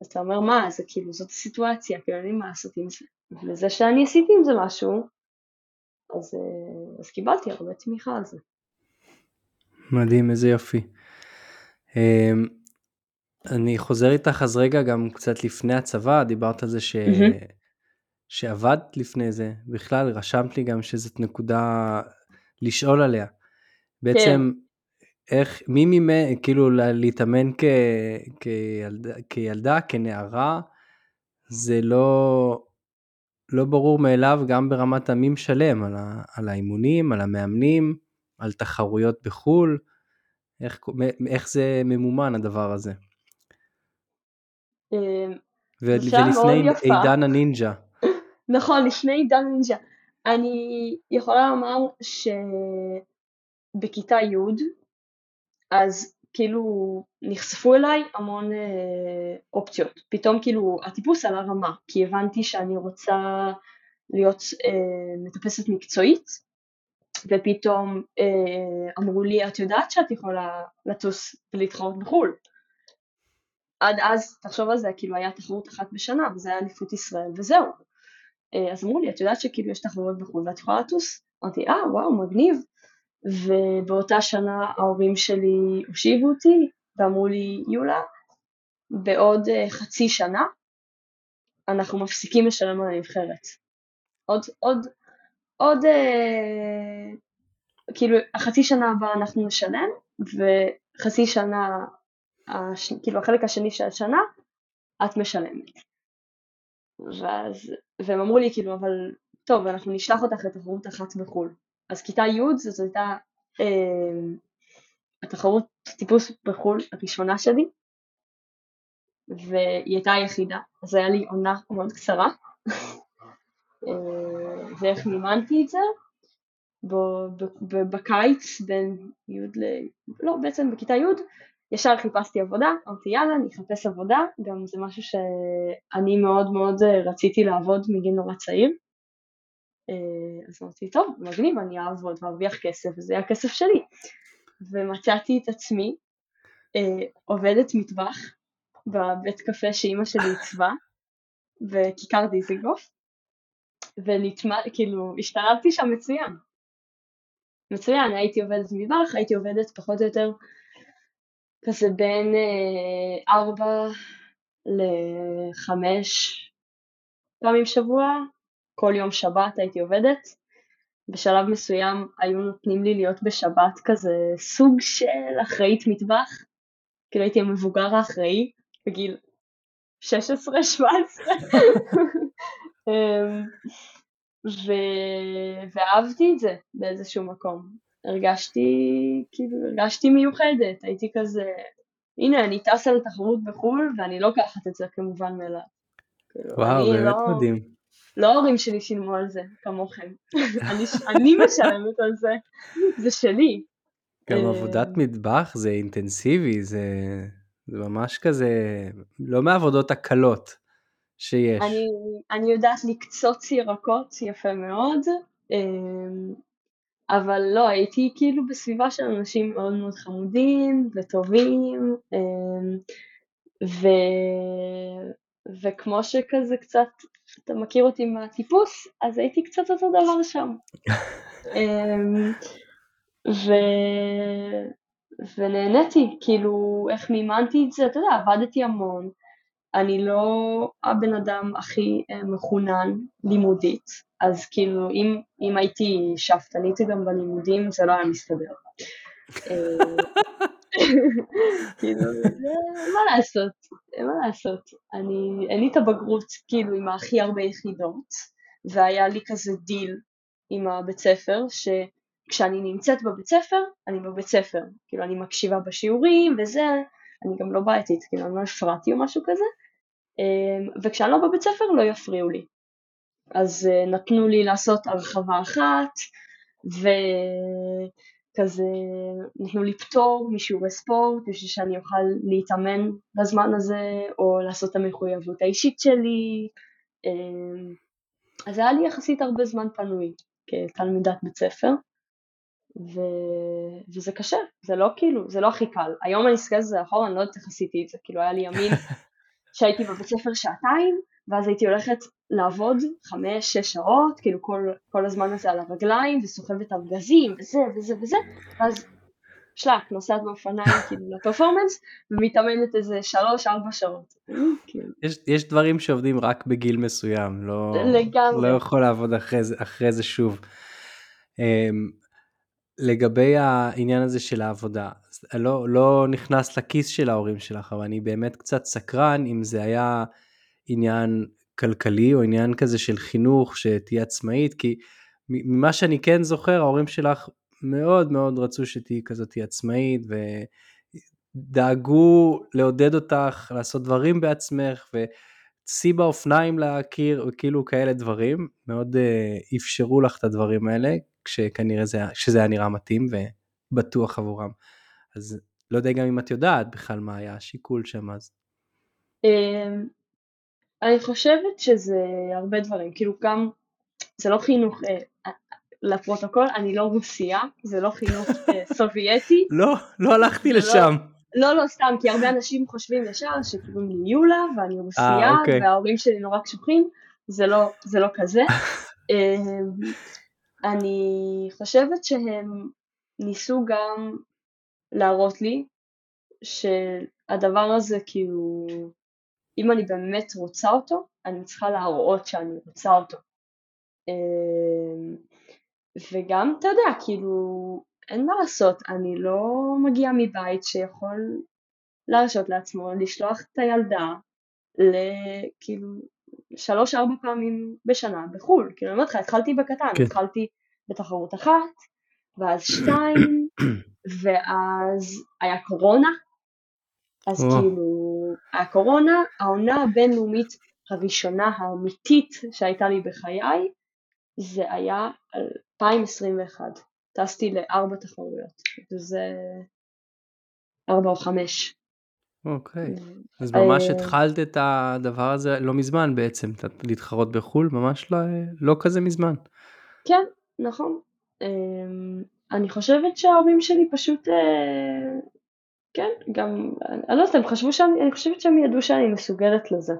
אז 0.00 0.06
אתה 0.06 0.20
אומר 0.20 0.40
מה, 0.40 0.70
זה 0.70 0.82
כאילו 0.88 1.12
זאת 1.12 1.30
הסיטואציה, 1.30 2.00
כאילו 2.00 2.18
אין 2.18 2.26
לי 2.26 2.32
מה 2.32 2.48
לעשות 2.48 2.76
עם 2.76 2.90
זה. 2.90 3.04
וזה 3.52 3.70
שאני 3.70 4.04
עשיתי 4.04 4.32
עם 4.38 4.44
זה 4.44 4.52
משהו, 4.64 5.06
אז, 6.18 6.34
אה, 6.34 7.00
אז 7.00 7.10
קיבלתי 7.10 7.50
הרבה 7.50 7.74
תמיכה 7.74 8.16
על 8.16 8.24
זה. 8.24 8.38
מדהים, 9.92 10.30
איזה 10.30 10.48
יופי. 10.48 10.86
אמ, 11.96 12.48
אני 13.50 13.78
חוזר 13.78 14.10
איתך 14.10 14.42
אז 14.42 14.56
רגע 14.56 14.82
גם 14.82 15.10
קצת 15.10 15.44
לפני 15.44 15.74
הצבא, 15.74 16.24
דיברת 16.24 16.62
על 16.62 16.68
זה 16.68 16.80
ש... 16.80 16.96
Mm-hmm. 16.96 17.52
שעבדת 18.28 18.96
לפני 18.96 19.32
זה, 19.32 19.52
בכלל 19.66 20.08
רשמת 20.08 20.56
לי 20.56 20.64
גם 20.64 20.82
שזאת 20.82 21.20
נקודה 21.20 22.00
לשאול 22.62 23.02
עליה. 23.02 23.26
בעצם, 24.02 24.52
כן. 24.54 25.36
איך, 25.36 25.62
מי 25.68 25.84
ממי, 25.86 26.36
כאילו 26.42 26.70
להתאמן 26.70 27.52
כ, 27.58 27.64
כילדה, 28.40 29.14
כילדה, 29.30 29.80
כנערה, 29.80 30.60
זה 31.48 31.80
לא, 31.82 32.64
לא 33.52 33.64
ברור 33.64 33.98
מאליו 33.98 34.40
גם 34.48 34.68
ברמת 34.68 35.10
עמים 35.10 35.36
שלם, 35.36 35.84
על, 35.84 35.96
ה, 35.96 36.22
על 36.36 36.48
האימונים, 36.48 37.12
על 37.12 37.20
המאמנים, 37.20 37.96
על 38.38 38.52
תחרויות 38.52 39.22
בחו"ל, 39.22 39.78
איך, 40.60 40.80
איך 41.28 41.48
זה 41.48 41.82
ממומן 41.84 42.34
הדבר 42.34 42.72
הזה. 42.72 42.92
אמ, 44.92 45.32
ולפני 45.82 46.68
עידן 46.82 47.22
הנינג'ה. 47.22 47.72
נכון, 48.56 48.86
לפני 48.86 49.12
עידן 49.12 49.44
הנינג'ה. 49.46 49.76
אני 50.26 50.96
יכולה 51.10 51.48
לומר 51.48 51.78
שבכיתה 53.72 54.16
י' 54.20 54.36
אז 55.70 56.16
כאילו 56.32 56.64
נחשפו 57.22 57.74
אליי 57.74 58.04
המון 58.14 58.52
אה, 58.52 59.36
אופציות. 59.52 60.00
פתאום 60.08 60.42
כאילו 60.42 60.78
הטיפוס 60.84 61.24
על 61.24 61.34
הרמה, 61.34 61.72
כי 61.88 62.04
הבנתי 62.04 62.42
שאני 62.42 62.76
רוצה 62.76 63.16
להיות 64.10 64.42
אה, 64.64 65.14
מטפסת 65.24 65.68
מקצועית, 65.68 66.26
ופתאום 67.26 68.02
אה, 68.18 68.90
אמרו 68.98 69.22
לי, 69.22 69.46
את 69.46 69.58
יודעת 69.58 69.90
שאת 69.90 70.10
יכולה 70.10 70.62
לטוס 70.86 71.36
ולהתחרות 71.54 71.98
בחו"ל. 71.98 72.36
עד 73.80 73.96
אז, 74.02 74.38
תחשוב 74.42 74.70
על 74.70 74.76
זה, 74.76 74.88
כאילו 74.96 75.16
היה 75.16 75.32
תחרות 75.32 75.68
אחת 75.68 75.86
בשנה, 75.92 76.28
וזה 76.34 76.50
היה 76.50 76.58
אליפות 76.58 76.92
ישראל, 76.92 77.30
וזהו. 77.36 77.64
אה, 78.54 78.72
אז 78.72 78.84
אמרו 78.84 79.00
לי, 79.00 79.10
את 79.10 79.20
יודעת 79.20 79.40
שכאילו 79.40 79.70
יש 79.70 79.80
תחרויות 79.80 80.18
בחו"ל 80.18 80.48
ואת 80.48 80.58
יכולה 80.58 80.80
לטוס? 80.80 81.22
אמרתי, 81.44 81.68
אה, 81.68 81.92
וואו, 81.92 82.12
מגניב. 82.12 82.56
ובאותה 83.24 84.20
שנה 84.20 84.72
ההורים 84.76 85.16
שלי 85.16 85.82
הושיבו 85.88 86.28
אותי 86.28 86.70
ואמרו 86.96 87.26
לי, 87.26 87.62
יולה, 87.72 88.00
בעוד 88.90 89.48
uh, 89.48 89.70
חצי 89.70 90.08
שנה 90.08 90.42
אנחנו 91.68 91.98
מפסיקים 91.98 92.46
לשלם 92.46 92.80
על 92.80 92.94
הנבחרת. 92.94 93.46
עוד, 94.26 94.40
עוד, 94.58 94.86
עוד, 95.56 95.78
uh, 95.84 97.18
כאילו 97.94 98.18
החצי 98.34 98.62
שנה 98.62 98.90
הבאה 98.90 99.12
אנחנו 99.12 99.46
נשלם 99.46 99.88
וחצי 100.18 101.26
שנה, 101.26 101.86
הש, 102.48 102.92
כאילו 103.02 103.18
החלק 103.18 103.44
השני 103.44 103.70
של 103.70 103.84
השנה 103.84 104.20
את 105.04 105.16
משלמת. 105.16 105.91
ואז, 107.20 107.74
והם 108.02 108.20
אמרו 108.20 108.38
לי 108.38 108.52
כאילו 108.52 108.74
אבל 108.74 109.14
טוב 109.44 109.66
אנחנו 109.66 109.92
נשלח 109.92 110.22
אותך 110.22 110.44
לתחרות 110.44 110.86
אחת 110.86 111.16
בחו"ל. 111.16 111.54
אז 111.88 112.02
כיתה 112.02 112.22
י' 112.22 112.56
זאת 112.56 112.80
הייתה 112.80 113.16
אה, 113.60 114.36
התחרות 115.22 115.64
טיפוס 115.98 116.32
בחו"ל 116.44 116.80
הראשונה 116.92 117.38
שלי, 117.38 117.68
והיא 119.28 119.96
הייתה 119.96 120.12
היחידה, 120.12 120.58
אז 120.82 120.94
היה 120.94 121.08
לי 121.08 121.26
עונה 121.30 121.54
מאוד 121.70 121.92
קצרה, 121.92 122.28
אה, 123.88 124.74
ואיך 124.80 125.06
מימנתי 125.06 125.62
את 125.62 125.68
זה? 125.68 125.78
בקיץ 127.90 128.60
בין 128.60 129.10
י' 129.28 129.40
ל... 129.40 129.64
לא, 130.20 130.36
בעצם 130.42 130.70
בכיתה 130.70 130.94
י' 130.94 131.04
ישר 131.72 131.96
חיפשתי 131.96 132.40
עבודה, 132.40 132.72
אמרתי 132.88 133.10
יאללה, 133.10 133.34
אני 133.34 133.48
אחפש 133.54 133.86
עבודה, 133.86 134.18
גם 134.42 134.66
זה 134.66 134.78
משהו 134.80 135.02
שאני 135.02 136.16
מאוד 136.16 136.52
מאוד 136.52 136.82
רציתי 137.06 137.44
לעבוד 137.44 137.86
מגיל 137.88 138.12
נורא 138.12 138.34
צעיר, 138.34 138.70
אה, 139.90 140.48
אז 140.48 140.58
אמרתי, 140.62 140.90
טוב, 140.90 141.16
מגניב, 141.18 141.58
אני 141.58 141.78
אעבוד 141.78 142.18
וארוויח 142.22 142.54
כסף, 142.62 142.90
וזה 142.96 143.14
היה 143.14 143.22
הכסף 143.22 143.48
שלי. 143.48 143.84
ומצאתי 144.70 145.40
את 145.42 145.48
עצמי 145.48 145.96
אה, 146.76 147.06
עובדת 147.24 147.70
מטבח 147.74 148.16
בבית 148.86 149.40
קפה 149.40 149.72
שאימא 149.72 150.04
שלי 150.04 150.30
עיצבה, 150.30 150.70
בכיכר 151.60 152.26
דיזיגוף, 152.30 152.90
וכאילו 153.98 155.14
השתלבתי 155.18 155.72
שם 155.72 155.90
מצוין. 155.92 156.36
מצוין, 157.70 158.12
הייתי 158.16 158.42
עובדת 158.42 158.68
מטבח, 158.72 159.14
הייתי 159.14 159.34
עובדת 159.34 159.70
פחות 159.76 160.00
או 160.00 160.06
יותר 160.06 160.32
כזה 161.64 161.88
בין 161.96 162.34
אה, 162.34 163.34
ארבע 163.34 163.86
לחמש 164.66 166.38
פעמים 167.42 167.66
שבוע, 167.66 168.18
כל 168.74 168.92
יום 168.96 169.10
שבת 169.10 169.58
הייתי 169.58 169.80
עובדת. 169.80 170.18
בשלב 171.08 171.46
מסוים 171.46 172.08
היו 172.20 172.38
נותנים 172.38 172.82
לי 172.82 172.94
להיות 172.94 173.22
בשבת 173.22 173.80
כזה 173.84 174.14
סוג 174.36 174.80
של 174.80 175.40
אחראית 175.42 175.84
מטבח, 175.86 176.30
כאילו 177.10 177.24
הייתי 177.24 177.40
המבוגר 177.40 177.94
האחראי 177.94 178.50
בגיל 178.86 179.16
16-17. 180.04 180.08
אמ, 182.88 183.42
ו... 184.46 184.72
ואהבתי 185.74 186.32
את 186.32 186.38
זה 186.38 186.56
באיזשהו 186.74 187.24
מקום. 187.24 187.68
הרגשתי, 188.04 188.68
כאילו, 189.32 189.56
הרגשתי 189.66 190.10
מיוחדת, 190.10 190.84
הייתי 190.84 191.10
כזה, 191.16 191.44
הנה 192.18 192.44
אני 192.44 192.60
טסה 192.62 192.92
לתחרות 192.92 193.44
בחו"ל 193.44 193.92
ואני 193.98 194.20
לא 194.20 194.28
לוקחת 194.28 194.66
את 194.66 194.74
זה 194.74 194.86
כמובן 194.92 195.36
מאליו. 195.38 195.60
כאילו, 196.30 196.54
וואו, 196.56 196.92
באמת 196.92 197.04
לא... 197.04 197.36
מדהים. 197.36 197.72
לא 198.16 198.32
ההורים 198.32 198.58
שלי 198.58 198.80
שילמו 198.80 199.14
על 199.14 199.28
זה, 199.28 199.42
כמוכם. 199.62 200.12
אני, 200.70 200.84
אני 201.08 201.34
משלמת 201.44 202.00
על 202.00 202.16
זה, 202.16 202.32
זה 202.98 203.10
שלי. 203.10 203.62
גם 204.30 204.38
אה, 204.38 204.48
עבודת 204.48 204.88
מטבח 204.96 205.52
זה 205.54 205.70
אינטנסיבי, 205.70 206.62
זה, 206.62 206.86
זה 207.66 207.78
ממש 207.78 208.18
כזה, 208.18 208.50
לא 209.18 209.42
מהעבודות 209.42 209.90
הקלות 209.90 210.56
שיש. 211.18 211.62
אני, 211.62 211.86
אני 212.30 212.52
יודעת 212.52 212.78
לקצוץ 212.84 213.50
ירקות 213.50 214.22
יפה 214.22 214.54
מאוד, 214.54 215.00
אה, 215.52 215.58
אבל 217.10 217.42
לא, 217.54 217.68
הייתי 217.68 218.12
כאילו 218.16 218.46
בסביבה 218.46 218.90
של 218.90 219.04
אנשים 219.04 219.54
מאוד 219.54 219.72
מאוד 219.72 219.94
חמודים 219.94 220.90
וטובים, 220.94 221.96
אה, 222.14 222.18
ו... 223.64 223.88
וכמו 225.62 226.02
שכזה 226.02 226.56
קצת 226.56 226.88
אתה 227.44 227.54
מכיר 227.54 227.84
אותי 227.84 228.04
מהטיפוס, 228.04 228.88
אז 229.02 229.18
הייתי 229.18 229.42
קצת 229.42 229.70
אותו 229.70 229.88
דבר 229.88 230.22
שם. 230.22 230.54
אמ, 231.56 232.32
ו... 233.28 233.52
ונהניתי, 235.38 236.18
כאילו, 236.20 236.86
איך 236.90 237.10
מימנתי 237.10 237.64
את 237.66 237.72
זה, 237.72 237.86
אתה 237.86 237.98
יודע, 237.98 238.08
עבדתי 238.14 238.62
המון, 238.62 239.10
אני 239.74 240.04
לא 240.04 240.70
הבן 240.84 241.14
אדם 241.14 241.52
הכי 241.56 242.04
אה, 242.10 242.24
מחונן 242.24 242.92
לימודית, 243.24 243.86
אז 244.20 244.46
כאילו, 244.50 244.90
אם, 244.90 245.20
אם 245.40 245.56
הייתי 245.56 246.14
שאפתנית 246.16 246.76
גם 246.88 247.04
בלימודים, 247.04 247.70
זה 247.70 247.84
לא 247.86 247.92
היה 247.92 248.04
מסתדר. 248.04 248.52
אה, 249.50 249.84
כאילו, 251.78 252.00
מה 252.94 253.16
לעשות, 253.16 253.52
מה 253.98 254.26
לעשות, 254.26 254.60
אני, 254.94 255.46
אין 255.50 255.60
לי 255.60 255.68
את 255.72 255.76
הבגרות 255.76 256.24
כאילו 256.48 256.76
עם 256.76 256.88
הכי 256.88 257.20
הרבה 257.20 257.42
יחידות, 257.42 258.08
והיה 258.64 259.08
לי 259.08 259.20
כזה 259.26 259.52
דיל 259.64 259.96
עם 260.50 260.68
הבית 260.68 260.98
ספר, 260.98 261.44
שכשאני 261.48 262.60
נמצאת 262.60 263.02
בבית 263.02 263.26
ספר, 263.26 263.62
אני 263.88 264.00
בבית 264.00 264.26
ספר, 264.26 264.62
כאילו 264.88 265.04
אני 265.04 265.14
מקשיבה 265.14 265.58
בשיעורים 265.66 266.36
וזה, 266.38 266.66
אני 267.26 267.36
גם 267.38 267.52
לא 267.52 267.60
בעייתית, 267.60 268.04
כאילו 268.08 268.26
אני 268.26 268.34
לא 268.34 268.40
הפרעתי 268.40 268.92
או 268.92 268.98
משהו 268.98 269.22
כזה, 269.26 269.44
וכשאני 270.82 271.10
לא 271.10 271.18
בבית 271.18 271.42
ספר 271.42 271.64
לא 271.76 271.82
יפריעו 271.82 272.30
לי. 272.30 272.44
אז 273.34 273.68
אה, 273.72 273.86
נתנו 273.86 274.28
לי 274.28 274.44
לעשות 274.44 274.86
הרחבה 274.86 275.40
אחת, 275.40 275.90
ו... 276.82 276.88
כזה 278.36 278.64
נתנו 279.40 279.62
לי 279.62 279.78
פטור 279.78 280.30
משיעורי 280.32 280.70
ספורט 280.70 281.22
בשביל 281.26 281.48
שאני 281.48 281.78
אוכל 281.78 282.02
להתאמן 282.22 282.90
בזמן 283.14 283.54
הזה 283.56 284.02
או 284.18 284.40
לעשות 284.40 284.70
את 284.70 284.76
המחויבות 284.76 285.42
האישית 285.42 285.78
שלי 285.78 286.48
אמ, 287.04 287.74
אז 288.46 288.58
היה 288.58 288.72
לי 288.72 288.86
יחסית 288.86 289.22
הרבה 289.22 289.44
זמן 289.44 289.66
פנוי 289.76 290.12
כתלמידת 290.46 291.18
בית 291.22 291.36
ספר 291.36 291.70
ו... 292.76 293.00
וזה 293.94 294.12
קשה, 294.12 294.36
זה 294.62 294.76
לא 294.76 294.88
כאילו, 294.96 295.30
זה 295.30 295.40
לא 295.40 295.48
הכי 295.48 295.70
קל. 295.70 295.92
היום 296.02 296.26
אני 296.26 296.32
מסתכלת 296.32 296.56
על 296.56 296.62
זה 296.62 296.82
אחורה, 296.82 297.06
אני 297.06 297.14
לא 297.14 297.20
יודעת 297.20 297.36
איך 297.36 297.46
עשיתי 297.46 297.82
את 297.84 297.88
זה, 297.88 297.98
כאילו 298.04 298.20
היה 298.20 298.32
לי 298.32 298.40
ימין 298.40 298.72
שהייתי 299.52 299.84
בבית 299.84 300.06
ספר 300.06 300.34
שעתיים, 300.34 301.00
ואז 301.28 301.48
הייתי 301.48 301.66
הולכת 301.66 301.98
לעבוד 302.30 302.76
חמש, 303.06 303.52
שש 303.52 303.72
שעות, 303.72 304.20
כאילו 304.20 304.42
כל, 304.42 304.68
כל 304.88 305.06
הזמן 305.06 305.32
הזה 305.32 305.50
על 305.50 305.58
הרגליים, 305.58 306.20
וסוחבת 306.22 306.72
ארגזים, 306.72 307.34
וזה 307.38 307.58
וזה 307.76 307.94
וזה, 308.02 308.16
ואז 308.60 308.86
שלק, 309.54 309.82
נוסעת 309.90 310.22
באופניים 310.22 310.78
כאילו 310.88 311.02
לפרפורמנס, 311.16 311.80
ומתאמנת 312.10 312.74
איזה 312.74 313.02
שלוש, 313.02 313.46
ארבע 313.46 313.72
שעות. 313.72 314.14
יש, 315.02 315.18
יש 315.26 315.48
דברים 315.48 315.78
שעובדים 315.78 316.20
רק 316.20 316.46
בגיל 316.46 316.76
מסוים, 316.76 317.42
לא, 317.46 317.74
לגמרי. 317.84 318.42
לא 318.42 318.56
יכול 318.56 318.80
לעבוד 318.80 319.12
אחרי 319.12 319.44
זה, 319.44 319.54
אחרי 319.58 319.92
זה 319.92 320.02
שוב. 320.02 320.40
Um, 321.40 322.02
לגבי 322.78 323.36
העניין 323.36 324.02
הזה 324.02 324.20
של 324.20 324.42
העבודה, 324.42 324.90
לא, 325.34 325.68
לא 325.68 326.06
נכנס 326.10 326.56
לכיס 326.58 326.86
של 326.86 327.10
ההורים 327.10 327.38
שלך, 327.38 327.72
אבל 327.72 327.84
אני 327.84 328.00
באמת 328.00 328.36
קצת 328.36 328.64
סקרן 328.64 329.26
אם 329.26 329.44
זה 329.44 329.62
היה 329.62 330.04
עניין 330.66 331.26
כלכלי 331.58 332.14
או 332.14 332.22
עניין 332.22 332.54
כזה 332.54 332.78
של 332.78 332.96
חינוך, 332.96 333.56
שתהיה 333.56 334.02
עצמאית, 334.02 334.54
כי 334.54 334.76
ממה 335.28 335.72
שאני 335.72 335.98
כן 335.98 336.22
זוכר, 336.22 336.60
ההורים 336.60 336.86
שלך 336.86 337.28
מאוד 337.62 338.12
מאוד 338.12 338.38
רצו 338.38 338.66
שתהיי 338.66 339.00
כזאת 339.04 339.32
עצמאית, 339.42 340.02
ודאגו 341.36 342.40
לעודד 342.54 342.94
אותך 342.94 343.52
לעשות 343.54 343.82
דברים 343.82 344.20
בעצמך, 344.20 344.90
וצי 344.94 345.92
באופניים 345.92 346.58
להכיר, 346.58 347.30
כאילו 347.38 347.64
כאלה 347.64 347.92
דברים, 347.92 348.48
מאוד 348.68 348.96
uh, 348.96 349.56
אפשרו 349.56 350.00
לך 350.00 350.18
את 350.18 350.24
הדברים 350.24 350.68
האלה, 350.68 350.96
כשכנראה 351.24 351.86
זה, 351.86 352.00
שזה 352.14 352.38
היה 352.38 352.48
נראה 352.48 352.68
מתאים 352.68 353.06
ובטוח 353.72 354.18
עבורם. 354.18 354.50
אז 355.16 355.40
לא 355.70 355.76
יודע 355.76 355.92
גם 355.92 356.06
אם 356.06 356.18
את 356.18 356.30
יודעת 356.30 356.70
בכלל 356.70 357.00
מה 357.00 357.16
היה 357.16 357.34
השיקול 357.34 357.84
שם 357.84 358.10
אז. 358.10 358.32
אמ, 359.24 359.86
אני 360.82 361.00
חושבת 361.00 361.58
שזה 361.58 362.04
הרבה 362.34 362.60
דברים, 362.60 362.92
כאילו 362.94 363.14
גם, 363.22 363.50
זה 364.20 364.30
לא 364.30 364.38
חינוך, 364.38 364.80
אה, 364.88 365.32
לפרוטוקול, 365.82 366.46
אני 366.56 366.74
לא 366.74 366.82
רוסיה, 366.82 367.40
זה 367.64 367.80
לא 367.80 367.90
חינוך 367.90 368.28
אה, 368.48 368.62
סובייטי. 368.76 369.46
לא, 369.50 369.74
לא 369.98 370.14
הלכתי 370.14 370.52
לא- 370.52 370.58
לשם. 370.58 370.96
לא, 371.34 371.52
לא, 371.52 371.66
סתם, 371.66 371.94
כי 372.00 372.10
הרבה 372.10 372.28
אנשים 372.30 372.66
חושבים 372.68 373.04
ישר 373.04 373.42
שקוראים 373.42 373.88
לי 373.88 374.10
יולה 374.10 374.44
ואני 374.56 374.80
רוסיה, 374.80 375.30
아, 375.30 375.38
אוקיי. 375.38 375.60
וההורים 375.60 375.96
שלי 375.96 376.18
נורא 376.18 376.38
קשוחים, 376.38 376.88
זה 377.26 377.46
לא, 377.46 377.72
זה 377.84 378.00
לא 378.00 378.08
כזה. 378.14 378.42
אמ, 379.10 379.92
אני 380.64 381.48
חושבת 381.58 382.04
שהם 382.04 382.68
ניסו 383.18 383.64
גם 383.64 384.16
להראות 384.92 385.40
לי 385.40 385.64
שהדבר 386.44 387.72
הזה 387.76 387.98
כאילו, 388.06 388.66
אם 389.58 389.72
אני 389.72 389.82
באמת 389.82 390.26
רוצה 390.36 390.70
אותו, 390.70 391.06
אני 391.26 391.44
צריכה 391.44 391.70
להראות 391.70 392.26
שאני 392.26 392.58
רוצה 392.66 392.92
אותו. 392.92 393.16
אמ, 394.08 395.16
וגם, 396.12 396.56
אתה 396.58 396.68
יודע, 396.68 397.00
כאילו, 397.04 397.84
אין 398.10 398.26
מה 398.26 398.32
לעשות, 398.40 398.82
אני 398.88 399.16
לא 399.16 399.42
מגיעה 399.82 400.12
מבית 400.12 400.64
שיכול 400.64 401.42
להרשות 402.08 402.48
לעצמו 402.48 402.94
לשלוח 402.94 403.40
את 403.40 403.58
הילדה 403.58 404.14
לכאילו 404.78 405.88
שלוש 406.56 406.94
ארבע 406.94 407.14
פעמים 407.22 407.76
בשנה 407.84 408.26
בחו"ל, 408.32 408.72
כאילו 408.76 408.92
אני 408.92 408.98
אומרת 408.98 409.08
לך, 409.08 409.16
התחלתי 409.16 409.54
בקטן, 409.54 409.94
כן. 409.94 410.02
התחלתי 410.02 410.46
בתחרות 410.88 411.34
אחת, 411.34 411.74
ואז 412.38 412.62
שתיים, 412.62 413.41
ואז 414.22 415.24
היה 415.40 415.62
קורונה, 415.66 416.08
אז. 417.26 417.40
כאילו, 417.40 418.02
הקורונה, 418.52 419.22
העונה 419.40 419.82
הבינלאומית 419.82 420.48
הראשונה 420.90 421.50
האמיתית 421.56 422.30
שהייתה 422.52 422.88
לי 422.88 423.00
בחיי, 423.00 423.68
זה 424.36 424.72
היה 424.72 425.10
2021. 425.82 426.64
טסתי 427.12 427.52
לארבע 427.52 427.96
תחרויות, 427.96 428.52
וזה 428.92 429.34
ארבע 430.90 431.10
או 431.10 431.16
חמש. 431.16 431.74
אוקיי, 432.44 432.94
אז 433.40 433.52
ממש 433.52 433.90
אה, 433.90 433.96
התחלת 433.96 434.38
את 434.38 434.56
הדבר 434.60 435.30
הזה 435.30 435.60
לא 435.60 435.74
מזמן 435.74 436.14
בעצם, 436.14 436.50
להתחרות 436.88 437.32
בחו"ל, 437.32 437.68
ממש 437.72 438.12
לא, 438.12 438.18
לא 438.60 438.76
כזה 438.80 439.00
מזמן. 439.00 439.34
כן, 440.04 440.24
נכון. 440.58 441.00
אני 442.52 442.70
חושבת 442.70 443.16
שההורים 443.16 443.60
שלי 443.60 443.88
פשוט, 443.92 444.28
אה, 444.28 445.20
כן, 445.94 446.08
גם, 446.32 446.72
אני 446.88 447.16
לא 447.16 447.22
יודעת, 447.22 447.34
הם 447.34 447.46
חשבו 447.46 447.72
שאני, 447.72 448.02
אני 448.02 448.12
חושבת 448.12 448.40
שהם 448.40 448.58
ידעו 448.58 448.82
שאני 448.82 449.06
מסוגלת 449.12 449.72
לזה. 449.72 449.92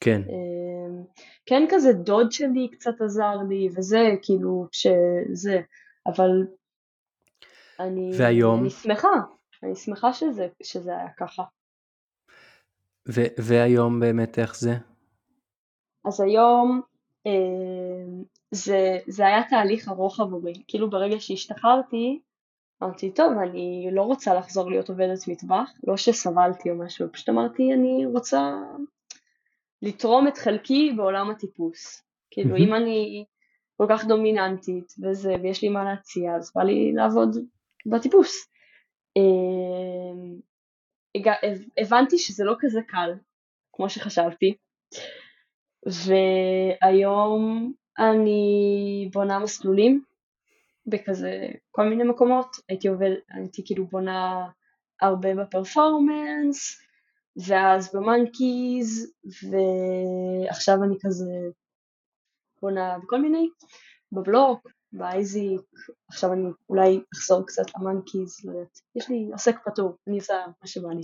כן. 0.00 0.20
אמ, 0.28 1.04
כן 1.46 1.62
כזה 1.68 1.92
דוד 1.92 2.32
שלי 2.32 2.68
קצת 2.72 3.00
עזר 3.00 3.36
לי 3.48 3.68
וזה, 3.76 4.02
כאילו, 4.22 4.66
שזה, 4.72 5.60
אבל 6.06 6.30
אני, 7.80 8.10
והיום? 8.18 8.60
אני 8.60 8.70
שמחה, 8.70 9.08
אני 9.62 9.76
שמחה 9.76 10.12
שזה, 10.12 10.48
שזה 10.62 10.90
היה 10.90 11.08
ככה. 11.16 11.42
ו- 13.08 13.32
והיום 13.38 14.00
באמת 14.00 14.38
איך 14.38 14.56
זה? 14.56 14.74
אז 16.04 16.20
היום 16.20 16.80
אה, 17.26 18.22
זה, 18.50 18.98
זה 19.06 19.26
היה 19.26 19.42
תהליך 19.48 19.88
ארוך 19.88 20.20
עבורי, 20.20 20.62
כאילו 20.68 20.90
ברגע 20.90 21.16
שהשתחררתי 21.20 22.20
אמרתי 22.82 23.10
טוב 23.10 23.32
אני 23.38 23.88
לא 23.92 24.02
רוצה 24.02 24.34
לחזור 24.34 24.70
להיות 24.70 24.88
עובדת 24.88 25.28
מטבח, 25.28 25.70
לא 25.86 25.96
שסבלתי 25.96 26.70
או 26.70 26.78
משהו, 26.78 27.12
פשוט 27.12 27.28
אמרתי 27.28 27.72
אני 27.72 28.06
רוצה 28.06 28.52
לתרום 29.82 30.28
את 30.28 30.38
חלקי 30.38 30.92
בעולם 30.96 31.30
הטיפוס. 31.30 32.02
כאילו 32.30 32.56
אם 32.56 32.74
אני 32.74 33.24
כל 33.76 33.86
כך 33.90 34.04
דומיננטית 34.04 34.94
וזה, 35.02 35.34
ויש 35.42 35.62
לי 35.62 35.68
מה 35.68 35.84
להציע, 35.84 36.36
אז 36.36 36.52
בא 36.54 36.62
לי 36.62 36.92
לעבוד 36.92 37.36
בטיפוס. 37.86 38.48
אמ, 39.16 40.40
הבנתי 41.78 42.18
שזה 42.18 42.44
לא 42.44 42.54
כזה 42.58 42.80
קל, 42.88 43.10
כמו 43.72 43.90
שחשבתי, 43.90 44.54
והיום 45.86 47.72
אני 47.98 49.10
בונה 49.12 49.38
מסלולים 49.38 50.02
בכזה 50.86 51.48
כל 51.70 51.88
מיני 51.88 52.04
מקומות, 52.04 52.56
הייתי 52.68 52.88
עובד, 52.88 53.10
הייתי 53.30 53.62
כאילו 53.64 53.86
בונה 53.86 54.48
הרבה 55.00 55.34
בפרפורמנס, 55.34 56.78
ואז 57.46 57.90
במאנקיז, 57.94 59.12
ועכשיו 59.50 60.84
אני 60.84 60.94
כזה 61.00 61.32
בונה 62.62 62.98
בכל 62.98 63.20
מיני, 63.22 63.48
בבלוק, 64.12 64.68
באייזיק, 64.92 65.60
עכשיו 66.08 66.32
אני 66.32 66.48
אולי 66.68 67.00
אחזור 67.14 67.46
קצת 67.46 67.64
למאנקיז, 67.78 68.36
לא 68.44 68.52
יודעת, 68.52 68.80
יש 68.96 69.08
לי 69.08 69.28
עוסק 69.32 69.56
פטור, 69.64 69.96
אני 70.06 70.16
עושה 70.16 70.34
מה 70.46 70.66
שבא 70.66 70.88
לי. 70.88 71.02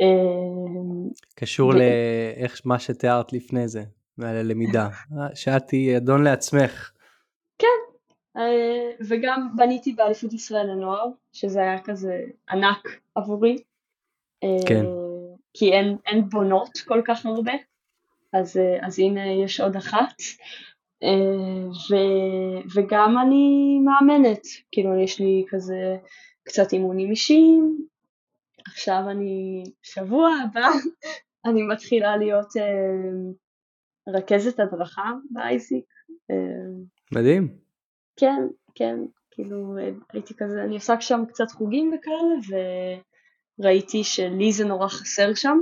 אמ, 0.00 1.10
קשור. 1.34 1.72
לאיך 1.74 2.60
מה 2.64 2.78
שתיארת 2.78 3.32
לפני 3.32 3.68
זה, 3.68 3.84
ללמידה, 4.20 4.88
שאת 5.34 5.66
תהיי 5.66 5.96
אדון 5.96 6.24
לעצמך. 6.24 6.90
כן, 7.58 7.66
אה, 8.36 8.90
וגם 9.08 9.48
בניתי 9.56 9.92
באליפות 9.92 10.32
ישראל 10.32 10.66
לנוער, 10.66 11.06
שזה 11.32 11.60
היה 11.60 11.78
כזה 11.78 12.20
ענק 12.50 13.00
עבורי. 13.14 13.56
כן. 14.68 14.84
אה, 14.84 14.90
כי 15.54 15.72
אין, 15.72 15.96
אין 16.06 16.28
בונות 16.28 16.78
כל 16.86 17.02
כך 17.04 17.26
הרבה, 17.26 17.52
אז, 18.32 18.56
אה, 18.56 18.86
אז 18.86 18.98
הנה 18.98 19.26
יש 19.44 19.60
עוד 19.60 19.76
אחת. 19.76 20.14
ו, 21.90 21.94
וגם 22.74 23.16
אני 23.22 23.78
מאמנת, 23.84 24.42
כאילו 24.72 25.02
יש 25.02 25.20
לי 25.20 25.44
כזה 25.48 25.96
קצת 26.44 26.72
אימונים 26.72 27.10
אישיים, 27.10 27.86
עכשיו 28.66 29.02
אני, 29.10 29.64
שבוע 29.82 30.30
הבא, 30.44 30.68
אני 31.46 31.62
מתחילה 31.62 32.16
להיות 32.16 32.48
רכזת 34.08 34.60
הדרכה 34.60 35.12
באייזיק. 35.30 35.84
Uh, 36.32 37.14
מדהים. 37.14 37.58
כן, 38.16 38.42
כן, 38.74 38.96
כאילו 39.30 39.76
הייתי 40.12 40.34
כזה, 40.36 40.62
אני 40.64 40.74
עושה 40.74 41.00
שם 41.00 41.24
קצת 41.28 41.50
חוגים 41.50 41.92
וכאלה, 41.94 42.58
וראיתי 43.58 44.04
שלי 44.04 44.52
זה 44.52 44.64
נורא 44.64 44.88
חסר 44.88 45.34
שם, 45.34 45.60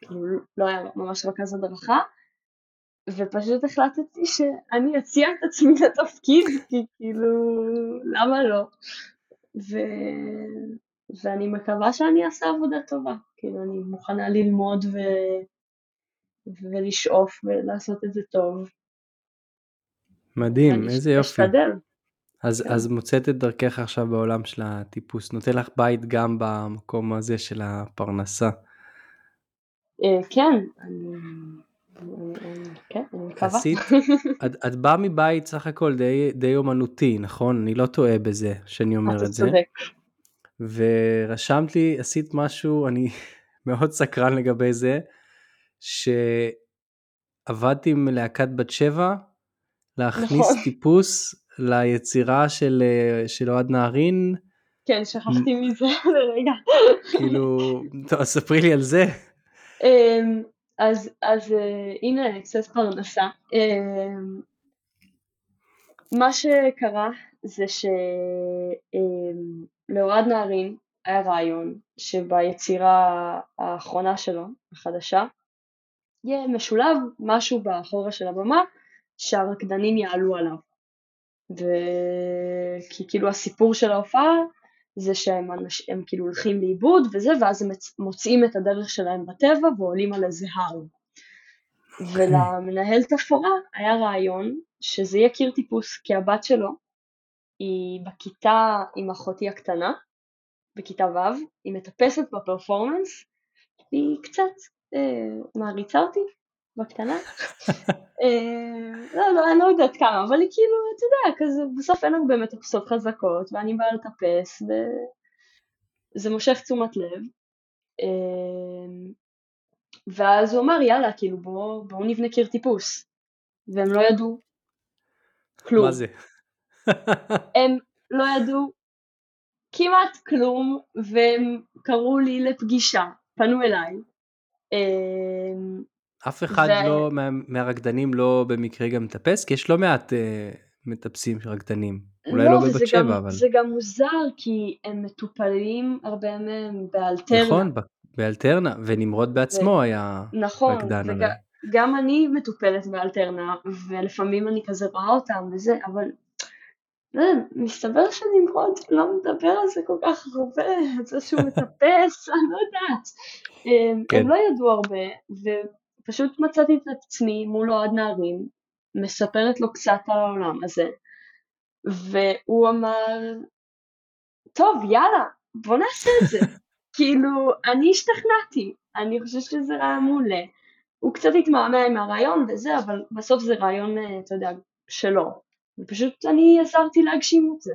כאילו 0.00 0.20
לא 0.56 0.68
היה 0.68 0.82
ממש 0.96 1.26
רכז 1.26 1.54
הדרכה, 1.54 1.98
ופשוט 3.10 3.64
החלטתי 3.64 4.26
שאני 4.26 4.98
אציע 4.98 5.28
את 5.30 5.44
עצמי 5.44 5.74
לתפקיד, 5.80 6.44
כי 6.68 6.86
כאילו, 6.96 7.54
למה 8.04 8.42
לא? 8.42 8.66
ו... 9.56 9.78
ואני 11.22 11.48
מקווה 11.48 11.92
שאני 11.92 12.24
אעשה 12.24 12.46
עבודה 12.48 12.76
טובה, 12.88 13.14
כאילו 13.36 13.62
אני 13.62 13.78
מוכנה 13.78 14.28
ללמוד 14.28 14.84
ו... 14.84 14.98
ולשאוף 16.46 17.40
ולעשות 17.44 18.04
את 18.04 18.12
זה 18.12 18.20
טוב. 18.30 18.68
מדהים, 20.36 20.88
איזה 20.88 21.12
יופי. 21.12 21.42
אשתדל. 21.42 21.70
אז, 22.42 22.62
כן. 22.62 22.72
אז 22.72 22.86
מוצאת 22.86 23.28
את 23.28 23.38
דרכך 23.38 23.78
עכשיו 23.78 24.06
בעולם 24.06 24.44
של 24.44 24.62
הטיפוס, 24.64 25.32
נותן 25.32 25.52
לך 25.52 25.68
בית 25.76 26.06
גם 26.06 26.36
במקום 26.40 27.12
הזה 27.12 27.38
של 27.38 27.60
הפרנסה. 27.64 28.50
אה, 30.04 30.20
כן, 30.30 30.64
אני... 30.80 31.16
כן, 32.88 33.02
אני 33.14 33.26
מקווה. 33.26 33.60
את, 34.46 34.66
את 34.66 34.76
באה 34.76 34.96
מבית 34.96 35.46
סך 35.46 35.66
הכל 35.66 35.94
די, 35.94 36.30
די 36.34 36.56
אומנותי, 36.56 37.18
נכון? 37.18 37.62
אני 37.62 37.74
לא 37.74 37.86
טועה 37.86 38.18
בזה 38.18 38.54
שאני 38.66 38.96
אומר 38.96 39.16
אתה 39.16 39.24
את 39.24 39.32
זה. 39.32 39.46
צודק. 39.46 39.68
ורשמת 40.60 41.74
לי, 41.76 41.96
עשית 41.98 42.34
משהו, 42.34 42.88
אני 42.88 43.08
מאוד 43.66 43.90
סקרן 43.92 44.34
לגבי 44.34 44.72
זה, 44.72 45.00
שעבדתי 47.48 47.90
עם 47.90 48.08
להקת 48.08 48.48
בת 48.56 48.70
שבע, 48.70 49.14
להכניס 49.98 50.50
נכון. 50.50 50.62
טיפוס 50.64 51.34
ליצירה 51.58 52.48
של, 52.48 52.82
של 53.26 53.50
אוהד 53.50 53.70
נהרין. 53.70 54.34
כן, 54.86 55.04
שכחתי 55.04 55.54
מזה 55.54 55.86
לרגע. 56.14 56.52
כאילו, 57.10 57.58
טוב, 58.08 58.24
ספרי 58.24 58.60
לי 58.60 58.72
על 58.72 58.80
זה. 58.80 59.04
אמ, 59.82 60.42
אז, 60.78 61.10
אז 61.22 61.52
אה, 61.52 61.94
הנה 62.02 62.40
קצת 62.40 62.66
פרנסה. 62.66 63.28
אמ, 63.52 64.40
מה 66.12 66.32
שקרה 66.32 67.10
זה 67.42 67.64
שלאוהד 69.88 70.26
נהרין 70.26 70.76
היה 71.04 71.20
רעיון 71.20 71.74
שביצירה 71.96 73.40
האחרונה 73.58 74.16
שלו, 74.16 74.46
החדשה, 74.72 75.24
יהיה 76.24 76.46
משולב 76.46 76.96
משהו 77.18 77.62
באחורה 77.62 78.12
של 78.12 78.28
הבמה 78.28 78.62
שהרקדנים 79.18 79.98
יעלו 79.98 80.36
עליו. 80.36 80.56
וכי 81.50 83.04
כאילו 83.08 83.28
הסיפור 83.28 83.74
של 83.74 83.92
ההופעה 83.92 84.32
זה 84.96 85.14
שהם 85.14 85.52
אנש... 85.52 85.90
הם 85.90 86.02
כאילו 86.06 86.24
הולכים 86.24 86.60
לאיבוד 86.60 87.06
וזה, 87.12 87.32
ואז 87.40 87.62
הם 87.62 87.68
מוצאים 87.98 88.44
את 88.44 88.56
הדרך 88.56 88.90
שלהם 88.90 89.26
בטבע 89.26 89.68
ועולים 89.78 90.12
על 90.12 90.24
איזה 90.24 90.46
הר. 90.54 90.76
Okay. 90.78 91.02
אוקיי. 92.00 92.26
ולמנהל 92.26 93.02
תפאורה 93.02 93.50
היה 93.74 93.96
רעיון 93.96 94.60
שזה 94.80 95.18
יהיה 95.18 95.28
קיר 95.28 95.52
טיפוס, 95.54 95.98
כי 96.04 96.14
הבת 96.14 96.44
שלו 96.44 96.68
היא 97.58 98.00
בכיתה 98.06 98.84
עם 98.96 99.10
אחותי 99.10 99.48
הקטנה, 99.48 99.92
בכיתה 100.76 101.06
ו', 101.06 101.18
היא 101.64 101.72
מטפסת 101.72 102.24
בפרפורמנס, 102.32 103.24
היא 103.92 104.16
קצת 104.22 104.52
מעריצה 105.54 106.00
אותי 106.00 106.20
בקטנה. 106.76 107.16
אה, 108.22 108.92
לא, 109.14 109.22
לא, 109.34 109.50
אני 109.50 109.58
לא 109.58 109.64
יודעת 109.64 109.96
כמה, 109.96 110.24
אבל 110.28 110.40
היא 110.40 110.48
כאילו, 110.52 110.76
אתה 110.96 111.04
יודע, 111.06 111.36
כזה, 111.38 111.62
בסוף 111.78 112.04
אין 112.04 112.14
הרבה 112.14 112.36
מטפסות 112.36 112.88
חזקות, 112.88 113.52
ואני 113.52 113.74
באה 113.74 113.94
לטפס, 113.94 114.62
וזה 114.62 116.30
מושך 116.30 116.60
תשומת 116.60 116.96
לב. 116.96 117.22
אה, 118.00 119.12
ואז 120.06 120.54
הוא 120.54 120.62
אמר, 120.62 120.80
יאללה, 120.82 121.12
כאילו, 121.12 121.36
בואו 121.36 121.84
בוא 121.84 122.06
נבנה 122.06 122.28
קיר 122.28 122.46
טיפוס. 122.46 123.12
והם 123.68 123.92
לא 123.92 124.00
ידעו 124.00 124.40
כלום. 125.62 125.84
מה 125.84 125.92
זה? 125.92 126.06
הם 127.58 127.78
לא 128.10 128.24
ידעו 128.36 128.72
כמעט 129.72 130.16
כלום, 130.26 130.80
והם 130.94 131.62
קראו 131.82 132.18
לי 132.18 132.40
לפגישה, 132.40 133.04
פנו 133.34 133.62
אליי. 133.62 133.96
אה, 134.72 134.78
אף 136.28 136.44
אחד 136.44 136.68
ו... 136.84 136.88
לא, 136.88 137.08
מה, 137.12 137.28
מהרקדנים 137.48 138.14
לא 138.14 138.44
במקרה 138.48 138.88
גם 138.88 139.04
מטפס? 139.04 139.44
כי 139.44 139.54
יש 139.54 139.70
לא 139.70 139.78
מעט 139.78 140.12
אה, 140.12 140.50
מטפסים 140.86 141.40
של 141.40 141.50
רקדנים. 141.50 142.00
אולי 142.26 142.44
לא, 142.44 142.50
לא 142.52 142.60
בבת 142.60 142.86
שבע, 142.86 143.18
אבל... 143.18 143.30
זה 143.30 143.46
גם 143.52 143.70
מוזר, 143.70 144.06
כי 144.36 144.78
הם 144.84 145.02
מטופלים, 145.02 145.98
הרבה 146.04 146.38
מהם 146.38 146.86
באלטרנה. 146.92 147.44
נכון, 147.44 147.72
באלטרנה, 148.16 148.74
ונמרוד 148.84 149.34
בעצמו 149.34 149.70
ו... 149.70 149.80
היה 149.80 150.24
נכון, 150.32 150.74
רקדן. 150.74 151.10
נכון, 151.10 151.28
וגם 151.68 151.96
אני 151.96 152.28
מטופלת 152.28 152.86
באלטרנה, 152.86 153.54
ולפעמים 153.88 154.48
אני 154.48 154.62
כזה 154.66 154.86
רואה 154.92 155.08
אותם 155.08 155.48
וזה, 155.52 155.78
אבל 155.86 156.04
לא, 157.14 157.24
מסתבר 157.56 158.10
שנמרוד 158.10 158.78
לא 158.90 159.16
מדבר 159.16 159.48
על 159.48 159.68
זה 159.68 159.80
כל 159.86 159.98
כך 160.02 160.26
הרבה, 160.34 160.64
על 160.98 161.06
זה 161.06 161.20
שהוא 161.20 161.40
מטפס, 161.40 162.28
אני 162.34 162.42
לא 162.50 162.58
יודעת. 162.66 163.08
כן. 164.08 164.18
הם 164.18 164.28
לא 164.28 164.34
ידעו 164.34 164.70
הרבה, 164.70 165.14
פשוט 166.06 166.40
מצאתי 166.40 166.76
את 166.76 166.88
עצמי 167.06 167.46
מול 167.46 167.72
אוהד 167.72 167.90
נערים, 167.94 168.48
מספרת 168.94 169.60
לו 169.60 169.72
קצת 169.72 170.00
על 170.06 170.18
העולם 170.18 170.64
הזה, 170.64 170.88
והוא 171.84 172.68
אמר, 172.68 173.32
טוב 174.52 174.84
יאללה, 174.84 175.24
בוא 175.54 175.78
נעשה 175.78 176.10
את 176.22 176.28
זה. 176.28 176.38
כאילו, 176.96 177.50
אני 177.64 177.90
השתכנעתי, 177.90 178.74
אני 178.96 179.20
חושבת 179.20 179.42
שזה 179.42 179.76
רעיון 179.76 180.04
מעולה. 180.04 180.40
הוא 180.98 181.14
קצת 181.14 181.30
התמהמה 181.38 181.84
עם 181.84 181.96
הרעיון 181.96 182.46
וזה, 182.48 182.78
אבל 182.78 183.02
בסוף 183.10 183.42
זה 183.42 183.54
רעיון, 183.54 183.98
אה, 183.98 184.18
אתה 184.18 184.34
יודע, 184.34 184.50
שלו. 184.88 185.42
ופשוט 185.78 186.26
אני 186.26 186.60
עזרתי 186.60 187.02
להגשים 187.02 187.54
את 187.56 187.60
זה. 187.60 187.72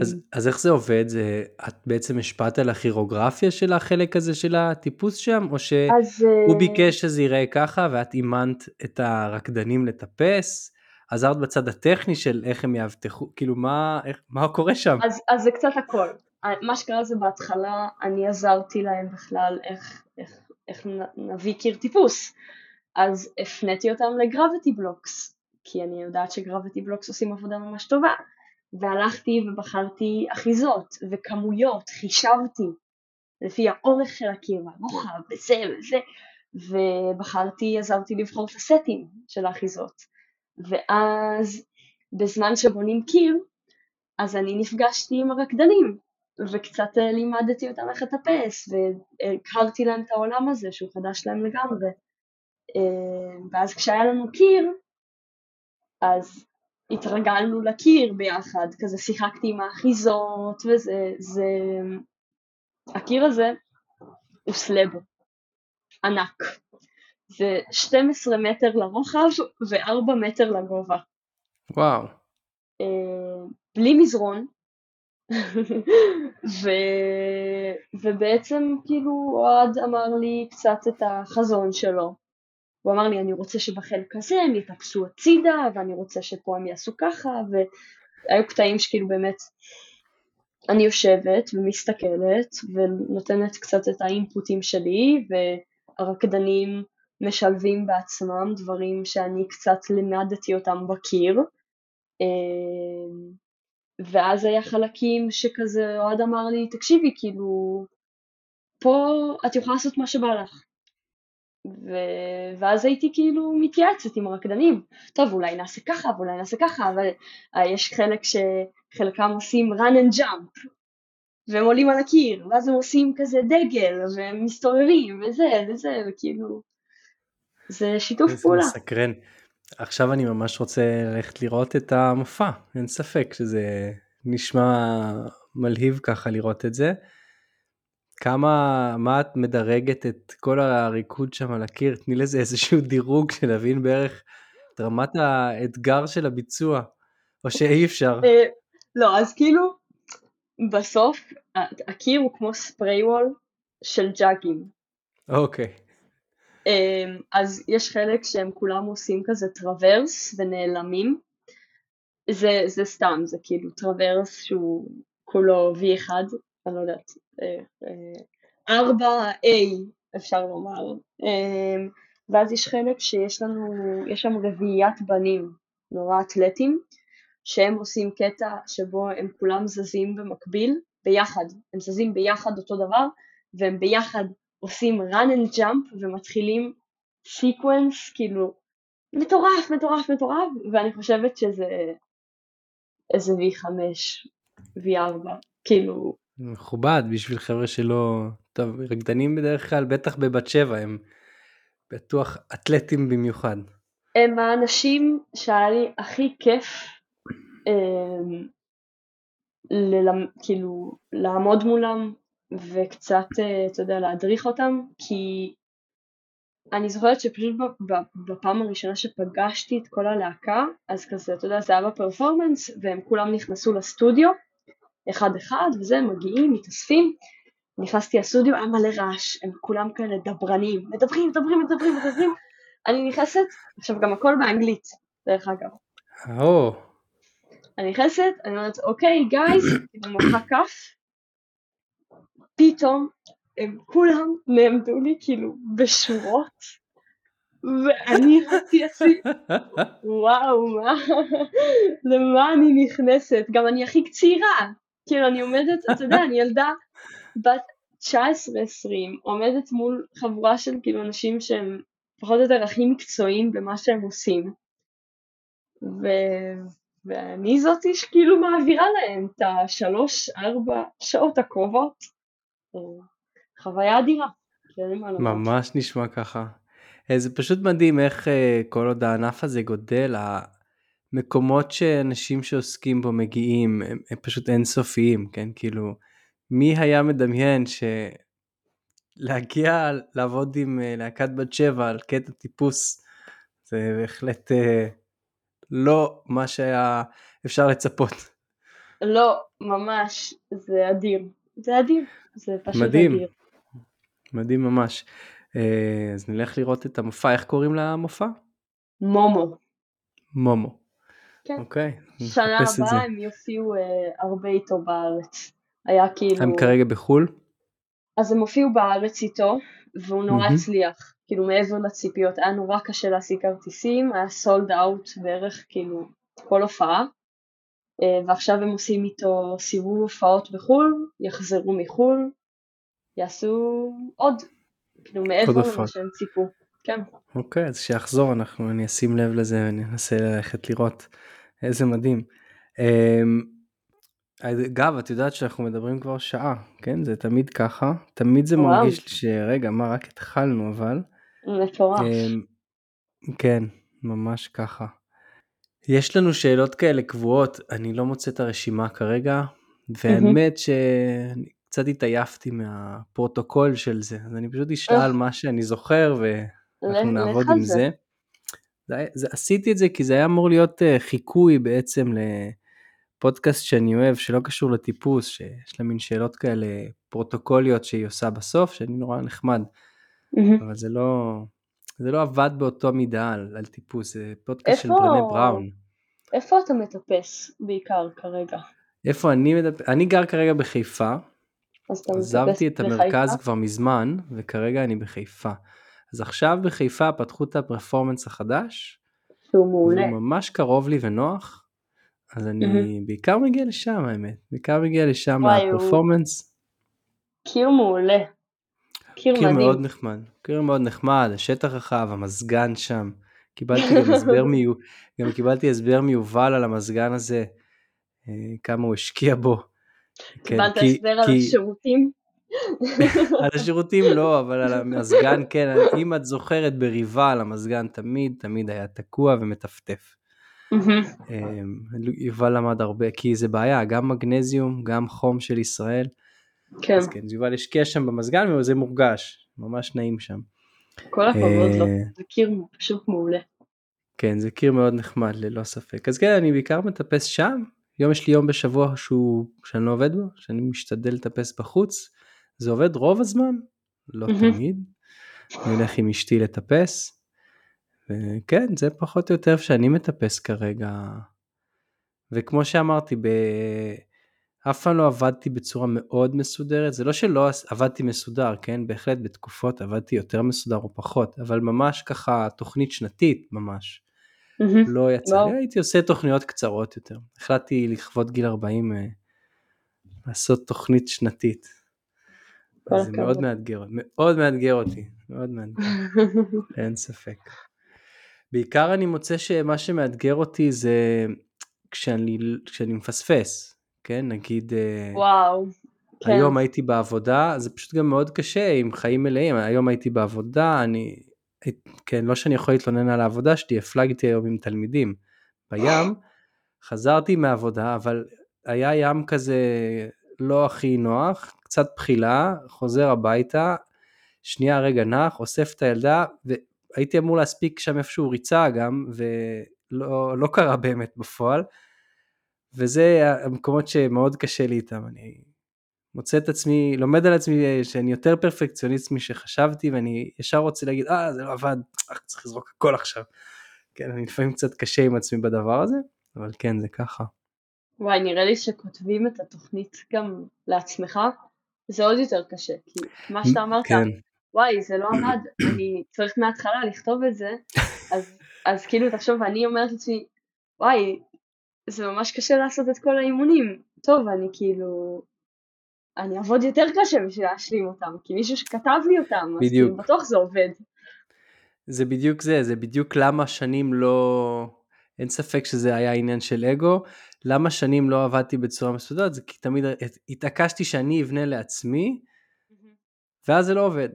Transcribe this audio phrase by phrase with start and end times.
[0.00, 1.08] אז, אמ, אז איך זה עובד?
[1.08, 5.46] זה, את בעצם השפעת על הכירוגרפיה של החלק הזה של הטיפוס שם?
[5.50, 10.72] או שהוא אז, אה, ביקש שזה ייראה ככה ואת אימנת את הרקדנים לטפס?
[11.10, 14.98] עזרת בצד הטכני של איך הם יאבטחו, כאילו מה, איך, מה קורה שם?
[15.02, 16.08] אז, אז זה קצת הכל.
[16.62, 20.86] מה שקרה זה בהתחלה, אני עזרתי להם בכלל איך, איך, איך
[21.16, 22.34] נביא קיר טיפוס.
[22.96, 25.37] אז הפניתי אותם לגרביטי בלוקס,
[25.70, 28.14] כי אני יודעת שגרביטי בלוקס עושים עבודה ממש טובה.
[28.72, 32.68] והלכתי ובחרתי אחיזות וכמויות, חישבתי
[33.40, 35.96] לפי האורך של הקיר והרוחב וזה וזה,
[36.54, 40.02] ובחרתי, עזרתי לבחור את הסטים של האחיזות.
[40.58, 41.66] ואז
[42.12, 43.36] בזמן שבונים קיר,
[44.18, 45.98] אז אני נפגשתי עם הרקדנים,
[46.52, 51.90] וקצת אה, לימדתי אותם איך לטפס, והכרתי להם את העולם הזה שהוא חדש להם לגמרי.
[52.76, 54.72] אה, ואז כשהיה לנו קיר,
[56.00, 56.44] אז
[56.90, 61.44] התרגלנו לקיר ביחד, כזה שיחקתי עם האחיזות וזה, זה...
[62.94, 63.52] הקיר הזה
[64.44, 64.98] הוא סלבו,
[66.04, 66.42] ענק.
[67.28, 69.28] זה 12 מטר לרוחב
[69.70, 70.96] ו-4 מטר לגובה.
[71.76, 72.02] וואו.
[72.80, 73.44] אה,
[73.76, 74.46] בלי מזרון,
[76.62, 76.70] ו...
[78.02, 82.14] ובעצם כאילו אוהד אמר לי קצת את החזון שלו,
[82.88, 86.92] הוא אמר לי אני רוצה שבחלק הזה הם יטפסו הצידה ואני רוצה שפה הם יעשו
[86.98, 89.36] ככה והיו קטעים שכאילו באמת
[90.68, 95.28] אני יושבת ומסתכלת ונותנת קצת את האינפוטים שלי
[95.98, 96.82] והרקדנים
[97.20, 101.40] משלבים בעצמם דברים שאני קצת לימדתי אותם בקיר.
[102.20, 103.32] אמ,
[103.98, 107.84] ואז היה חלקים שכזה אוהד אמר לי תקשיבי כאילו
[108.80, 109.06] פה
[109.46, 110.67] את יכולה לעשות מה שבא לך
[111.66, 111.90] ו...
[112.58, 114.82] ואז הייתי כאילו מתייעצת עם הרקדנים,
[115.12, 117.08] טוב אולי נעשה ככה ואולי נעשה ככה, אבל
[117.56, 120.68] אה, יש חלק שחלקם עושים run and jump
[121.48, 126.62] והם עולים על הקיר, ואז הם עושים כזה דגל והם מסתובבים וזה וזה, וכאילו
[127.68, 128.64] זה שיתוף איזה פעולה.
[128.64, 129.12] מסקרן.
[129.78, 133.92] עכשיו אני ממש רוצה ללכת לראות את המופע, אין ספק שזה
[134.24, 135.12] נשמע
[135.54, 136.92] מלהיב ככה לראות את זה.
[138.20, 141.96] כמה, מה את מדרגת את כל הריקוד שם על הקיר?
[141.96, 144.22] תני לזה איזשהו דירוג שנבין בערך
[144.74, 146.82] את רמת האתגר של הביצוע,
[147.44, 148.20] או שאי אפשר.
[148.24, 148.44] אה,
[148.94, 149.76] לא, אז כאילו,
[150.70, 151.32] בסוף
[151.88, 153.34] הקיר הוא כמו ספרי וול
[153.84, 154.64] של ג'אגים.
[155.28, 155.72] אוקיי.
[156.66, 161.20] אמ, אז יש חלק שהם כולם עושים כזה טרוורס ונעלמים.
[162.30, 164.90] זה, זה סתם, זה כאילו טרוורס שהוא
[165.24, 166.10] כולו V1,
[166.66, 169.64] אני לא יודעת, 4A אה, אה,
[170.16, 170.92] אפשר לומר.
[171.22, 171.88] אמ,
[172.28, 173.72] ואז יש חלק שיש לנו,
[174.08, 175.50] יש שם רביעיית בנים
[175.90, 176.80] נורא אתלטים,
[177.44, 183.06] שהם עושים קטע שבו הם כולם זזים במקביל, ביחד, הם זזים ביחד אותו דבר,
[183.54, 184.24] והם ביחד
[184.60, 186.72] עושים run and jump ומתחילים
[187.26, 188.54] sequence כאילו
[189.12, 191.92] מטורף, מטורף, מטורף, ואני חושבת שזה
[193.14, 193.64] איזה V5,
[194.78, 195.28] V4,
[195.64, 196.27] כאילו...
[196.38, 198.26] מכובד בשביל חבר'ה שלא...
[198.52, 200.98] טוב, רקדנים בדרך כלל, בטח בבת שבע, הם
[201.92, 203.56] בטוח אתלטים במיוחד.
[204.16, 206.64] הם האנשים שהיה לי הכי כיף
[207.68, 208.38] אה,
[209.70, 210.26] ללמ...
[210.42, 212.12] כאילו לעמוד מולם
[212.52, 215.54] וקצת, אה, אתה יודע, להדריך אותם, כי
[216.72, 217.56] אני זוכרת שפשוט
[218.28, 223.32] בפעם הראשונה שפגשתי את כל הלהקה, אז כזה, אתה יודע, זה היה בפרפורמנס, והם כולם
[223.32, 224.30] נכנסו לסטודיו,
[225.10, 227.12] אחד אחד, וזה, מגיעים, מתאספים,
[227.78, 232.34] נכנסתי לסטודיו, היה מלא רעש, הם כולם כאלה דברנים, מדברים, מדברים, מדברים, מדברים,
[232.86, 233.46] אני נכנסת,
[233.78, 234.88] עכשיו גם הכל באנגלית,
[235.28, 235.70] דרך אגב.
[236.40, 236.72] או.
[237.78, 240.72] אני נכנסת, אני אומרת, אוקיי, גייז, כאילו מוחא כף,
[242.56, 243.08] פתאום
[243.58, 246.64] הם כולם נעמדו לי כאילו בשורות
[247.64, 249.20] ואני רציתי,
[250.04, 250.94] וואו, מה,
[252.04, 253.46] למה אני נכנסת?
[253.50, 254.70] גם אני הכי צעירה,
[255.08, 256.72] כאילו אני עומדת, אתה יודע, אני ילדה
[257.36, 257.62] בת
[258.02, 258.08] 19-20,
[259.22, 261.80] עומדת מול חבורה של כאילו אנשים שהם
[262.20, 264.52] פחות או יותר הכי מקצועיים במה שהם עושים.
[265.82, 266.06] ו...
[267.04, 272.04] ואני זאתי שכאילו מעבירה להם את השלוש-ארבע שעות הקרובות.
[273.60, 274.26] חוויה אדירה.
[275.18, 276.46] ממש נשמע ככה.
[277.10, 280.14] אה, זה פשוט מדהים איך אה, כל עוד הענף הזה גודל,
[281.12, 285.48] המקומות שאנשים שעוסקים בו מגיעים הם, הם פשוט אינסופיים, כן?
[285.54, 285.94] כאילו,
[286.50, 287.64] מי היה מדמיין
[289.16, 293.04] שלהגיע לעבוד עם אה, להקת בת שבע על קטע טיפוס,
[293.64, 294.50] זה בהחלט
[295.70, 297.02] לא מה שהיה
[297.46, 298.30] אפשר לצפות.
[299.02, 301.20] לא, ממש, זה אדיר.
[301.56, 302.04] זה אדיר,
[302.34, 303.14] זה פשוט מדהים.
[303.14, 303.28] אדיר.
[304.32, 305.04] מדהים ממש.
[305.56, 308.26] אה, אז נלך לראות את המופע, איך קוראים למופע?
[309.00, 309.56] מומו.
[310.34, 310.78] מומו.
[311.48, 311.58] כן.
[311.58, 313.78] אוקיי, שנה הבאה הם יופיעו uh,
[314.18, 315.52] הרבה איתו בארץ.
[315.86, 316.42] היה כאילו...
[316.42, 317.28] הם כרגע בחו"ל?
[318.16, 319.58] אז הם הופיעו בארץ איתו,
[319.94, 320.52] והוא נורא mm-hmm.
[320.52, 321.14] הצליח.
[321.26, 327.04] כאילו מעבר לציפיות, היה נורא קשה להשיג כרטיסים, היה סולד אאוט בערך כאילו כל הופעה.
[328.02, 332.30] אה, ועכשיו הם עושים איתו סיבוב הופעות בחו"ל, יחזרו מחו"ל,
[333.16, 334.34] יעשו עוד,
[335.04, 336.48] כאילו מעבר למה שהם ציפו.
[336.84, 337.00] כן.
[337.34, 341.06] אוקיי, אז שיחזור אנחנו, אני אשים לב לזה ואני אנסה ללכת לראות.
[341.62, 342.22] איזה מדהים.
[342.78, 343.42] אמ,
[344.42, 347.04] אגב, את יודעת שאנחנו מדברים כבר שעה, כן?
[347.04, 347.92] זה תמיד ככה.
[348.14, 348.68] תמיד זה וואו.
[348.68, 351.02] מרגיש לי שרגע, מה, רק התחלנו אבל.
[351.62, 352.00] מטורף.
[352.00, 352.42] אמ,
[353.38, 353.62] כן,
[354.02, 354.86] ממש ככה.
[355.88, 359.42] יש לנו שאלות כאלה קבועות, אני לא מוצא את הרשימה כרגע,
[359.88, 367.10] והאמת שאני קצת התעייפתי מהפרוטוקול של זה, אז אני פשוט אשאל מה שאני זוכר ואנחנו
[367.10, 367.90] נעבוד עם זה.
[368.88, 369.26] זה, זה.
[369.32, 372.12] עשיתי את זה כי זה היה אמור להיות uh, חיקוי בעצם
[373.16, 376.66] לפודקאסט שאני אוהב, שלא קשור לטיפוס, שיש לה מין שאלות כאלה
[377.08, 379.62] פרוטוקוליות שהיא עושה בסוף, שאני נורא נחמד,
[380.38, 381.38] אבל זה לא,
[381.98, 385.70] זה לא עבד באותו מידה על, על טיפוס, זה פודקאסט של ברנה בראון.
[386.32, 388.58] איפה אתה מטפס בעיקר כרגע?
[389.06, 389.88] איפה אני מטפס?
[389.88, 391.14] אני גר כרגע בחיפה.
[391.90, 393.42] אז אתה עזבתי את המרכז בחיפה?
[393.42, 395.52] כבר מזמן, וכרגע אני בחיפה.
[396.12, 399.00] אז עכשיו בחיפה פתחו את הפרפורמנס החדש.
[399.50, 400.08] שהוא מעולה.
[400.08, 401.64] הוא ממש קרוב לי ונוח.
[402.36, 403.06] אז אני mm-hmm.
[403.06, 406.54] בעיקר מגיע לשם האמת, בעיקר מגיע לשם לפרפורמנס.
[407.48, 408.18] קיר מעולה.
[409.14, 409.56] קיר, קיר מדהים.
[409.56, 413.10] מאוד נחמד, קיר מאוד נחמד, השטח רחב, המזגן שם.
[413.54, 414.72] קיבלתי גם הסבר, מיו...
[415.20, 417.44] גם קיבלתי הסבר מיובל על המזגן הזה,
[418.28, 418.32] אה,
[418.62, 419.56] כמה הוא השקיע בו.
[420.44, 422.10] קיבלת כן, הסבר כי, על השירותים?
[423.42, 425.74] על השירותים לא, אבל על המזגן כן.
[425.96, 430.14] אם את זוכרת, בריבל המזגן תמיד תמיד היה תקוע ומטפטף.
[430.72, 431.80] אמ,
[432.18, 436.06] יובל למד הרבה, כי זה בעיה, גם מגנזיום, גם חום של ישראל.
[436.82, 436.96] כן.
[436.96, 440.40] אז כן, יובל השקיע שם במזגן וזה מורגש, ממש נעים שם.
[441.10, 443.38] כל הכבוד לו, אה, זה קיר פשוט מעולה.
[444.18, 446.08] כן, זה קיר מאוד נחמד ללא ספק.
[446.08, 447.62] אז כן, אני בעיקר מטפס שם.
[447.98, 452.10] יום יש לי יום בשבוע שהוא, שאני לא עובד בו, שאני משתדל לטפס בחוץ.
[452.58, 453.54] זה עובד רוב הזמן,
[454.08, 454.84] לא תמיד.
[455.64, 457.22] אני הולך עם אשתי לטפס.
[458.10, 460.90] וכן, זה פחות או יותר שאני מטפס כרגע.
[462.32, 463.28] וכמו שאמרתי, ב...
[464.70, 468.86] אף פעם לא עבדתי בצורה מאוד מסודרת, זה לא שלא עבדתי מסודר, כן?
[468.86, 474.02] בהחלט בתקופות עבדתי יותר מסודר או פחות, אבל ממש ככה תוכנית שנתית ממש.
[474.62, 474.88] Mm-hmm.
[474.88, 477.18] לא יצא לי, הייתי עושה תוכניות קצרות יותר.
[477.38, 479.06] החלטתי לכבוד גיל 40 אה,
[480.26, 481.77] לעשות תוכנית שנתית.
[482.96, 485.84] זה מאוד מאתגר, מאוד מאתגר אותי, מאוד מאתגר,
[486.78, 487.38] אין ספק.
[488.52, 491.26] בעיקר אני מוצא שמה שמאתגר אותי זה
[491.90, 495.66] כשאני, כשאני מפספס, כן, נגיד, אה, וואו,
[496.24, 496.30] כן.
[496.30, 501.16] היום הייתי בעבודה, זה פשוט גם מאוד קשה עם חיים מלאים, היום הייתי בעבודה, אני,
[502.06, 505.14] כן, לא שאני יכול להתלונן על העבודה שלי, הפלגתי היום עם תלמידים.
[505.70, 506.14] בים,
[506.88, 508.24] חזרתי מהעבודה, אבל
[508.66, 509.56] היה ים כזה
[510.40, 513.76] לא הכי נוח, קצת בחילה, חוזר הביתה,
[514.42, 520.48] שנייה רגע נח, אוסף את הילדה, והייתי אמור להספיק שם איפשהו ריצה גם, ולא לא
[520.52, 521.62] קרה באמת בפועל.
[522.74, 525.40] וזה המקומות שמאוד קשה לי איתם, אני
[526.14, 531.32] מוצא את עצמי, לומד על עצמי שאני יותר פרפקציוניסט משחשבתי ואני ישר רוצה להגיד אה
[531.32, 531.76] זה לא עבד,
[532.12, 533.22] אך צריך לזרוק הכל עכשיו.
[533.94, 535.96] כן, אני לפעמים קצת קשה עם עצמי בדבר הזה,
[536.36, 537.24] אבל כן זה ככה.
[538.00, 541.20] וואי, נראה לי שכותבים את התוכנית גם לעצמך,
[541.88, 544.08] זה עוד יותר קשה, כי מה שאתה אמרת, כן.
[544.54, 545.38] וואי, זה לא עבד,
[545.72, 547.50] אני צריך מההתחלה לכתוב את זה,
[548.12, 550.26] אז, אז כאילו תחשוב, אני אומרת לעצמי,
[550.80, 551.18] וואי,
[551.90, 553.82] זה ממש קשה לעשות את כל האימונים.
[554.02, 555.22] טוב, אני כאילו...
[556.16, 559.62] אני אעבוד יותר קשה בשביל להשלים אותם, כי מישהו שכתב לי אותם, בדיוק.
[559.62, 560.68] אז כאילו בטוח זה עובד.
[561.86, 564.66] זה בדיוק זה, זה בדיוק למה שנים לא...
[565.18, 567.02] אין ספק שזה היה עניין של אגו.
[567.44, 569.34] למה שנים לא עבדתי בצורה מסודרת?
[569.34, 569.84] זה כי תמיד
[570.28, 572.20] התעקשתי שאני אבנה לעצמי,
[573.48, 574.08] ואז זה לא עובד.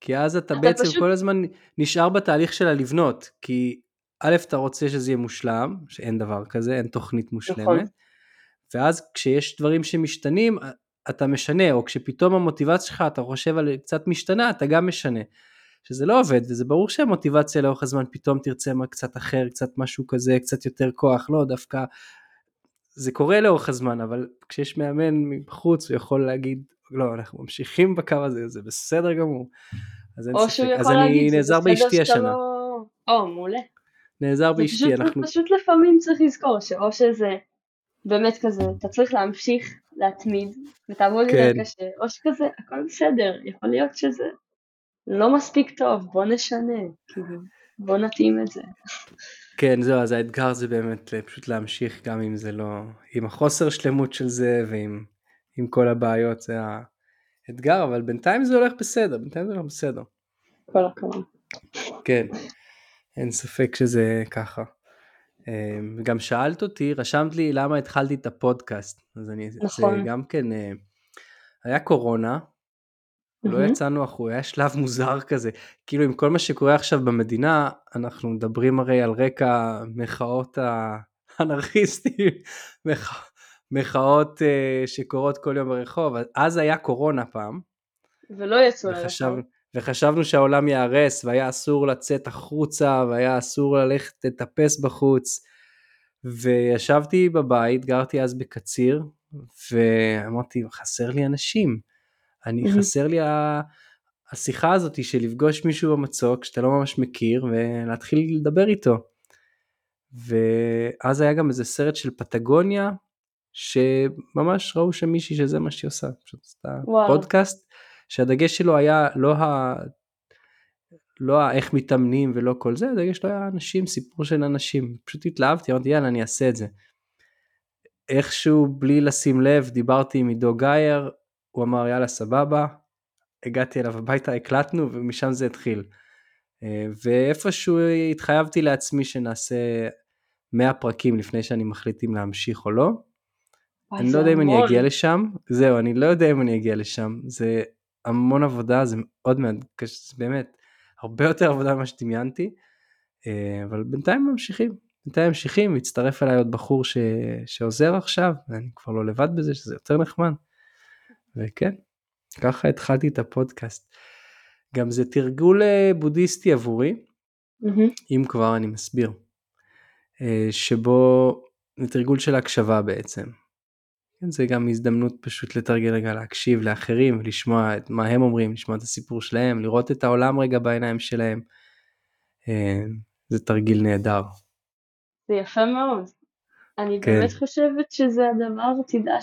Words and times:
כי 0.00 0.16
אז 0.16 0.36
אתה, 0.36 0.54
אתה 0.54 0.62
בעצם 0.62 0.84
פשוט... 0.84 0.98
כל 0.98 1.10
הזמן 1.10 1.42
נשאר 1.78 2.08
בתהליך 2.08 2.52
של 2.52 2.66
הלבנות, 2.66 3.30
כי 3.42 3.80
א', 4.20 4.36
אתה 4.46 4.56
רוצה 4.56 4.88
שזה 4.88 5.10
יהיה 5.10 5.16
מושלם, 5.16 5.76
שאין 5.88 6.18
דבר 6.18 6.44
כזה, 6.44 6.76
אין 6.76 6.86
תוכנית 6.86 7.32
מושלמת, 7.32 7.60
נכון. 7.60 7.84
ואז 8.74 9.02
כשיש 9.14 9.56
דברים 9.58 9.84
שמשתנים, 9.84 10.58
אתה 11.10 11.26
משנה, 11.26 11.72
או 11.72 11.84
כשפתאום 11.84 12.34
המוטיבציה 12.34 12.86
שלך, 12.86 13.04
אתה 13.06 13.22
חושב 13.22 13.58
על 13.58 13.76
קצת 13.76 14.06
משתנה, 14.06 14.50
אתה 14.50 14.66
גם 14.66 14.86
משנה. 14.86 15.20
שזה 15.82 16.06
לא 16.06 16.20
עובד, 16.20 16.40
וזה 16.50 16.64
ברור 16.64 16.88
שהמוטיבציה 16.88 17.62
לאורך 17.62 17.82
הזמן 17.82 18.04
פתאום 18.12 18.38
תרצה 18.42 18.74
מה 18.74 18.86
קצת 18.86 19.16
אחר, 19.16 19.48
קצת 19.48 19.70
משהו 19.76 20.06
כזה, 20.06 20.38
קצת 20.40 20.66
יותר 20.66 20.90
כוח, 20.94 21.30
לא, 21.30 21.44
דווקא 21.44 21.84
זה 23.00 23.12
קורה 23.12 23.40
לאורך 23.40 23.68
הזמן, 23.68 24.00
אבל 24.00 24.28
כשיש 24.48 24.78
מאמן 24.78 25.14
מבחוץ, 25.14 25.90
הוא 25.90 25.96
יכול 25.96 26.26
להגיד, 26.26 26.62
לא, 26.90 27.14
אנחנו 27.14 27.42
ממשיכים 27.42 27.94
בקו 27.94 28.16
הזה, 28.16 28.48
זה 28.48 28.62
בסדר 28.62 29.12
גמור. 29.12 29.50
אז 30.18 30.28
אין 30.28 30.36
ספק. 30.48 30.64
אז 30.78 30.90
אני 30.90 31.30
נעזר 31.30 31.60
באשתי 31.60 32.00
השנה. 32.00 32.22
לא... 32.22 32.84
או, 33.08 33.26
מעולה. 33.26 33.58
נעזר 34.20 34.52
באשתי, 34.52 34.76
פשוט, 34.76 35.00
אנחנו... 35.00 35.22
פשוט 35.22 35.50
לפעמים 35.50 35.98
צריך 35.98 36.20
לזכור 36.20 36.60
שאו 36.60 36.92
שזה 36.92 37.36
באמת 38.04 38.38
כזה, 38.42 38.62
אתה 38.78 38.88
צריך 38.88 39.14
להמשיך 39.14 39.74
להתמיד 39.96 40.48
ותעבוד 40.88 41.26
כן. 41.30 41.36
יותר 41.36 41.60
קשה, 41.60 41.84
או 42.00 42.08
שכזה, 42.08 42.44
הכל 42.58 42.84
בסדר, 42.86 43.32
יכול 43.44 43.68
להיות 43.68 43.96
שזה 43.96 44.24
לא 45.06 45.34
מספיק 45.34 45.78
טוב, 45.78 46.06
בוא 46.12 46.24
נשנה, 46.24 46.78
כאילו, 47.08 47.40
בוא 47.78 47.98
נתאים 47.98 48.40
את 48.42 48.46
זה. 48.46 48.62
כן, 49.60 49.82
זהו, 49.82 50.00
אז 50.00 50.12
האתגר 50.12 50.52
זה 50.52 50.68
באמת 50.68 51.14
פשוט 51.26 51.48
להמשיך 51.48 52.04
גם 52.04 52.22
אם 52.22 52.36
זה 52.36 52.52
לא, 52.52 52.82
עם 53.14 53.26
החוסר 53.26 53.70
שלמות 53.70 54.12
של 54.12 54.28
זה 54.28 54.64
ועם 54.70 55.04
עם 55.58 55.66
כל 55.66 55.88
הבעיות, 55.88 56.40
זה 56.40 56.58
האתגר, 57.48 57.84
אבל 57.84 58.02
בינתיים 58.02 58.44
זה 58.44 58.56
הולך 58.56 58.72
בסדר, 58.78 59.18
בינתיים 59.18 59.46
זה 59.46 59.52
הולך 59.52 59.64
בסדר. 59.64 60.02
כל 60.72 60.86
הכבוד. 60.86 61.24
כן. 62.04 62.26
אין 63.16 63.30
ספק 63.30 63.74
שזה 63.74 64.24
ככה. 64.30 64.62
אמ, 65.48 65.96
וגם 65.98 66.18
שאלת 66.18 66.62
אותי, 66.62 66.94
רשמת 66.94 67.34
לי 67.34 67.52
למה 67.52 67.76
התחלתי 67.76 68.14
את 68.14 68.26
הפודקאסט. 68.26 69.02
אז 69.16 69.30
אני, 69.30 69.50
נכון. 69.62 69.98
זה 69.98 70.04
גם 70.06 70.24
כן, 70.24 70.52
אה, 70.52 70.72
היה 71.64 71.80
קורונה. 71.80 72.38
לא 73.44 73.64
יצאנו 73.64 74.04
אחורה, 74.04 74.32
היה 74.32 74.42
שלב 74.42 74.76
מוזר 74.76 75.20
כזה. 75.20 75.50
כאילו 75.86 76.04
עם 76.04 76.12
כל 76.12 76.30
מה 76.30 76.38
שקורה 76.38 76.74
עכשיו 76.74 77.00
במדינה, 77.00 77.70
אנחנו 77.94 78.28
מדברים 78.28 78.80
הרי 78.80 79.02
על 79.02 79.10
רקע 79.10 79.80
מחאות 79.94 80.58
האנרכיסטים, 81.38 82.30
מחאות 83.70 84.38
uh, 84.38 84.86
שקורות 84.86 85.38
כל 85.38 85.54
יום 85.56 85.68
ברחוב, 85.68 86.14
אז 86.36 86.56
היה 86.56 86.76
קורונה 86.76 87.26
פעם. 87.26 87.60
ולא 88.38 88.56
יצאו 88.56 88.90
לרחוב. 88.90 89.38
וחשבנו 89.74 90.24
שהעולם 90.24 90.68
ייהרס 90.68 91.24
והיה 91.24 91.48
אסור 91.48 91.86
לצאת 91.86 92.26
החוצה 92.26 93.04
והיה 93.08 93.38
אסור 93.38 93.76
ללכת 93.76 94.24
לטפס 94.24 94.80
בחוץ 94.80 95.44
וישבתי 96.24 97.28
בבית, 97.28 97.84
גרתי 97.84 98.22
אז 98.22 98.38
בקציר 98.38 99.02
ואמרתי 99.72 100.62
חסר 100.72 101.10
לי 101.10 101.26
אנשים, 101.26 101.80
אני 102.46 102.72
חסר 102.72 103.06
לי 103.06 103.18
השיחה 104.32 104.72
הזאת 104.72 105.04
של 105.04 105.18
לפגוש 105.18 105.64
מישהו 105.64 105.96
במצוק 105.96 106.44
שאתה 106.44 106.60
לא 106.60 106.68
ממש 106.70 106.98
מכיר 106.98 107.44
ולהתחיל 107.44 108.36
לדבר 108.36 108.68
איתו 108.68 108.96
ואז 110.12 111.20
היה 111.20 111.32
גם 111.32 111.48
איזה 111.48 111.64
סרט 111.64 111.96
של 111.96 112.10
פטגוניה 112.10 112.90
שממש 113.52 114.76
ראו 114.76 114.92
שם 114.92 115.08
מישהי 115.08 115.36
שזה 115.36 115.58
מה 115.58 115.70
שהיא 115.70 115.88
עושה, 115.88 116.08
פשוט 116.24 116.40
עשתה 116.44 116.68
פודקאסט 117.06 117.70
שהדגש 118.08 118.56
שלו 118.56 118.76
היה 118.76 119.08
לא 119.16 119.34
ה... 119.34 119.74
לא 121.20 121.40
ה... 121.40 121.52
איך 121.52 121.72
מתאמנים 121.72 122.32
ולא 122.34 122.54
כל 122.58 122.76
זה, 122.76 122.90
הדגש 122.90 123.16
שלו 123.16 123.30
היה 123.30 123.48
אנשים, 123.48 123.86
סיפור 123.86 124.24
של 124.24 124.44
אנשים. 124.44 124.96
פשוט 125.04 125.26
התלהבתי, 125.26 125.72
אמרתי 125.72 125.88
יאללה 125.88 126.08
אני 126.08 126.22
אעשה 126.22 126.48
את 126.48 126.56
זה. 126.56 126.66
איכשהו 128.08 128.66
בלי 128.66 129.00
לשים 129.00 129.40
לב 129.40 129.68
דיברתי 129.68 130.18
עם 130.18 130.28
עידו 130.28 130.54
גייר, 130.54 131.10
הוא 131.50 131.64
אמר 131.64 131.88
יאללה 131.88 132.08
סבבה, 132.08 132.66
הגעתי 133.46 133.80
אליו 133.80 133.98
הביתה, 133.98 134.32
הקלטנו 134.32 134.92
ומשם 134.92 135.32
זה 135.32 135.46
התחיל. 135.46 135.84
אה, 136.62 136.86
ואיפשהו 137.04 137.78
התחייבתי 138.10 138.62
לעצמי 138.62 139.04
שנעשה 139.04 139.88
100 140.52 140.74
פרקים 140.74 141.16
לפני 141.16 141.42
שאני 141.42 141.64
מחליט 141.64 142.04
אם 142.04 142.14
להמשיך 142.14 142.66
או 142.66 142.70
לא. 142.70 142.90
אני 143.92 144.12
לא 144.12 144.18
יודע 144.18 144.32
אם 144.32 144.40
אני 144.40 144.64
אגיע 144.64 144.82
לשם, 144.82 145.24
זהו, 145.48 145.78
אני 145.78 145.94
לא 145.94 146.06
יודע 146.06 146.30
אם 146.30 146.40
אני 146.40 146.56
אגיע 146.56 146.76
לשם, 146.76 147.20
זה 147.26 147.62
המון 148.04 148.42
עבודה, 148.42 148.84
זה 148.84 148.96
מאוד 148.96 149.40
מאוד 149.40 149.64
קשה, 149.76 149.96
זה 150.10 150.14
באמת 150.18 150.56
הרבה 151.02 151.24
יותר 151.24 151.50
עבודה 151.50 151.74
ממה 151.74 151.86
שדמיינתי, 151.86 152.54
אה, 153.26 153.64
אבל 153.64 153.82
בינתיים 153.82 154.26
ממשיכים, 154.30 154.76
בינתיים 155.04 155.28
ממשיכים, 155.28 155.74
מצטרף 155.74 156.22
אליי 156.22 156.36
עוד 156.36 156.50
בחור 156.50 156.84
ש... 156.84 156.96
שעוזר 157.46 157.94
עכשיו, 157.94 158.34
ואני 158.48 158.70
כבר 158.76 158.92
לא 158.92 159.06
לבד 159.06 159.28
בזה, 159.36 159.54
שזה 159.54 159.74
יותר 159.74 159.98
נחמד, 159.98 160.32
וכן, 161.40 161.74
ככה 162.40 162.68
התחלתי 162.68 163.08
את 163.08 163.18
הפודקאסט. 163.18 163.94
גם 164.76 164.90
זה 164.90 165.10
תרגול 165.10 165.62
אה, 165.62 165.90
בודהיסטי 165.98 166.52
עבורי, 166.52 167.02
mm-hmm. 167.64 167.92
אם 168.10 168.22
כבר 168.28 168.56
אני 168.56 168.66
מסביר, 168.66 169.12
אה, 170.22 170.48
שבו 170.50 171.42
זה 171.80 171.88
תרגול 171.88 172.18
של 172.18 172.34
הקשבה 172.34 172.82
בעצם. 172.82 173.24
כן, 174.20 174.30
זה 174.30 174.46
גם 174.46 174.68
הזדמנות 174.68 175.12
פשוט 175.20 175.56
לתרגל 175.56 175.94
רגע 175.94 176.14
להקשיב 176.14 176.60
לאחרים 176.60 177.18
ולשמוע 177.18 177.76
את 177.76 177.90
מה 177.90 178.06
הם 178.06 178.22
אומרים, 178.22 178.52
לשמוע 178.52 178.76
את 178.76 178.82
הסיפור 178.82 179.22
שלהם, 179.22 179.62
לראות 179.62 179.90
את 179.90 180.04
העולם 180.04 180.40
רגע 180.40 180.58
בעיניים 180.58 180.98
שלהם. 180.98 181.40
אה, 182.48 182.82
זה 183.28 183.44
תרגיל 183.44 183.82
נהדר. 183.82 184.22
זה 185.28 185.34
יפה 185.34 185.66
מאוד. 185.66 186.04
אני 186.78 187.00
כן. 187.00 187.12
באמת 187.12 187.32
חושבת 187.32 187.92
שזה 187.92 188.22
הדבר, 188.30 188.72
תדע, 188.88 189.22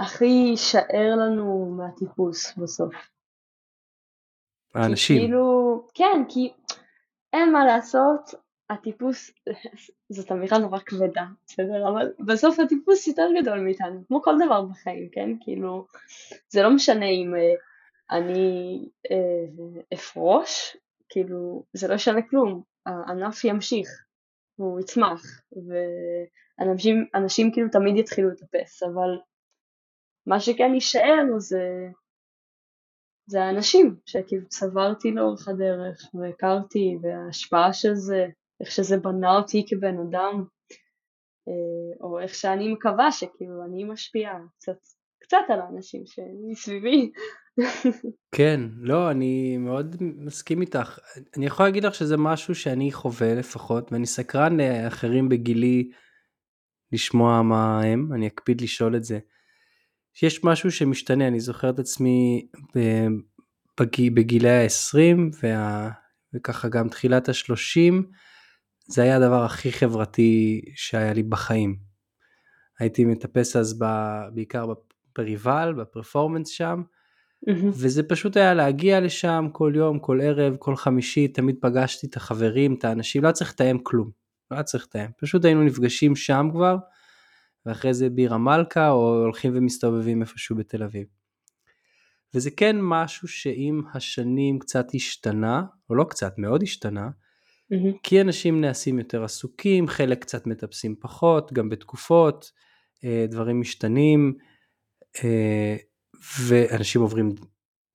שהכי 0.00 0.24
יישאר 0.24 1.16
לנו 1.16 1.74
מהטיפוס 1.76 2.56
בסוף. 2.56 2.94
האנשים. 4.74 5.20
כאילו, 5.20 5.86
כן, 5.94 6.24
כי 6.28 6.52
אין 7.32 7.52
מה 7.52 7.64
לעשות, 7.64 8.30
הטיפוס, 8.70 9.30
זאת 10.16 10.32
אמירה 10.32 10.58
נורא 10.58 10.78
כבדה, 10.86 11.24
בסדר? 11.46 11.88
אבל 11.88 12.12
בסוף 12.26 12.58
הטיפוס 12.58 13.06
יותר 13.06 13.28
גדול 13.40 13.60
מאיתנו, 13.60 14.02
כמו 14.08 14.22
כל 14.22 14.34
דבר 14.44 14.62
בחיים, 14.62 15.08
כן? 15.12 15.30
כאילו, 15.40 15.86
זה 16.48 16.62
לא 16.62 16.70
משנה 16.70 17.06
אם 17.06 17.34
uh, 17.34 18.16
אני 18.16 18.84
uh, 19.08 19.94
אפרוש, 19.94 20.76
כאילו, 21.08 21.64
זה 21.72 21.88
לא 21.88 21.94
ישנה 21.94 22.22
כלום, 22.22 22.62
הענף 22.86 23.44
ימשיך, 23.44 23.88
והוא 24.58 24.80
יצמח, 24.80 25.22
ואנשים 27.14 27.52
כאילו 27.52 27.68
תמיד 27.72 27.96
יתחילו 27.96 28.30
לטפס, 28.30 28.82
אבל 28.82 29.18
מה 30.26 30.40
שכן 30.40 30.74
יישאר 30.74 31.38
זה 31.38 31.88
זה 33.30 33.42
האנשים 33.42 33.96
שכאילו 34.06 34.48
צברתי 34.48 35.10
לאורך 35.10 35.48
הדרך 35.48 36.10
והכרתי 36.14 36.96
וההשפעה 37.02 37.72
של 37.72 37.94
זה, 37.94 38.26
איך 38.60 38.70
שזה 38.70 38.96
בנה 38.96 39.36
אותי 39.36 39.64
כבן 39.68 39.94
אדם, 40.08 40.44
אה, 41.48 41.96
או 42.00 42.20
איך 42.20 42.34
שאני 42.34 42.72
מקווה 42.72 43.12
שכאילו 43.12 43.64
אני 43.64 43.84
משפיעה 43.84 44.38
קצת, 44.58 44.78
קצת 45.22 45.44
על 45.48 45.60
האנשים 45.60 46.02
שמסביבי. 46.06 47.12
כן, 48.36 48.60
לא, 48.76 49.10
אני 49.10 49.56
מאוד 49.56 49.96
מסכים 50.00 50.60
איתך. 50.60 50.98
אני 51.36 51.46
יכול 51.46 51.66
להגיד 51.66 51.84
לך 51.84 51.94
שזה 51.94 52.16
משהו 52.16 52.54
שאני 52.54 52.92
חווה 52.92 53.34
לפחות, 53.34 53.92
ואני 53.92 54.06
סקרן 54.06 54.60
לאחרים 54.60 55.28
בגילי 55.28 55.90
לשמוע 56.92 57.42
מה 57.42 57.82
הם, 57.82 58.12
אני 58.12 58.26
אקפיד 58.26 58.60
לשאול 58.60 58.96
את 58.96 59.04
זה. 59.04 59.18
יש 60.22 60.44
משהו 60.44 60.72
שמשתנה, 60.72 61.28
אני 61.28 61.40
זוכר 61.40 61.70
את 61.70 61.78
עצמי 61.78 62.46
בג... 63.80 64.14
בגילי 64.14 64.50
ה-20 64.50 65.36
וה... 65.42 65.90
וככה 66.34 66.68
גם 66.68 66.88
תחילת 66.88 67.28
ה-30, 67.28 67.92
זה 68.86 69.02
היה 69.02 69.16
הדבר 69.16 69.44
הכי 69.44 69.72
חברתי 69.72 70.60
שהיה 70.74 71.12
לי 71.12 71.22
בחיים. 71.22 71.76
הייתי 72.78 73.04
מטפס 73.04 73.56
אז 73.56 73.78
ב... 73.78 73.84
בעיקר 74.34 74.66
בריבל, 75.18 75.74
בפרפורמנס 75.78 76.48
שם, 76.48 76.82
mm-hmm. 77.48 77.66
וזה 77.66 78.02
פשוט 78.02 78.36
היה 78.36 78.54
להגיע 78.54 79.00
לשם 79.00 79.48
כל 79.52 79.72
יום, 79.76 79.98
כל 79.98 80.20
ערב, 80.22 80.56
כל 80.58 80.76
חמישי, 80.76 81.28
תמיד 81.28 81.56
פגשתי 81.60 82.06
את 82.06 82.16
החברים, 82.16 82.74
את 82.74 82.84
האנשים, 82.84 83.22
לא 83.22 83.28
היה 83.28 83.32
צריך 83.32 83.50
לתאם 83.50 83.78
כלום, 83.82 84.10
לא 84.50 84.56
היה 84.56 84.62
צריך 84.62 84.84
לתאם, 84.84 85.10
פשוט 85.20 85.44
היינו 85.44 85.62
נפגשים 85.62 86.16
שם 86.16 86.48
כבר, 86.52 86.76
ואחרי 87.66 87.94
זה 87.94 88.10
בירה 88.10 88.38
מלכה, 88.38 88.90
או 88.90 89.22
הולכים 89.22 89.52
ומסתובבים 89.54 90.22
איפשהו 90.22 90.56
בתל 90.56 90.82
אביב. 90.82 91.06
וזה 92.34 92.50
כן 92.50 92.76
משהו 92.80 93.28
שעם 93.28 93.82
השנים 93.94 94.58
קצת 94.58 94.86
השתנה, 94.94 95.62
או 95.90 95.94
לא 95.94 96.04
קצת, 96.04 96.38
מאוד 96.38 96.62
השתנה, 96.62 97.08
mm-hmm. 97.08 97.98
כי 98.02 98.20
אנשים 98.20 98.60
נעשים 98.60 98.98
יותר 98.98 99.24
עסוקים, 99.24 99.88
חלק 99.88 100.22
קצת 100.22 100.46
מטפסים 100.46 100.96
פחות, 101.00 101.52
גם 101.52 101.68
בתקופות, 101.68 102.50
אה, 103.04 103.26
דברים 103.28 103.60
משתנים, 103.60 104.34
אה, 105.24 105.76
ואנשים 106.46 107.00
עוברים 107.00 107.34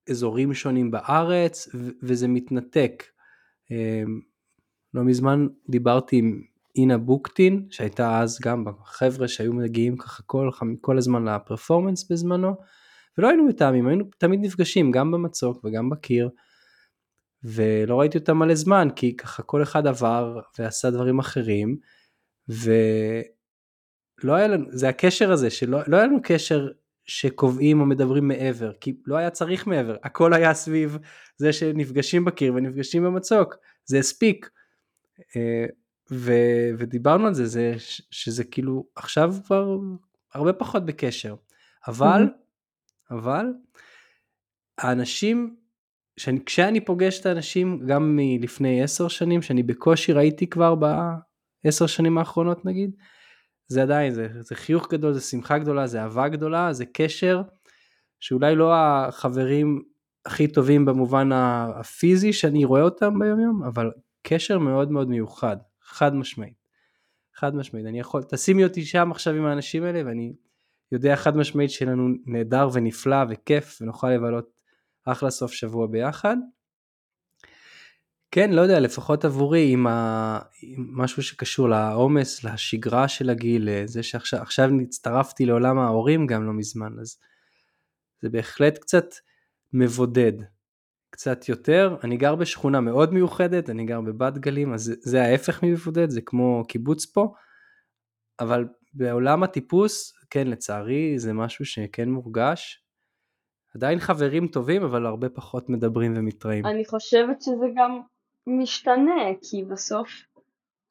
אזורים 0.10 0.54
שונים 0.54 0.92
בארץ, 0.92 1.68
וזה 2.04 2.28
מתנתק. 2.28 3.04
אה, 3.72 4.04
לא 4.94 5.04
מזמן 5.04 5.48
דיברתי 5.70 6.16
עם 6.16 6.42
אינה 6.76 6.98
בוקטין, 6.98 7.68
שהייתה 7.70 8.22
אז 8.22 8.40
גם 8.44 8.66
בחבר'ה 8.66 9.28
שהיו 9.28 9.54
מגיעים 9.54 9.98
ככה 9.98 10.24
כל, 10.24 10.50
כל 10.82 10.98
הזמן 10.98 11.26
לפרפורמנס 11.26 12.12
בזמנו, 12.12 12.56
ולא 13.18 13.28
היינו 13.28 13.46
מתאמים, 13.46 13.88
היינו 13.88 14.06
תמיד 14.18 14.40
נפגשים 14.44 14.92
גם 14.92 15.12
במצוק 15.12 15.66
וגם 15.66 15.90
בקיר, 15.90 16.30
ולא 17.44 18.00
ראיתי 18.00 18.18
אותם 18.18 18.38
מלא 18.38 18.56
זמן, 18.56 18.88
כי 18.96 19.18
ככה 19.18 19.44
כל 19.44 19.64
אחד 19.64 19.88
עבר 19.88 20.40
ועשה 20.60 20.90
דברים 20.90 21.20
אחרים, 21.20 21.78
ולא 22.50 22.76
היה 24.36 24.48
לנו, 24.48 24.66
זה 24.70 24.90
הקשר 24.90 25.32
הזה, 25.32 25.50
שלא 25.50 25.80
לא 25.88 25.98
היה 25.98 26.06
לנו 26.06 26.20
קשר 26.24 26.68
שקובעים 27.06 27.82
או 27.82 27.86
מדברים 27.86 28.28
מעבר, 28.28 28.72
כי 28.82 28.98
לא 29.06 29.16
היה 29.16 29.30
צריך 29.30 29.68
מעבר, 29.68 29.96
הכל 30.04 30.34
היה 30.34 30.54
סביב 30.54 30.98
זה 31.38 31.54
שנפגשים 31.54 32.26
בקיר 32.26 32.54
ונפגשים 32.54 33.04
במצוק, 33.04 33.56
זה 33.86 34.00
הספיק. 34.00 34.50
ו, 36.12 36.34
ודיברנו 36.78 37.28
על 37.28 37.34
זה, 37.34 37.46
זה 37.46 37.74
שזה 38.12 38.44
כאילו 38.44 38.86
עכשיו 38.96 39.36
כבר 39.46 39.78
הרבה 40.34 40.54
פחות 40.54 40.86
בקשר, 40.86 41.36
אבל, 41.88 42.24
mm-hmm. 42.24 43.14
אבל 43.16 43.46
האנשים, 44.78 45.56
שאני, 46.18 46.46
כשאני 46.46 46.86
פוגש 46.86 47.20
את 47.20 47.26
האנשים 47.26 47.86
גם 47.88 48.16
מלפני 48.16 48.84
עשר 48.84 49.08
שנים, 49.08 49.42
שאני 49.42 49.64
בקושי 49.64 50.14
ראיתי 50.14 50.48
כבר 50.50 50.76
בעשר 50.76 51.88
שנים 51.88 52.18
האחרונות 52.18 52.66
נגיד, 52.66 52.96
זה 53.68 53.82
עדיין, 53.82 54.14
זה, 54.14 54.28
זה 54.40 54.56
חיוך 54.56 54.88
גדול, 54.92 55.14
זה 55.14 55.22
שמחה 55.22 55.58
גדולה, 55.58 55.88
זה 55.88 56.02
אהבה 56.02 56.28
גדולה, 56.28 56.74
זה 56.74 56.86
קשר 56.86 57.42
שאולי 58.20 58.56
לא 58.56 58.74
החברים 58.76 59.84
הכי 60.26 60.48
טובים 60.48 60.86
במובן 60.86 61.32
הפיזי 61.32 62.34
שאני 62.34 62.66
רואה 62.66 62.82
אותם 62.82 63.20
ביום 63.20 63.40
יום, 63.40 63.64
אבל 63.64 63.92
קשר 64.24 64.60
מאוד 64.60 64.92
מאוד 64.92 65.10
מיוחד, 65.10 65.58
חד 65.86 66.16
משמעית. 66.16 66.66
חד 67.34 67.56
משמעית, 67.56 67.86
אני 67.86 68.00
יכול, 68.00 68.24
תשימי 68.24 68.64
אותי 68.64 68.86
שם 68.86 69.12
עכשיו 69.12 69.34
עם 69.34 69.46
האנשים 69.46 69.84
האלה 69.84 70.02
ואני 70.06 70.34
יודע 70.92 71.16
חד 71.16 71.38
משמעית 71.38 71.72
שיהיה 71.72 71.92
לנו 71.92 72.08
נהדר 72.26 72.70
ונפלא 72.74 73.18
וכיף 73.30 73.78
ונוכל 73.82 74.10
לבלות 74.10 74.62
אחלה 75.06 75.30
סוף 75.30 75.52
שבוע 75.52 75.88
ביחד. 75.88 76.38
כן, 78.32 78.52
לא 78.52 78.62
יודע, 78.62 78.80
לפחות 78.80 79.26
עבורי 79.26 79.72
עם, 79.72 79.88
ה... 79.88 80.40
עם 80.62 80.88
משהו 80.92 81.24
שקשור 81.24 81.70
לעומס, 81.70 82.44
לשגרה 82.44 83.08
של 83.08 83.30
הגיל, 83.30 83.70
זה 83.86 84.04
שעכשיו 84.04 84.70
הצטרפתי 84.82 85.46
לעולם 85.46 85.80
ההורים 85.80 86.28
גם 86.28 86.46
לא 86.46 86.54
מזמן, 86.54 86.94
אז 87.00 87.18
זה 88.22 88.30
בהחלט 88.30 88.78
קצת 88.78 89.06
מבודד. 89.74 90.34
קצת 91.16 91.50
יותר, 91.50 91.98
אני 92.04 92.18
גר 92.18 92.36
בשכונה 92.36 92.82
מאוד 92.82 93.14
מיוחדת, 93.14 93.70
אני 93.70 93.86
גר 93.86 94.02
בבת 94.02 94.38
גלים, 94.38 94.74
אז 94.74 94.94
זה, 95.02 95.22
ההפך 95.22 95.64
ממבודד, 95.64 96.10
זה 96.10 96.22
כמו 96.22 96.64
קיבוץ 96.68 97.06
פה, 97.06 97.34
אבל 98.40 98.68
בעולם 98.94 99.44
הטיפוס, 99.44 100.14
כן, 100.30 100.48
לצערי, 100.48 101.20
זה 101.20 101.34
משהו 101.34 101.66
שכן 101.66 102.10
מורגש. 102.10 102.84
עדיין 103.76 104.00
חברים 104.00 104.48
טובים, 104.48 104.84
אבל 104.84 105.06
הרבה 105.06 105.30
פחות 105.30 105.70
מדברים 105.70 106.14
ומתראים. 106.18 106.66
אני 106.66 106.86
חושבת 106.86 107.42
שזה 107.42 107.66
גם 107.76 108.02
משתנה, 108.48 109.22
כי 109.42 109.64
בסוף 109.64 110.10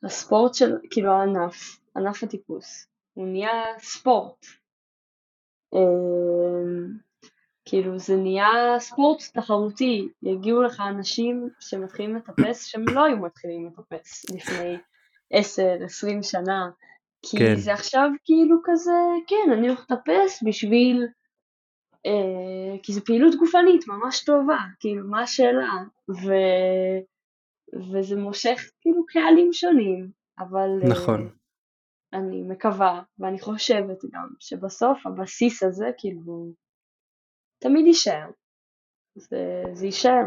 הספורט 0.05 0.55
של, 0.55 0.73
כאילו 0.91 1.13
הענף, 1.13 1.81
ענף 1.97 2.23
הטיפוס, 2.23 2.87
הוא 3.15 3.27
נהיה 3.27 3.63
ספורט. 3.79 4.47
כאילו 7.65 7.99
זה 7.99 8.17
נהיה 8.17 8.77
ספורט 8.79 9.23
תחרותי, 9.35 10.09
יגיעו 10.23 10.63
לך 10.63 10.83
אנשים 10.89 11.49
שמתחילים 11.61 12.17
לטפס 12.17 12.65
שהם 12.65 12.85
לא 12.89 13.05
היו 13.05 13.17
מתחילים 13.17 13.67
לטפס 13.67 14.31
לפני 14.31 14.77
10-20 15.35 16.23
שנה, 16.23 16.71
כי 17.23 17.39
כן. 17.39 17.55
זה 17.57 17.73
עכשיו 17.73 18.09
כאילו 18.25 18.57
כזה, 18.65 18.93
כן, 19.27 19.53
אני 19.53 19.69
הולך 19.69 19.87
לטפס 19.91 20.43
בשביל, 20.47 21.07
אה, 22.07 22.79
כי 22.83 22.93
זו 22.93 23.05
פעילות 23.05 23.35
גופנית 23.35 23.89
ממש 23.89 24.25
טובה, 24.25 24.59
כאילו 24.81 25.09
מה 25.09 25.23
השאלה, 25.23 25.73
ו, 26.11 26.33
וזה 27.93 28.17
מושך 28.17 28.71
כאילו 28.81 29.07
קהלים 29.07 29.53
שונים, 29.53 30.11
אבל... 30.39 30.69
נכון. 30.89 31.31
אני 32.13 32.43
מקווה, 32.43 33.03
ואני 33.19 33.41
חושבת 33.41 33.99
גם, 34.13 34.29
שבסוף 34.41 35.07
הבסיס 35.07 35.63
הזה 35.63 35.87
כאילו 35.99 36.53
תמיד 37.65 37.87
יישאר. 37.87 38.27
זה, 39.15 39.63
זה 39.73 39.87
יישאר. 39.87 40.25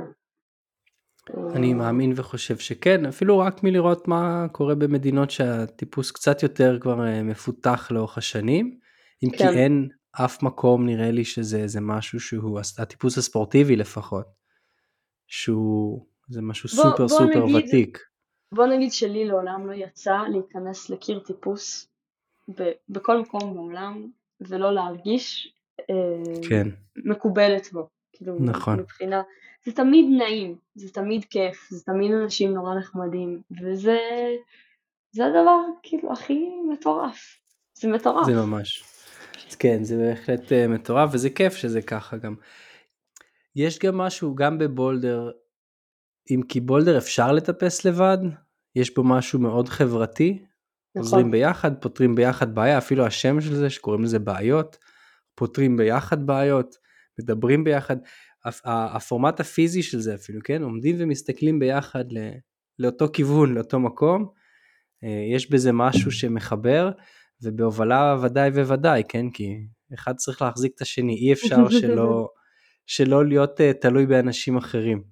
אני 1.55 1.73
מאמין 1.73 2.13
וחושב 2.15 2.57
שכן, 2.57 3.05
אפילו 3.05 3.39
רק 3.39 3.63
מלראות 3.63 4.07
מה 4.07 4.47
קורה 4.51 4.75
במדינות 4.75 5.31
שהטיפוס 5.31 6.11
קצת 6.11 6.43
יותר 6.43 6.77
כבר 6.81 7.05
אה, 7.07 7.23
מפותח 7.23 7.91
לאורך 7.91 8.17
השנים, 8.17 8.79
אם 9.23 9.29
כן. 9.29 9.37
כי 9.37 9.43
אין 9.43 9.89
אף 10.11 10.43
מקום 10.43 10.85
נראה 10.85 11.11
לי 11.11 11.25
שזה 11.25 11.57
איזה 11.57 11.81
משהו 11.81 12.19
שהוא 12.19 12.59
הטיפוס 12.77 13.17
הספורטיבי 13.17 13.75
לפחות, 13.75 14.25
שהוא 15.27 16.05
זה 16.29 16.41
משהו 16.41 16.69
בוא, 16.69 16.83
סופר 16.83 16.97
בוא 16.97 17.07
סופר 17.07 17.45
נגיד, 17.45 17.67
ותיק. 17.67 17.99
בוא 18.51 18.65
נגיד 18.65 18.91
שלי 18.91 19.25
לעולם 19.25 19.67
לא 19.67 19.73
יצא 19.73 20.17
להיכנס 20.31 20.89
לקיר 20.89 21.19
טיפוס 21.19 21.87
ב- 22.57 22.71
בכל 22.89 23.21
מקום 23.21 23.53
בעולם 23.53 24.09
ולא 24.41 24.73
להרגיש 24.73 25.56
כן. 26.49 26.67
מקובלת 27.05 27.71
בו. 27.73 27.87
כאילו 28.13 28.35
נכון. 28.39 28.79
מבחינה, 28.79 29.21
זה 29.65 29.71
תמיד 29.71 30.05
נעים, 30.17 30.55
זה 30.75 30.93
תמיד 30.93 31.25
כיף, 31.25 31.67
זה 31.69 31.83
תמיד 31.85 32.11
אנשים 32.11 32.53
נורא 32.53 32.75
נחמדים, 32.75 33.41
וזה 33.61 33.97
זה 35.11 35.25
הדבר 35.25 35.59
כאילו 35.83 36.13
הכי 36.13 36.49
מטורף. 36.71 37.39
זה 37.73 37.87
מטורף. 37.87 38.25
זה 38.25 38.33
ממש. 38.33 38.83
כן, 39.59 39.83
זה 39.83 39.97
בהחלט 39.97 40.51
uh, 40.51 40.67
מטורף, 40.69 41.09
וזה 41.13 41.29
כיף 41.29 41.55
שזה 41.55 41.81
ככה 41.81 42.17
גם. 42.17 42.35
יש 43.55 43.79
גם 43.79 43.97
משהו, 43.97 44.35
גם 44.35 44.57
בבולדר, 44.57 45.31
אם 46.31 46.41
כי 46.49 46.59
בולדר 46.59 46.97
אפשר 46.97 47.31
לטפס 47.31 47.85
לבד, 47.85 48.17
יש 48.75 48.95
בו 48.95 49.03
משהו 49.03 49.39
מאוד 49.39 49.69
חברתי, 49.69 50.31
נכון. 50.31 51.01
עוזרים 51.01 51.31
ביחד, 51.31 51.81
פותרים 51.81 52.15
ביחד 52.15 52.55
בעיה, 52.55 52.77
אפילו 52.77 53.05
השם 53.05 53.41
של 53.41 53.55
זה 53.55 53.69
שקוראים 53.69 54.03
לזה 54.03 54.19
בעיות, 54.19 54.77
פותרים 55.37 55.77
ביחד 55.77 56.25
בעיות, 56.25 56.75
מדברים 57.19 57.63
ביחד, 57.63 57.97
הפורמט 58.65 59.39
הפיזי 59.39 59.83
של 59.83 59.99
זה 59.99 60.15
אפילו, 60.15 60.39
כן, 60.43 60.63
עומדים 60.63 60.95
ומסתכלים 60.99 61.59
ביחד 61.59 62.05
לאותו 62.79 63.05
כיוון, 63.13 63.53
לאותו 63.53 63.79
מקום, 63.79 64.29
אה, 65.03 65.35
יש 65.35 65.51
בזה 65.51 65.71
משהו 65.71 66.11
שמחבר, 66.11 66.91
ובהובלה 67.41 68.15
ודאי 68.21 68.49
וודאי, 68.49 69.03
כן, 69.09 69.29
כי 69.29 69.57
אחד 69.93 70.15
צריך 70.15 70.41
להחזיק 70.41 70.71
את 70.75 70.81
השני, 70.81 71.15
אי 71.15 71.33
אפשר 71.33 71.69
שלא, 71.81 72.29
שלא 72.85 73.25
להיות 73.25 73.59
uh, 73.59 73.63
תלוי 73.81 74.05
באנשים 74.05 74.57
אחרים. 74.57 75.03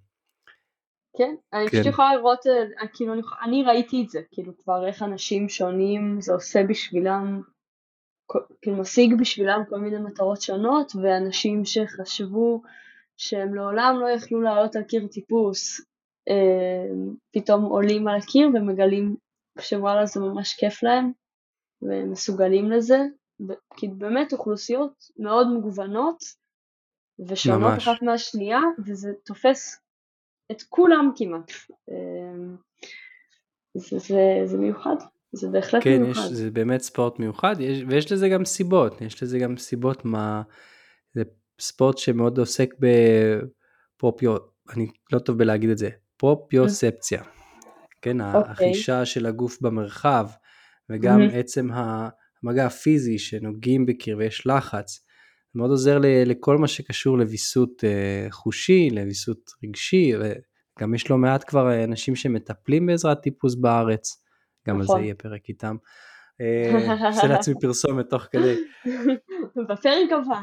כן, 1.18 1.36
אני 1.54 1.70
כן. 1.70 1.82
פשוט 1.82 1.86
יכולה 1.86 2.16
לראות, 2.16 2.40
אה, 2.48 2.88
כאילו, 2.94 3.14
אני 3.44 3.64
ראיתי 3.64 4.04
את 4.04 4.10
זה, 4.10 4.22
כאילו 4.32 4.58
כבר 4.58 4.88
איך 4.88 5.04
אנשים 5.04 5.50
שונים 5.50 6.22
זה 6.22 6.34
עושה 6.34 6.64
בשבילם, 6.64 7.42
כאילו 8.62 8.78
משיג 8.78 9.20
בשבילם 9.20 9.64
כל 9.70 9.78
מיני 9.78 9.98
מטרות 9.98 10.42
שונות, 10.42 10.92
ואנשים 11.02 11.66
שחשבו 11.66 12.62
שהם 13.18 13.56
לעולם 13.56 13.96
לא 14.02 14.10
יכלו 14.10 14.42
לעלות 14.42 14.76
על 14.76 14.84
קיר 14.84 15.08
טיפוס, 15.08 15.82
פתאום 17.32 17.64
עולים 17.64 18.08
על 18.08 18.16
הקיר 18.18 18.48
ומגלים 18.48 19.16
שוואלה 19.60 20.06
זה 20.06 20.20
ממש 20.20 20.54
כיף 20.54 20.84
להם, 20.84 21.12
ומסוגלים 21.82 22.72
לזה, 22.72 22.98
כי 23.78 23.88
באמת 23.88 24.34
אוכלוסיות 24.34 24.94
מאוד 25.18 25.48
מגוונות 25.58 26.18
ושונות 27.28 27.72
ממש. 27.72 27.88
אחת 27.88 28.02
מהשנייה, 28.02 28.60
וזה 28.86 29.14
תופס 29.26 29.80
את 30.52 30.62
כולם 30.70 31.12
כמעט. 31.16 31.52
אמ, 31.90 32.56
זה, 33.74 34.00
זה, 34.00 34.22
זה 34.46 34.58
מיוחד, 34.58 34.96
זה 35.36 35.48
בהחלט 35.50 35.84
כן, 35.84 36.02
מיוחד. 36.02 36.22
כן, 36.22 36.34
זה 36.34 36.52
באמת 36.52 36.82
ספורט 36.82 37.20
מיוחד, 37.20 37.56
יש, 37.60 37.84
ויש 37.88 38.12
לזה 38.12 38.30
גם 38.30 38.46
סיבות, 38.46 39.02
יש 39.02 39.24
לזה 39.24 39.40
גם 39.40 39.58
סיבות 39.58 40.06
מה... 40.06 40.42
זה 41.14 41.24
ספורט 41.60 41.98
שמאוד 41.98 42.40
עוסק 42.40 42.70
בפרופיו, 42.80 44.36
אני 44.74 44.88
לא 45.12 45.20
טוב 45.20 45.38
בלהגיד 45.38 45.70
את 45.70 45.78
זה, 45.78 45.90
פרופיוספציה. 46.18 47.24
כן, 48.02 48.22
okay. 48.22 48.36
אוקיי. 48.36 48.52
החישה 48.52 49.06
של 49.06 49.26
הגוף 49.26 49.62
במרחב, 49.62 50.28
וגם 50.90 51.22
mm-hmm. 51.22 51.36
עצם 51.36 51.70
המגע 51.74 52.66
הפיזי 52.66 53.20
שנוגעים 53.20 53.86
בקיר 53.86 54.18
ויש 54.18 54.48
לחץ, 54.48 55.00
זה 55.54 55.60
מאוד 55.60 55.70
עוזר 55.70 56.00
לכל 56.02 56.58
מה 56.58 56.68
שקשור 56.68 57.18
לוויסות 57.18 57.84
אה, 57.84 58.28
חושי, 58.32 58.90
לוויסות 58.90 59.52
רגשי, 59.64 60.12
וגם 60.16 60.96
יש 60.96 61.10
לא 61.10 61.18
מעט 61.18 61.44
כבר 61.48 61.84
אנשים 61.84 62.16
שמטפלים 62.16 62.86
בעזרת 62.86 63.22
טיפוס 63.22 63.56
בארץ, 63.56 64.25
גם 64.68 64.82
נכון. 64.82 64.96
על 64.96 65.02
זה 65.02 65.06
יהיה 65.06 65.16
פרק 65.16 65.50
איתם. 65.50 65.76
אה, 66.42 67.08
עושה 67.08 67.28
לעצמי 67.28 67.54
פרסומת 67.62 68.10
תוך 68.10 68.24
כדי. 68.32 68.56
בפרק 69.70 70.12
הבא. 70.12 70.40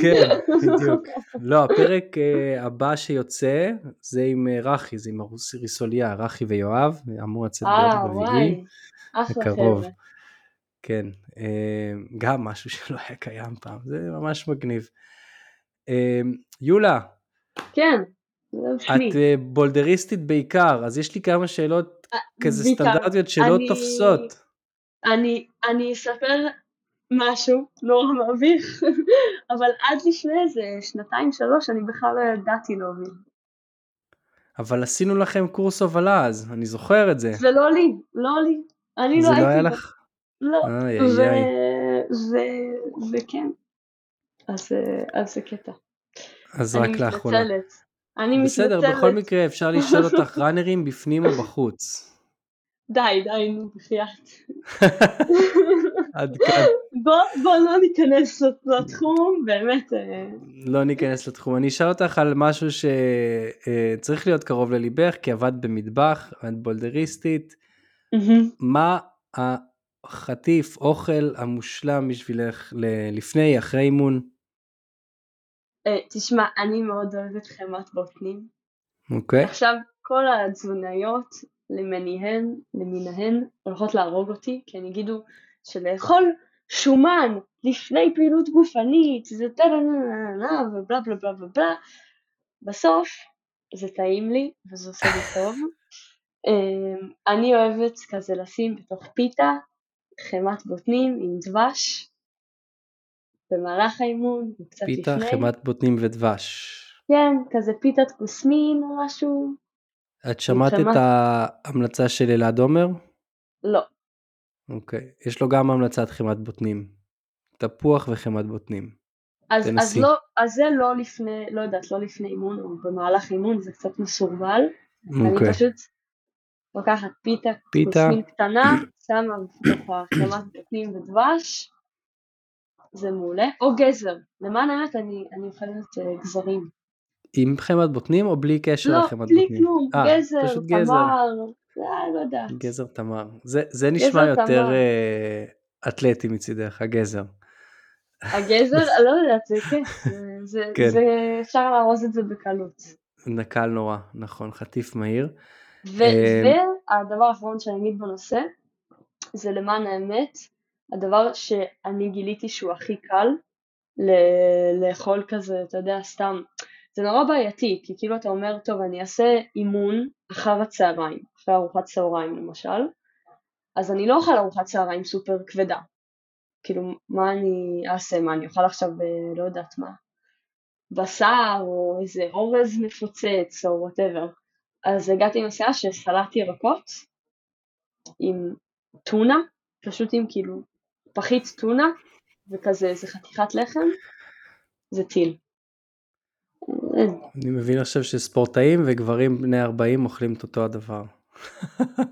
כן, 0.00 0.38
בדיוק. 0.48 1.06
לא, 1.40 1.64
הפרק 1.64 2.18
אה, 2.18 2.64
הבא 2.64 2.96
שיוצא 2.96 3.70
זה 4.00 4.22
עם 4.22 4.48
רכי, 4.62 4.98
זה 4.98 5.10
עם 5.10 5.20
ריסוליה, 5.60 6.14
רכי 6.14 6.44
ויואב, 6.44 7.00
אמור 7.22 7.46
לצאת 7.46 7.68
ביום 7.68 8.20
רביעי. 8.20 8.64
חבר'ה. 9.44 9.88
כן, 10.86 11.06
אה, 11.38 11.92
גם 12.18 12.44
משהו 12.44 12.70
שלא 12.86 12.98
היה 13.08 13.16
קיים 13.16 13.56
פעם, 13.60 13.78
זה 13.84 13.98
ממש 13.98 14.48
מגניב. 14.48 14.88
אה, 15.88 16.20
יולה. 16.60 17.00
כן, 17.72 18.02
את 18.78 19.16
אה, 19.16 19.34
בולדריסטית 19.38 20.26
בעיקר, 20.26 20.84
אז 20.84 20.98
יש 20.98 21.14
לי 21.14 21.20
כמה 21.20 21.46
שאלות 21.46 21.95
כזה 22.42 22.64
סטנדרטיות 22.64 23.28
שלא 23.28 23.58
תופסות. 23.68 24.20
אני, 25.04 25.48
אני 25.70 25.92
אספר 25.92 26.46
משהו 27.12 27.68
נורא 27.82 28.12
מביך, 28.34 28.82
אבל 29.56 29.68
עד 29.82 29.98
לפני 30.08 30.42
איזה 30.42 30.62
שנתיים 30.80 31.32
שלוש 31.32 31.70
אני 31.70 31.80
בכלל 31.80 32.14
לא 32.14 32.20
ידעתי 32.34 32.76
להוביל. 32.76 33.14
אבל 34.58 34.82
עשינו 34.82 35.16
לכם 35.16 35.48
קורס 35.48 35.82
הובלה 35.82 36.26
אז, 36.26 36.52
אני 36.52 36.66
זוכר 36.66 37.12
את 37.12 37.20
זה. 37.20 37.32
זה 37.32 37.50
לא 37.50 37.70
לי, 37.70 37.96
לא 38.14 38.42
לי. 38.44 38.62
אני 38.98 39.22
לא 39.22 39.28
הייתי... 39.28 39.40
זה 39.40 39.42
לא 39.42 39.46
היה 39.46 39.62
לך? 39.62 39.96
לא. 40.40 40.62
וכן. 43.12 43.50
אז 44.48 44.72
זה 45.24 45.40
קטע. 45.40 45.72
אז 46.54 46.76
רק 46.76 46.88
לאחרונה. 47.00 47.40
אני 47.40 47.48
מתנצלת. 47.48 47.85
אני 48.18 48.38
מתנצלת. 48.38 48.66
בסדר, 48.66 48.92
בכל 48.96 49.10
מקרה 49.10 49.46
אפשר 49.46 49.70
לשאול 49.70 50.04
אותך 50.08 50.38
ראנרים 50.38 50.84
בפנים 50.84 51.26
או 51.26 51.30
בחוץ. 51.30 52.12
די, 52.90 53.24
די, 53.24 53.48
נו, 53.48 53.68
בחייאת. 53.74 54.28
עד 56.14 56.36
כאן. 56.46 56.64
בוא, 57.02 57.20
בוא 57.42 57.56
לא 57.56 57.78
ניכנס 57.80 58.42
לתחום, 58.66 59.44
באמת. 59.46 59.92
אה. 59.92 60.26
לא 60.66 60.84
ניכנס 60.84 61.28
לתחום. 61.28 61.56
אני 61.56 61.68
אשאל 61.68 61.88
אותך 61.88 62.18
על 62.18 62.34
משהו 62.36 62.68
שצריך 62.70 64.26
להיות 64.26 64.44
קרוב 64.44 64.72
לליבך, 64.72 65.14
כי 65.22 65.32
עבדת 65.32 65.54
במטבח, 65.60 66.32
את 66.48 66.54
בולדריסטית. 66.54 67.56
מה 68.60 68.98
החטיף, 70.04 70.76
אוכל 70.76 71.34
המושלם 71.36 72.08
בשבילך 72.08 72.72
לפני, 73.12 73.58
אחרי 73.58 73.80
אימון? 73.80 74.35
אה, 75.86 75.98
תשמע, 76.10 76.44
אני 76.58 76.82
מאוד 76.82 77.14
אוהבת 77.14 77.46
חמת 77.46 77.94
בוטנים. 77.94 78.48
אוקיי. 79.10 79.44
עכשיו, 79.44 79.74
כל 80.02 80.24
התזונאיות 80.28 81.28
למיניהן, 81.70 82.54
למיניהן, 82.74 83.44
הולכות 83.62 83.94
להרוג 83.94 84.30
אותי, 84.30 84.62
כי 84.66 84.78
הן 84.78 84.86
יגידו 84.86 85.24
שלאכול 85.64 86.32
שומן 86.68 87.38
לפני 87.64 88.12
פעילות 88.14 88.48
גופנית, 88.48 89.24
זה 89.24 89.48
טה-נה-נה-נה 89.56 90.62
ובלה 90.68 91.00
בלה 91.00 91.16
בלה 91.16 91.32
בלה 91.32 91.48
בלה, 91.54 91.74
בסוף 92.62 93.08
זה 93.74 93.88
טעים 93.96 94.30
לי 94.30 94.52
וזה 94.72 94.90
עושה 94.90 95.06
לי 95.06 95.22
טוב. 95.34 95.56
אמ, 96.46 97.10
אני 97.28 97.54
אוהבת 97.54 97.94
כזה 98.08 98.34
לשים 98.34 98.76
בתוך 98.76 99.06
פיתה 99.14 99.52
חמת 100.30 100.66
בוטנים 100.66 101.18
עם 101.22 101.38
דבש 101.46 102.10
במהלך 103.50 104.00
האימון, 104.00 104.52
קצת 104.70 104.86
פיתה, 104.86 105.16
לפני. 105.16 105.24
פיתה, 105.24 105.36
חמת 105.36 105.64
בוטנים 105.64 105.96
ודבש. 106.00 106.72
כן, 107.08 107.36
כזה 107.50 107.72
פיתת 107.80 108.10
קוסמין 108.18 108.82
או 108.82 109.04
משהו, 109.04 109.54
את 110.30 110.40
שמעת 110.40 110.72
את 110.74 110.96
ההמלצה 110.96 112.08
של 112.08 112.30
אלעד 112.30 112.58
עומר? 112.58 112.86
לא. 113.64 113.82
אוקיי, 114.68 115.10
יש 115.26 115.40
לו 115.40 115.48
גם 115.48 115.70
המלצת 115.70 116.10
חמת 116.10 116.38
בוטנים. 116.38 116.88
תפוח 117.58 118.08
וחמת 118.12 118.46
בוטנים. 118.46 118.90
אז, 119.50 119.70
אז, 119.78 119.96
לא, 119.96 120.14
אז 120.36 120.54
זה 120.54 120.64
לא 120.78 120.96
לפני, 120.96 121.46
לא 121.50 121.60
יודעת, 121.60 121.90
לא 121.90 122.00
לפני 122.00 122.28
אימון 122.28 122.60
או 122.60 122.76
במהלך 122.84 123.30
אימון, 123.30 123.60
זה 123.60 123.72
קצת 123.72 123.98
מסורבל. 123.98 124.60
אוקיי. 125.06 125.48
אני 125.48 125.52
פשוט 125.52 125.74
לוקחת 126.74 127.10
פיתה, 127.22 127.50
פיתה. 127.72 127.90
קוסמין 127.90 128.22
קטנה, 128.22 128.76
שמה 129.06 129.34
בתוכה 129.38 130.04
חמת 130.14 130.44
בוטנים 130.52 130.96
ודבש, 130.96 131.70
זה 132.96 133.10
מעולה. 133.10 133.48
או 133.60 133.74
גזר, 133.76 134.16
למען 134.40 134.70
האמת 134.70 134.96
אני, 134.96 135.24
אני 135.32 135.46
אוכלת 135.46 135.98
אה, 135.98 136.22
גזרים. 136.22 136.68
עם 137.36 137.56
חמת 137.58 137.90
בוטנים 137.92 138.26
או 138.26 138.36
בלי 138.36 138.58
קשר 138.58 138.90
לא, 138.90 138.98
לחמת 138.98 139.18
בוטנים? 139.18 139.38
לא, 139.40 139.46
בלי 139.48 139.58
כלום, 139.58 139.88
아, 139.94 139.98
אה, 139.98 140.18
גזר, 140.18 140.60
תמר, 140.68 141.26
אה, 141.78 142.10
לא 142.14 142.20
יודעת. 142.20 142.52
גזר 142.52 142.84
תמר. 142.84 143.28
זה, 143.44 143.62
זה 143.70 143.90
נשמע 143.90 144.08
גזר 144.08 144.40
יותר, 144.40 144.68
uh, 144.68 145.88
אתלטי 145.88 146.28
מצידך, 146.28 146.82
הגזר. 146.82 147.22
הגזר, 148.22 148.78
לא 149.04 149.10
יודעת, 149.10 149.40
זה 149.46 149.56
כן, 149.70 149.82
זה, 150.44 150.64
כן. 150.74 150.88
זה, 150.88 151.02
אפשר 151.40 151.70
לארוז 151.70 152.04
את 152.04 152.12
זה 152.12 152.22
בקלות. 152.22 152.82
נקל 153.26 153.66
נורא, 153.66 153.96
נכון, 154.14 154.52
חטיף 154.52 154.94
מהיר. 154.94 155.28
ו- 155.86 156.04
והדבר 156.44 157.24
האחרון 157.24 157.60
שאני 157.60 157.76
אגיד 157.76 157.98
בנושא, 157.98 158.40
זה 159.32 159.52
למען 159.52 159.86
האמת, 159.86 160.38
הדבר 160.92 161.32
שאני 161.32 162.10
גיליתי 162.10 162.48
שהוא 162.48 162.72
הכי 162.72 162.96
קל 162.96 163.26
ל- 163.96 164.84
לאכול 164.84 165.24
כזה, 165.28 165.62
אתה 165.62 165.78
יודע, 165.78 166.02
סתם, 166.02 166.42
זה 166.96 167.02
נורא 167.02 167.24
בעייתי, 167.24 167.82
כי 167.84 167.94
כאילו 167.98 168.16
אתה 168.16 168.28
אומר, 168.28 168.58
טוב, 168.58 168.80
אני 168.80 169.00
אעשה 169.00 169.40
אימון 169.56 170.08
אחר 170.32 170.62
הצהריים, 170.62 171.22
אחרי 171.36 171.54
ארוחת 171.54 171.84
צהריים 171.84 172.36
למשל, 172.36 172.88
אז 173.76 173.92
אני 173.92 174.06
לא 174.06 174.16
אוכל 174.16 174.36
ארוחת 174.36 174.64
צהריים 174.64 175.04
סופר 175.04 175.36
כבדה. 175.46 175.78
כאילו, 176.62 176.82
מה 177.08 177.32
אני 177.32 177.82
אעשה? 177.92 178.20
מה, 178.20 178.34
אני 178.34 178.46
אוכל 178.46 178.64
עכשיו, 178.64 178.88
אה, 178.88 179.34
לא 179.36 179.44
יודעת 179.44 179.78
מה, 179.78 179.90
בשר, 180.90 181.58
או 181.60 181.98
איזה 182.02 182.28
אורז 182.32 182.78
מפוצץ, 182.80 183.64
או 183.64 183.80
whatever. 183.80 184.26
אז 184.84 185.08
הגעתי 185.08 185.38
עם 185.38 185.46
הסיעה 185.46 185.72
שסלטתי 185.72 186.38
ירקות 186.38 186.90
עם 188.20 188.54
טונה, 189.04 189.36
פשוט 189.84 190.08
עם 190.12 190.26
כאילו 190.28 190.62
פחית 191.16 191.54
טונה, 191.58 191.90
וכזה 192.50 192.88
איזה 192.88 193.06
חתיכת 193.06 193.54
לחם, 193.54 193.88
זה 194.90 195.04
טיל. 195.04 195.36
אני 197.34 197.50
מבין 197.50 197.78
עכשיו 197.78 198.04
שספורטאים 198.04 198.82
וגברים 198.86 199.42
בני 199.42 199.62
40 199.62 200.04
אוכלים 200.04 200.32
את 200.32 200.42
אותו 200.42 200.64
הדבר. 200.64 201.02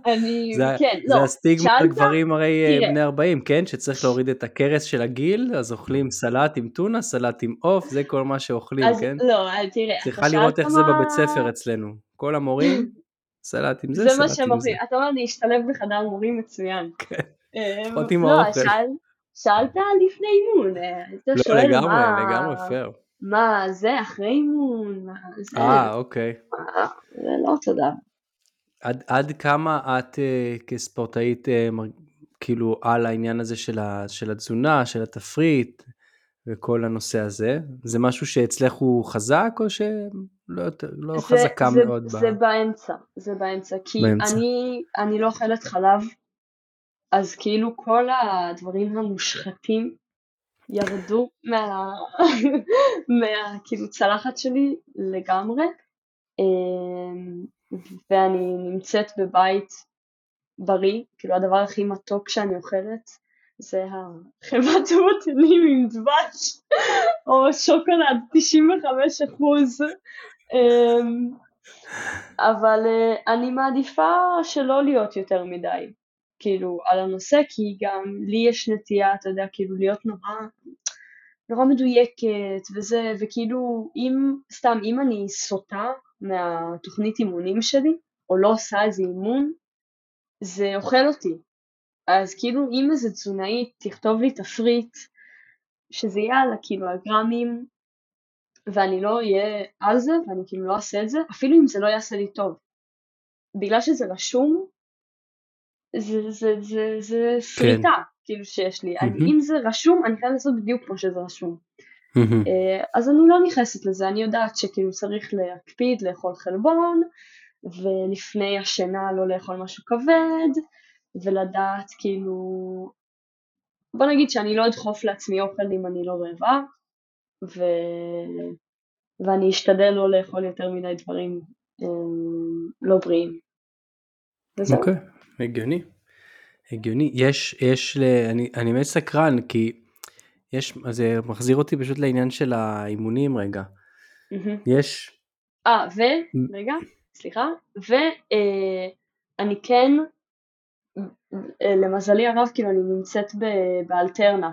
אני, 0.07 0.53
זה, 0.57 0.65
כן, 0.79 1.01
זה 1.07 1.15
לא, 1.15 1.25
הסטיגמה 1.25 1.81
לגברים 1.83 2.33
הרי 2.33 2.65
אה, 2.67 2.79
תראה. 2.79 2.91
בני 2.91 3.03
40, 3.03 3.41
כן? 3.41 3.67
שצריך 3.67 4.05
להוריד 4.05 4.29
את 4.29 4.43
הכרס 4.43 4.83
של 4.83 5.03
הגיל, 5.03 5.53
אז 5.57 5.73
אוכלים 5.73 6.11
סלט 6.11 6.57
עם 6.57 6.69
טונה, 6.69 7.03
סלט 7.03 7.43
עם 7.43 7.55
עוף, 7.61 7.91
זה 7.91 8.05
כל 8.05 8.25
מה 8.25 8.39
שאוכלים, 8.39 8.85
אז, 8.85 9.01
כן? 9.01 9.17
לא, 9.21 9.49
תראה, 9.73 9.97
צריכה 10.05 10.29
לראות 10.29 10.59
איך 10.59 10.67
מה... 10.67 10.73
זה 10.73 10.81
בבית 10.83 11.09
ספר 11.09 11.49
אצלנו. 11.49 11.95
כל 12.17 12.35
המורים, 12.35 12.91
סלט 13.45 13.85
עם 13.85 13.95
זה, 13.95 14.03
סלט 14.03 14.11
עם 14.11 14.17
זה. 14.17 14.17
זה 14.17 14.23
מה 14.23 14.29
שהם 14.29 14.53
אוכלים. 14.53 14.77
אתה 14.89 14.97
אומר 14.97 15.11
להשתלב 15.11 15.63
בחדר 15.71 16.03
מורים 16.03 16.39
מצוין. 16.39 16.91
כן, 16.99 17.23
אה, 17.57 17.83
לפחות 17.87 18.11
עם 18.11 18.25
האוכל. 18.25 18.61
שאלת 19.35 19.77
לפני 20.07 20.29
אימון, 20.29 20.77
אה, 20.77 21.03
לא, 21.27 21.55
לגמרי, 21.55 21.95
לגמרי 22.25 22.57
פייר. 22.69 22.93
מה 23.21 23.67
זה 23.71 24.01
אחרי 24.01 24.29
אימון, 24.29 25.07
מה 25.07 25.15
זה. 25.37 25.57
אה, 25.57 25.95
אוקיי. 25.95 26.35
זה 27.15 27.31
לא 27.47 27.55
תודה. 27.63 27.91
עד, 28.85 29.03
עד 29.07 29.33
כמה 29.39 29.99
את 29.99 30.15
uh, 30.15 30.65
כספורטאית 30.67 31.49
uh, 31.49 31.83
כאילו 32.41 32.81
על 32.83 33.07
העניין 33.07 33.41
הזה 33.41 33.57
של, 33.57 33.79
ה, 33.79 34.09
של 34.09 34.31
התזונה, 34.31 34.87
של 34.87 35.03
התפריט 35.03 35.83
וכל 36.47 36.85
הנושא 36.85 37.19
הזה? 37.19 37.59
זה 37.85 37.99
משהו 37.99 38.27
שאצלך 38.27 38.73
הוא 38.73 39.05
חזק 39.05 39.57
או 39.61 39.71
שלא 39.71 39.97
לא 40.49 41.19
זה, 41.19 41.27
חזקה 41.27 41.71
זה, 41.71 41.85
מאוד? 41.85 42.09
זה 42.09 42.33
ב... 42.33 42.39
באמצע, 42.39 42.95
זה 43.17 43.35
באמצע, 43.35 43.77
כי 43.85 44.03
באמצע. 44.03 44.37
אני, 44.37 44.83
אני 44.99 45.19
לא 45.19 45.27
אוכלת 45.27 45.65
חלב, 45.65 46.01
אז 47.17 47.37
כאילו 47.37 47.77
כל 47.77 48.09
הדברים 48.11 48.99
המושחתים 48.99 49.95
ירדו 50.69 51.29
מה, 51.45 51.93
מה 53.21 53.59
כאילו 53.65 53.91
צלחת 53.91 54.39
שלי 54.39 54.77
לגמרי. 54.97 55.65
אמ, 56.39 57.45
ואני 58.11 58.57
נמצאת 58.71 59.07
בבית 59.19 59.69
בריא, 60.59 61.03
כאילו 61.19 61.35
הדבר 61.35 61.57
הכי 61.57 61.85
מתוק 61.85 62.29
שאני 62.29 62.57
אוכלת 62.57 63.11
זה 63.59 63.85
החלבת 63.85 64.89
תבוטנים 64.89 65.63
עם 65.71 65.89
דבש 65.89 66.61
או 67.27 67.53
שוקולד 67.53 68.21
95 68.33 69.23
אחוז 69.23 69.81
אמ, 70.53 71.31
אבל 72.39 72.81
אה, 72.87 73.35
אני 73.35 73.51
מעדיפה 73.51 74.13
שלא 74.43 74.85
להיות 74.85 75.17
יותר 75.17 75.45
מדי 75.45 75.93
כאילו 76.39 76.79
על 76.91 76.99
הנושא 76.99 77.41
כי 77.49 77.77
גם 77.81 78.05
לי 78.27 78.49
יש 78.49 78.69
נטייה 78.69 79.15
אתה 79.15 79.29
יודע 79.29 79.47
כאילו 79.53 79.77
להיות 79.77 80.07
נורא 80.07 80.35
נורא 81.49 81.65
מדויקת 81.65 82.77
וזה 82.77 83.13
וכאילו 83.21 83.91
אם 83.97 84.37
סתם 84.53 84.79
אם 84.85 85.01
אני 85.01 85.29
סוטה 85.29 85.93
מהתוכנית 86.21 87.19
אימונים 87.19 87.63
שלי, 87.63 87.97
או 88.31 88.37
לא 88.37 88.49
עושה 88.49 88.85
איזה 88.85 89.03
אימון, 89.03 89.53
זה 90.41 90.77
אוכל 90.77 91.07
אותי. 91.07 91.39
אז 92.07 92.35
כאילו 92.35 92.71
אם 92.73 92.89
איזה 92.91 93.11
תזונאית 93.11 93.75
תכתוב 93.79 94.21
לי 94.21 94.31
תפריט, 94.31 94.97
שזה 95.93 96.21
יהיה 96.21 96.37
על 96.37 96.53
הקילוגרמים, 96.53 97.67
ואני 98.67 99.01
לא 99.01 99.17
אהיה 99.17 99.65
על 99.81 99.99
זה, 99.99 100.13
ואני 100.13 100.43
כאילו 100.47 100.67
לא 100.67 100.75
אעשה 100.75 101.03
את 101.03 101.09
זה, 101.09 101.19
אפילו 101.31 101.57
אם 101.57 101.67
זה 101.67 101.81
לא 101.81 101.87
יעשה 101.87 102.17
לי 102.17 102.33
טוב. 102.33 102.59
בגלל 103.61 103.81
שזה 103.81 104.07
רשום, 104.13 104.67
זה, 105.99 106.31
זה, 106.31 106.55
זה, 106.61 106.97
זה 106.99 107.37
סריטה, 107.41 107.89
כן. 107.97 108.03
כאילו 108.25 108.45
שיש 108.45 108.83
לי. 108.83 108.99
Mm-hmm. 108.99 109.03
אני, 109.05 109.33
אם 109.33 109.41
זה 109.41 109.55
רשום, 109.65 110.03
אני 110.05 110.17
חייבת 110.17 110.33
לעשות 110.33 110.55
בדיוק 110.57 110.85
כמו 110.87 110.99
שזה 110.99 111.21
רשום. 111.21 111.57
אה, 112.17 112.85
אז 112.95 113.09
אני 113.09 113.19
לא 113.29 113.39
נכנסת 113.47 113.87
לזה, 113.87 114.09
אני 114.09 114.23
יודעת 114.23 114.57
שכאילו 114.57 114.91
צריך 114.91 115.35
להקפיד 115.35 116.03
לאכול 116.03 116.35
חלבון, 116.35 117.03
ולפני 117.65 118.59
השינה 118.59 119.13
לא 119.13 119.29
לאכול 119.29 119.57
משהו 119.57 119.85
כבד, 119.85 120.61
ולדעת 121.25 121.91
כאילו, 121.99 122.37
בוא 123.95 124.07
נגיד 124.07 124.31
שאני 124.31 124.57
לא 124.57 124.67
אדחוף 124.67 125.05
לעצמי 125.05 125.41
אוכל 125.41 125.63
אם 125.73 125.87
אני 125.87 126.05
לא 126.05 126.13
רעבה, 126.13 126.61
ו... 127.45 127.63
ואני 129.21 129.51
אשתדל 129.51 129.91
לא 129.91 130.11
לאכול 130.11 130.45
יותר 130.45 130.71
מדי 130.71 130.95
דברים 131.03 131.41
אה, 131.83 131.89
לא 132.83 132.99
בריאים. 132.99 133.39
אוקיי, 134.77 134.95
okay, 134.95 134.97
הגיוני. 135.41 135.83
הגיוני. 136.73 137.11
יש, 137.15 137.57
יש, 137.61 137.97
אני, 138.31 138.51
אני 138.57 138.73
באמת 138.73 138.85
סקרן, 138.85 139.41
כי 139.41 139.73
יש, 140.53 140.75
אז 140.85 140.97
זה 140.97 141.19
מחזיר 141.27 141.57
אותי 141.57 141.77
פשוט 141.77 141.99
לעניין 141.99 142.31
של 142.31 142.53
האימונים 142.53 143.39
רגע. 143.39 143.63
יש... 144.67 145.21
אה, 145.67 145.87
ו... 145.97 146.03
רגע, 146.53 146.73
סליחה. 147.15 147.49
ואני 147.77 149.55
אה, 149.55 149.61
כן, 149.63 149.93
אה, 151.63 151.77
למזלי 151.77 152.27
הרב, 152.27 152.49
כאילו 152.55 152.71
אני 152.71 152.79
נמצאת 152.97 153.31
באלטרנה 153.87 154.51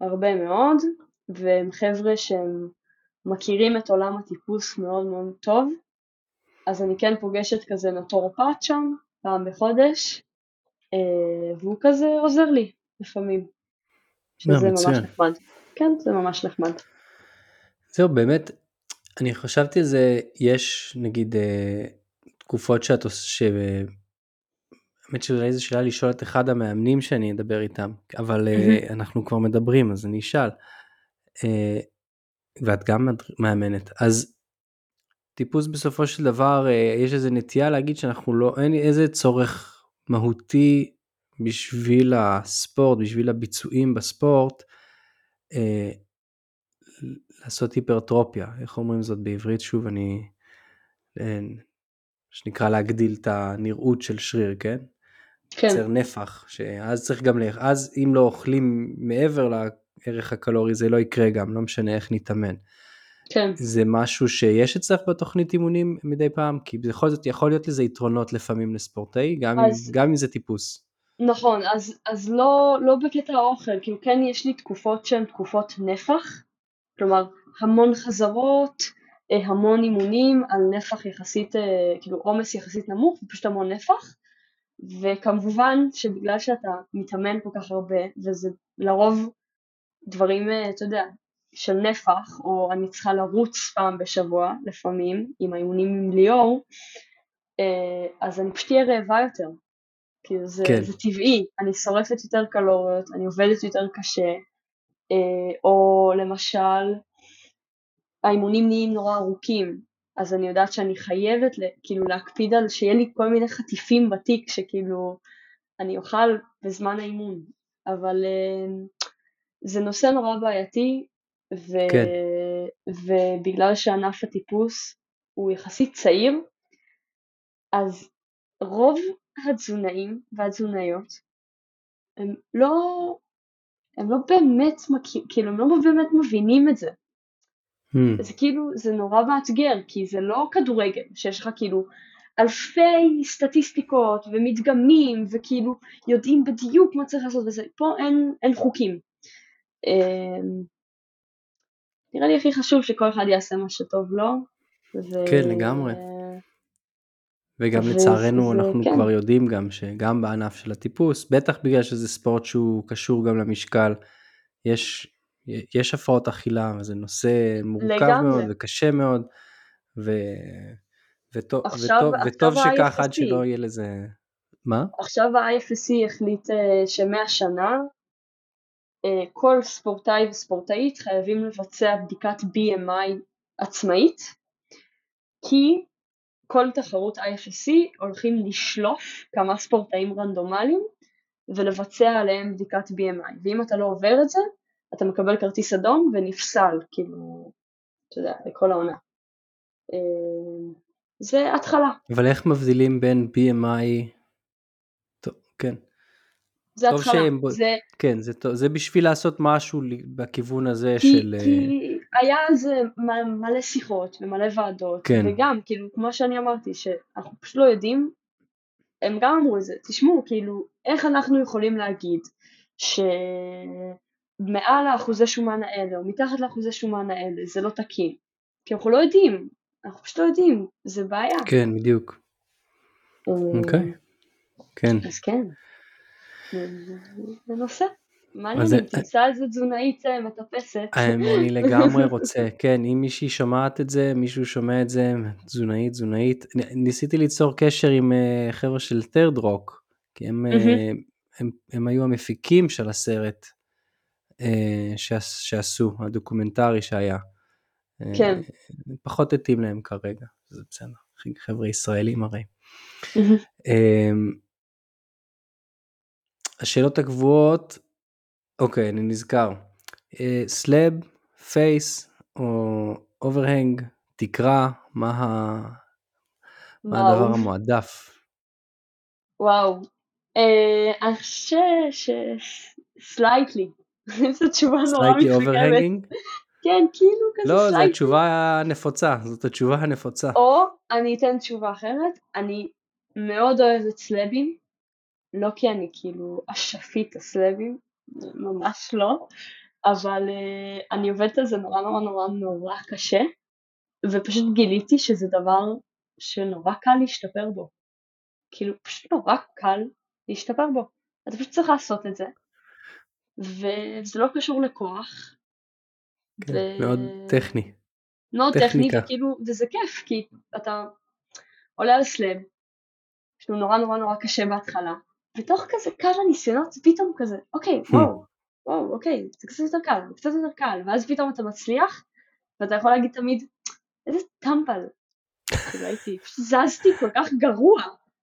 הרבה 0.00 0.34
מאוד, 0.34 0.76
והם 1.28 1.72
חבר'ה 1.72 2.16
שהם 2.16 2.68
מכירים 3.26 3.76
את 3.76 3.90
עולם 3.90 4.16
הטיפוס 4.16 4.78
מאוד 4.78 5.06
מאוד 5.06 5.34
טוב, 5.40 5.72
אז 6.66 6.82
אני 6.82 6.98
כן 6.98 7.14
פוגשת 7.20 7.64
כזה 7.68 7.90
נטורופט 7.90 8.62
שם, 8.62 8.94
פעם 9.26 9.44
בחודש, 9.44 10.22
אה, 10.94 11.58
והוא 11.58 11.76
כזה 11.80 12.06
עוזר 12.22 12.44
לי 12.44 12.72
לפעמים. 13.00 13.46
שזה 14.38 14.52
לא, 14.52 14.70
ממש 14.70 14.86
נחמד. 14.86 15.32
כן, 15.74 15.92
זה 15.98 16.12
ממש 16.12 16.44
נחמד. 16.44 16.72
זהו, 17.88 18.08
באמת, 18.08 18.50
אני 19.20 19.34
חשבתי 19.34 19.78
על 19.78 19.84
זה, 19.84 20.20
יש 20.40 20.96
נגיד 21.00 21.36
אה, 21.36 21.84
תקופות 22.38 22.82
שאת 22.82 23.04
עושה, 23.04 23.48
האמת 25.08 25.22
שאולי 25.22 25.52
זו 25.52 25.64
שאלה 25.64 25.82
לשאול 25.82 26.10
את 26.10 26.22
אחד 26.22 26.48
המאמנים 26.48 27.00
שאני 27.00 27.32
אדבר 27.32 27.60
איתם, 27.60 27.92
אבל 28.18 28.48
mm-hmm. 28.48 28.92
אנחנו 28.92 29.24
כבר 29.24 29.38
מדברים 29.38 29.92
אז 29.92 30.06
אני 30.06 30.18
אשאל. 30.18 30.50
אה, 31.44 31.80
ואת 32.62 32.84
גם 32.84 33.08
מאמנת, 33.38 33.90
אז 34.00 34.35
טיפוס 35.36 35.66
בסופו 35.66 36.06
של 36.06 36.24
דבר 36.24 36.66
יש 36.98 37.12
איזה 37.12 37.30
נטייה 37.30 37.70
להגיד 37.70 37.96
שאנחנו 37.96 38.34
לא, 38.34 38.54
אין 38.62 38.74
איזה 38.74 39.08
צורך 39.08 39.82
מהותי 40.08 40.92
בשביל 41.40 42.14
הספורט, 42.14 42.98
בשביל 42.98 43.28
הביצועים 43.28 43.94
בספורט, 43.94 44.62
אה, 45.52 45.90
לעשות 47.44 47.72
היפרטרופיה, 47.72 48.46
איך 48.60 48.78
אומרים 48.78 49.02
זאת 49.02 49.18
בעברית? 49.18 49.60
שוב, 49.60 49.86
אני, 49.86 50.22
אה, 51.20 51.40
שנקרא 52.30 52.68
להגדיל 52.68 53.16
את 53.20 53.26
הנראות 53.26 54.02
של 54.02 54.18
שריר, 54.18 54.54
כן? 54.60 54.78
כן. 55.50 55.68
יוצר 55.68 55.88
נפח, 55.88 56.44
שאז 56.48 57.04
צריך 57.04 57.22
גם, 57.22 57.38
אז 57.58 57.94
אם 57.96 58.14
לא 58.14 58.20
אוכלים 58.20 58.94
מעבר 58.98 59.48
לערך 59.48 60.32
הקלורי 60.32 60.74
זה 60.74 60.88
לא 60.88 60.96
יקרה 60.96 61.30
גם, 61.30 61.54
לא 61.54 61.60
משנה 61.60 61.94
איך 61.94 62.12
נתאמן. 62.12 62.54
כן. 63.30 63.50
זה 63.54 63.82
משהו 63.86 64.28
שיש 64.28 64.76
אצלך 64.76 65.00
בתוכנית 65.08 65.52
אימונים 65.52 65.98
מדי 66.04 66.28
פעם? 66.28 66.58
כי 66.64 66.78
בכל 66.78 67.10
זאת 67.10 67.26
יכול 67.26 67.50
להיות 67.50 67.68
לזה 67.68 67.82
יתרונות 67.82 68.32
לפעמים 68.32 68.74
לספורטאי, 68.74 69.36
גם, 69.36 69.60
אז... 69.60 69.88
אם, 69.88 69.92
גם 69.92 70.08
אם 70.08 70.16
זה 70.16 70.28
טיפוס. 70.28 70.86
נכון, 71.20 71.60
אז, 71.74 71.98
אז 72.06 72.30
לא, 72.30 72.78
לא 72.82 72.96
בקטע 73.04 73.32
האוכל, 73.32 73.80
כאילו 73.82 74.00
כן 74.00 74.20
יש 74.22 74.46
לי 74.46 74.54
תקופות 74.54 75.06
שהן 75.06 75.24
תקופות 75.24 75.74
נפח, 75.78 76.42
כלומר 76.98 77.26
המון 77.60 77.94
חזרות, 77.94 78.82
אה, 79.32 79.46
המון 79.46 79.82
אימונים 79.82 80.44
על 80.48 80.60
נפח 80.70 81.06
יחסית, 81.06 81.56
אה, 81.56 81.62
כאילו 82.00 82.16
עומס 82.16 82.54
יחסית 82.54 82.88
נמוך 82.88 83.22
ופשוט 83.22 83.46
המון 83.46 83.72
נפח, 83.72 84.16
וכמובן 85.00 85.78
שבגלל 85.92 86.38
שאתה 86.38 86.68
מתאמן 86.94 87.40
כל 87.42 87.50
כך 87.54 87.70
הרבה, 87.70 88.00
וזה 88.26 88.50
לרוב 88.78 89.30
דברים, 90.08 90.50
אה, 90.50 90.70
אתה 90.70 90.84
יודע, 90.84 91.04
של 91.56 91.74
נפח, 91.74 92.40
או 92.44 92.72
אני 92.72 92.88
צריכה 92.88 93.14
לרוץ 93.14 93.72
פעם 93.74 93.98
בשבוע 93.98 94.52
לפעמים, 94.66 95.32
עם 95.40 95.52
האימונים 95.52 95.88
עם 95.88 96.10
ליאור, 96.10 96.64
אה, 97.60 98.06
אז 98.20 98.40
אני 98.40 98.52
פשוט 98.52 98.72
אהיה 98.72 98.84
רעבה 98.84 99.20
יותר. 99.20 99.48
כאילו 100.24 100.46
זה, 100.46 100.64
כן. 100.66 100.82
זה 100.82 100.92
טבעי, 100.92 101.46
אני 101.60 101.74
שורפת 101.74 102.24
יותר 102.24 102.44
קלוריות, 102.50 103.04
אני 103.14 103.26
עובדת 103.26 103.62
יותר 103.62 103.86
קשה, 103.94 104.32
אה, 105.12 105.58
או 105.64 106.12
למשל, 106.16 106.94
האימונים 108.24 108.68
נהיים 108.68 108.92
נורא 108.92 109.16
ארוכים, 109.16 109.80
אז 110.16 110.34
אני 110.34 110.48
יודעת 110.48 110.72
שאני 110.72 110.96
חייבת 110.96 111.52
כאילו 111.82 112.04
להקפיד 112.04 112.54
על 112.54 112.68
שיהיה 112.68 112.94
לי 112.94 113.12
כל 113.14 113.28
מיני 113.28 113.48
חטיפים 113.48 114.10
בתיק 114.10 114.50
שכאילו 114.50 115.18
אני 115.80 115.96
אוכל 115.96 116.36
בזמן 116.62 117.00
האימון, 117.00 117.42
אבל 117.86 118.24
זה 119.64 119.80
נושא 119.80 120.06
נורא 120.06 120.36
בעייתי, 120.40 121.06
ו... 121.54 121.72
כן. 121.92 122.06
ובגלל 122.88 123.74
שענף 123.74 124.24
הטיפוס 124.24 124.96
הוא 125.34 125.50
יחסית 125.50 125.94
צעיר, 125.94 126.40
אז 127.72 128.08
רוב 128.60 128.98
התזונאים 129.48 130.20
והתזונאיות 130.32 131.12
הם 132.16 132.34
לא, 132.54 132.72
הם 133.96 134.10
לא 134.10 134.16
באמת, 134.28 134.74
כאילו 135.28 135.48
הם 135.48 135.58
לא 135.58 135.66
באמת 135.84 136.06
מבינים 136.20 136.68
את 136.68 136.76
זה. 136.76 136.90
Hmm. 137.94 138.22
זה 138.22 138.32
כאילו, 138.32 138.70
זה 138.74 138.92
נורא 138.92 139.22
מאתגר, 139.24 139.74
כי 139.88 140.06
זה 140.06 140.20
לא 140.20 140.48
כדורגל, 140.52 141.02
שיש 141.14 141.40
לך 141.40 141.50
כאילו 141.56 141.86
אלפי 142.38 143.24
סטטיסטיקות 143.24 144.26
ומדגמים, 144.32 145.24
וכאילו 145.30 145.78
יודעים 146.08 146.44
בדיוק 146.44 146.94
מה 146.94 147.04
צריך 147.04 147.24
לעשות 147.24 147.46
וזה, 147.46 147.62
פה 147.76 147.94
אין, 147.98 148.34
אין 148.42 148.54
חוקים. 148.54 148.98
נראה 152.14 152.28
לי 152.28 152.36
הכי 152.36 152.52
חשוב 152.52 152.82
שכל 152.82 153.08
אחד 153.08 153.24
יעשה 153.28 153.56
מה 153.56 153.68
שטוב 153.68 154.12
לו. 154.12 154.44
ו... 154.94 155.26
כן, 155.30 155.48
לגמרי. 155.48 155.92
וגם 157.60 157.82
ו... 157.84 157.90
לצערנו 157.90 158.42
ו... 158.42 158.52
אנחנו 158.52 158.84
כן. 158.84 158.94
כבר 158.94 159.10
יודעים 159.10 159.46
גם 159.46 159.70
שגם 159.70 160.22
בענף 160.22 160.56
של 160.56 160.72
הטיפוס, 160.72 161.30
בטח 161.30 161.58
בגלל 161.64 161.82
שזה 161.82 162.08
ספורט 162.08 162.44
שהוא 162.44 162.88
קשור 162.88 163.26
גם 163.26 163.38
למשקל, 163.38 163.94
יש, 164.64 165.06
יש 165.74 165.94
הפרעות 165.94 166.28
אכילה 166.28 166.72
וזה 166.80 166.94
נושא 166.94 167.60
מורכב 167.64 167.86
לגמרי. 167.86 168.30
מאוד 168.30 168.44
וקשה 168.48 168.90
מאוד, 168.90 169.26
ו... 170.04 170.12
וטוב, 171.34 171.66
עכשיו, 171.66 171.96
וטוב, 171.96 172.14
עכשיו 172.14 172.32
וטוב 172.32 172.54
שכך 172.54 173.00
עד 173.00 173.12
שלא 173.12 173.44
יהיה 173.44 173.56
לזה... 173.56 174.06
מה? 174.64 174.84
עכשיו 174.98 175.36
ה-IFSC 175.36 176.06
החליט 176.06 176.50
uh, 176.50 176.86
שמהשנה 176.86 177.70
אה, 177.70 177.78
כל 179.32 179.62
ספורטאי 179.62 180.28
וספורטאית 180.28 180.98
חייבים 180.98 181.44
לבצע 181.44 181.96
בדיקת 181.96 182.40
BMI 182.40 183.12
עצמאית, 183.58 184.20
כי 185.48 185.84
כל 186.46 186.70
תחרות 186.74 187.18
IFSC 187.18 187.72
הולכים 188.00 188.46
לשלוף 188.46 189.24
כמה 189.32 189.56
ספורטאים 189.56 190.20
רנדומליים 190.20 190.82
ולבצע 191.48 192.10
עליהם 192.10 192.54
בדיקת 192.54 192.90
BMI, 192.90 193.32
ואם 193.42 193.62
אתה 193.62 193.76
לא 193.76 193.84
עובר 193.84 194.18
את 194.22 194.28
זה, 194.28 194.40
אתה 194.94 195.04
מקבל 195.04 195.36
כרטיס 195.36 195.72
אדום 195.72 196.12
ונפסל, 196.14 196.80
כאילו, 196.92 197.52
אתה 198.08 198.20
יודע, 198.20 198.32
לכל 198.46 198.72
העונה. 198.72 198.96
אה, 199.92 200.72
זה 201.18 201.54
התחלה. 201.54 201.90
אבל 202.14 202.26
איך 202.26 202.46
מבדילים 202.46 203.00
בין 203.00 203.30
BMI, 203.36 204.10
טוב, 205.20 205.34
כן. 205.58 205.74
זה 206.76 206.90
התחלה. 206.90 207.12
שהם... 207.12 207.40
זה... 207.48 207.76
כן, 207.98 208.20
זה, 208.20 208.34
טוב, 208.34 208.54
זה 208.54 208.68
בשביל 208.68 209.04
לעשות 209.04 209.36
משהו 209.38 209.80
בכיוון 210.04 210.66
הזה 210.66 210.96
כי, 211.00 211.12
של... 211.12 211.34
כי 211.44 211.98
היה 212.14 212.36
על 212.48 212.54
זה 212.54 212.82
מלא 213.26 213.60
שיחות 213.60 214.16
ומלא 214.20 214.46
ועדות, 214.54 215.00
כן. 215.04 215.26
וגם, 215.28 215.60
כאילו, 215.64 215.88
כמו 215.94 216.12
שאני 216.12 216.38
אמרתי, 216.38 216.74
שאנחנו 216.74 217.36
פשוט 217.40 217.56
לא 217.56 217.64
יודעים, 217.64 218.10
הם 219.02 219.18
גם 219.20 219.38
אמרו 219.40 219.56
את 219.56 219.62
זה, 219.62 219.74
תשמעו, 219.88 220.22
כאילו, 220.26 220.66
איך 220.84 221.04
אנחנו 221.04 221.42
יכולים 221.42 221.76
להגיד 221.76 222.20
שמעל 222.78 223.06
האחוזי 224.86 225.26
שומן 225.26 225.62
האלה, 225.62 225.96
או 225.96 226.04
מתחת 226.04 226.40
לאחוזי 226.40 226.72
שומן 226.72 227.10
האלה, 227.10 227.46
זה 227.46 227.60
לא 227.60 227.70
תקין? 227.70 228.14
כי 228.64 228.74
אנחנו 228.74 228.90
לא 228.90 228.96
יודעים, 228.96 229.48
אנחנו 229.84 230.02
פשוט 230.02 230.18
לא 230.18 230.24
יודעים, 230.24 230.66
זה 230.84 231.04
בעיה. 231.04 231.38
כן, 231.46 231.74
בדיוק. 231.74 232.20
אה, 233.28 233.34
אוקיי, 233.58 233.80
okay. 233.80 234.62
כן. 234.76 234.96
אז 235.08 235.18
כן. 235.18 235.42
זה 237.46 237.54
נושא. 237.54 237.84
מעניין 238.36 238.74
אם 238.74 238.86
תמצא 238.86 239.26
איזה 239.26 239.46
תזונאית 239.48 240.06
אה, 240.06 240.20
מטפסת. 240.20 240.86
אני 240.96 241.50
לגמרי 241.50 242.04
רוצה, 242.04 242.48
כן, 242.58 242.84
אם 242.84 243.00
מישהי 243.00 243.28
שומעת 243.28 243.80
את 243.80 243.90
זה, 243.90 244.12
מישהו 244.14 244.46
שומע 244.46 244.82
את 244.82 244.88
זה, 244.88 245.14
תזונאית, 245.46 245.92
תזונאית, 245.92 246.44
ניסיתי 246.54 247.16
ליצור 247.16 247.56
קשר 247.56 247.90
עם 247.90 248.12
אה, 248.12 248.48
חבר'ה 248.52 248.80
של 248.80 249.02
טרד 249.02 249.38
רוק, 249.38 249.82
כי 250.14 250.28
הם, 250.28 250.46
אה, 250.46 250.90
הם, 251.40 251.50
הם 251.72 251.88
היו 251.88 252.04
המפיקים 252.04 252.68
של 252.68 252.88
הסרט 252.88 253.46
שעשו, 254.96 255.96
הדוקומנטרי 256.06 256.82
שהיה. 256.82 257.18
כן. 258.18 258.40
פחות 259.02 259.32
התאים 259.32 259.60
להם 259.60 259.80
כרגע, 259.84 260.26
זה 260.50 260.62
בסדר, 260.70 260.92
חבר'ה 261.38 261.68
ישראלים 261.68 262.24
הרי. 262.24 262.42
השאלות 266.60 266.98
הקבועות, 266.98 267.78
אוקיי, 268.58 268.88
אני 268.88 269.00
נזכר. 269.00 269.52
slab, 270.46 270.92
face 271.52 272.10
או 272.36 272.94
overhang, 273.22 273.82
תקרה, 274.16 274.70
מה, 274.94 275.10
ה... 275.10 275.26
מה 276.84 277.08
הדבר 277.08 277.34
המועדף? 277.34 278.10
וואו, 279.40 279.80
אה, 280.36 280.92
אני 281.08 281.16
חושב 281.16 281.58
ש 283.00 283.13
slightly, 283.13 283.70
זו 284.38 284.48
תשובה 284.48 284.78
נורא 284.92 285.08
מתחכמת. 285.10 286.06
כן, 286.62 286.86
כאילו 286.92 287.28
כזה 287.34 287.54
לא, 287.54 287.70
זו 287.70 287.80
התשובה 287.80 288.60
הנפוצה, 288.60 289.16
זאת 289.24 289.44
התשובה 289.44 289.76
הנפוצה. 289.76 290.30
או 290.36 290.64
אני 290.90 291.16
אתן 291.16 291.38
תשובה 291.38 291.72
אחרת, 291.72 292.18
אני 292.36 292.68
מאוד 293.16 293.60
אוהבת 293.60 293.98
סלאבים, 293.98 294.56
לא 295.34 295.48
כי 295.56 295.68
אני 295.68 295.90
כאילו 295.92 296.42
אשפית 296.46 297.16
הסלבים, 297.16 297.78
ממש 298.34 298.90
לא, 298.92 299.26
אבל 299.84 300.22
uh, 300.28 300.86
אני 300.92 301.10
עובדת 301.10 301.38
על 301.38 301.46
זה 301.46 301.56
נורא 301.56 301.80
נורא 301.80 302.00
נורא 302.00 302.28
נורא 302.28 302.76
קשה, 302.88 303.20
ופשוט 304.12 304.54
גיליתי 304.54 304.98
שזה 304.98 305.26
דבר 305.26 305.74
שנורא 306.20 306.74
קל 306.74 306.96
להשתפר 307.00 307.50
בו. 307.50 307.68
כאילו, 308.50 308.74
פשוט 308.82 309.12
נורא 309.12 309.36
קל 309.54 309.80
להשתפר 310.28 310.66
בו. 310.74 310.88
אתה 311.28 311.36
פשוט 311.36 311.50
צריך 311.50 311.68
לעשות 311.68 312.06
את 312.06 312.16
זה. 312.16 312.24
וזה 313.38 314.18
לא 314.18 314.26
קשור 314.34 314.62
לכוח. 314.62 315.36
כן, 316.46 316.52
ו... 316.52 316.80
מאוד 316.80 317.00
טכני. 317.28 317.72
מאוד 318.32 318.52
טכני, 318.52 318.88
וכאילו, 318.98 319.38
וזה 319.46 319.66
כיף, 319.70 320.02
כי 320.06 320.28
אתה 320.56 320.84
עולה 321.74 321.94
על 321.94 322.04
slab, 322.04 322.36
שהוא 323.38 323.56
נורא 323.56 323.78
נורא 323.78 323.98
נורא 323.98 324.14
קשה 324.20 324.46
בהתחלה, 324.46 324.94
ותוך 325.36 325.66
כזה 325.68 325.90
כמה 325.98 326.24
ניסיונות 326.28 326.74
פתאום 326.82 327.12
כזה, 327.16 327.36
אוקיי, 327.54 327.82
המ. 327.86 327.94
וואו, 327.94 328.24
וואו, 328.66 328.92
אוקיי, 328.92 329.28
זה 329.40 329.48
קצת 329.48 329.64
יותר 329.64 329.78
קל, 329.84 330.00
זה 330.08 330.14
קצת 330.14 330.30
יותר 330.34 330.54
קל, 330.56 330.80
ואז 330.86 331.06
פתאום 331.06 331.30
אתה 331.34 331.42
מצליח, 331.42 332.04
ואתה 332.60 332.74
יכול 332.74 332.90
להגיד 332.90 333.10
תמיד, 333.12 333.44
איזה 334.06 334.18
טמבל, 334.38 334.86
כאילו 335.70 335.86
הייתי, 335.86 336.18
זזתי 336.36 336.88
כל 337.00 337.10
כך 337.14 337.28
גרוע, 337.38 337.82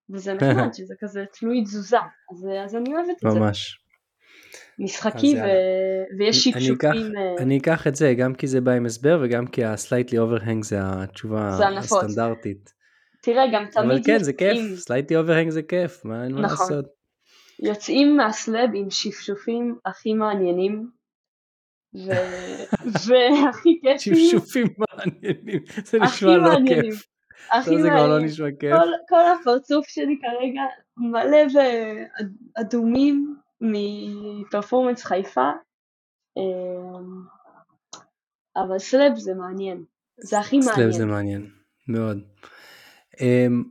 וזה 0.10 0.34
נחמד 0.42 0.74
שזה 0.74 0.94
כזה 1.00 1.26
תלוי 1.40 1.64
תזוזה, 1.64 1.98
אז, 2.32 2.48
אז 2.66 2.76
אני 2.76 2.96
אוהבת 2.96 3.26
את 3.26 3.32
זה. 3.32 3.40
ממש. 3.40 3.80
משחקי 4.80 5.36
ו... 5.36 5.46
ויש 6.20 6.44
שיקשוקים. 6.44 7.12
אה, 7.18 7.44
אני 7.44 7.58
אקח 7.58 7.88
את 7.88 7.96
זה 7.96 8.14
גם 8.18 8.34
כי 8.34 8.48
זה 8.48 8.62
בא 8.62 8.72
עם 8.72 8.86
הסבר 8.86 9.20
וגם 9.24 9.48
כי 9.48 9.66
ה 9.66 9.72
slightly 9.72 10.20
overhang 10.20 10.64
זה 10.64 10.78
התשובה 10.82 11.58
הסטנדרטית. 11.78 12.74
תראה 13.22 13.44
גם 13.54 13.66
תמיד 13.72 13.92
אבל 13.92 14.00
כן 14.06 14.24
זה 14.24 14.34
כיף, 14.34 14.58
slightly 14.76 15.18
overhang 15.18 15.50
זה 15.50 15.62
כיף, 15.62 16.06
מה 16.06 16.24
אין 16.24 16.32
מה 16.32 16.42
נכון. 16.42 16.60
לעשות. 16.60 16.86
יוצאים 17.64 18.18
מה 18.18 18.35
slab 18.35 18.70
עם 18.74 18.90
שפשופים 18.90 19.78
הכי 19.86 20.14
מעניינים 20.14 20.90
ו... 21.96 22.10
והכי 23.08 23.80
כיפים. 23.82 24.16
שפשופים 24.16 24.68
מעניינים, 24.78 25.64
זה 25.86 26.00
נשמע 26.00 26.38
לא 26.38 26.58
כיף. 26.68 27.08
הכי. 27.52 27.82
זה 27.82 27.90
כבר 27.90 28.08
לא 28.08 28.26
נשמע 28.26 28.48
כיף. 28.60 28.72
כל, 28.74 28.88
כל 29.10 29.22
הפרצוף 29.42 29.88
שלי 29.88 30.20
כרגע 30.22 30.62
מלא 30.98 31.62
באדומים 32.58 33.36
מ 33.62 33.74
Performance 33.74 35.04
חיפה, 35.04 35.50
אמ, 36.38 37.24
אבל 38.56 38.80
slab 38.80 39.16
זה 39.16 39.34
מעניין. 39.34 39.84
זה 40.18 40.40
הכי 40.40 40.58
מעניין. 40.58 40.76
סלאב 40.76 40.92
זה 40.92 41.06
מעניין, 41.06 41.50
מאוד. 41.88 42.24
אמ, 43.22 43.64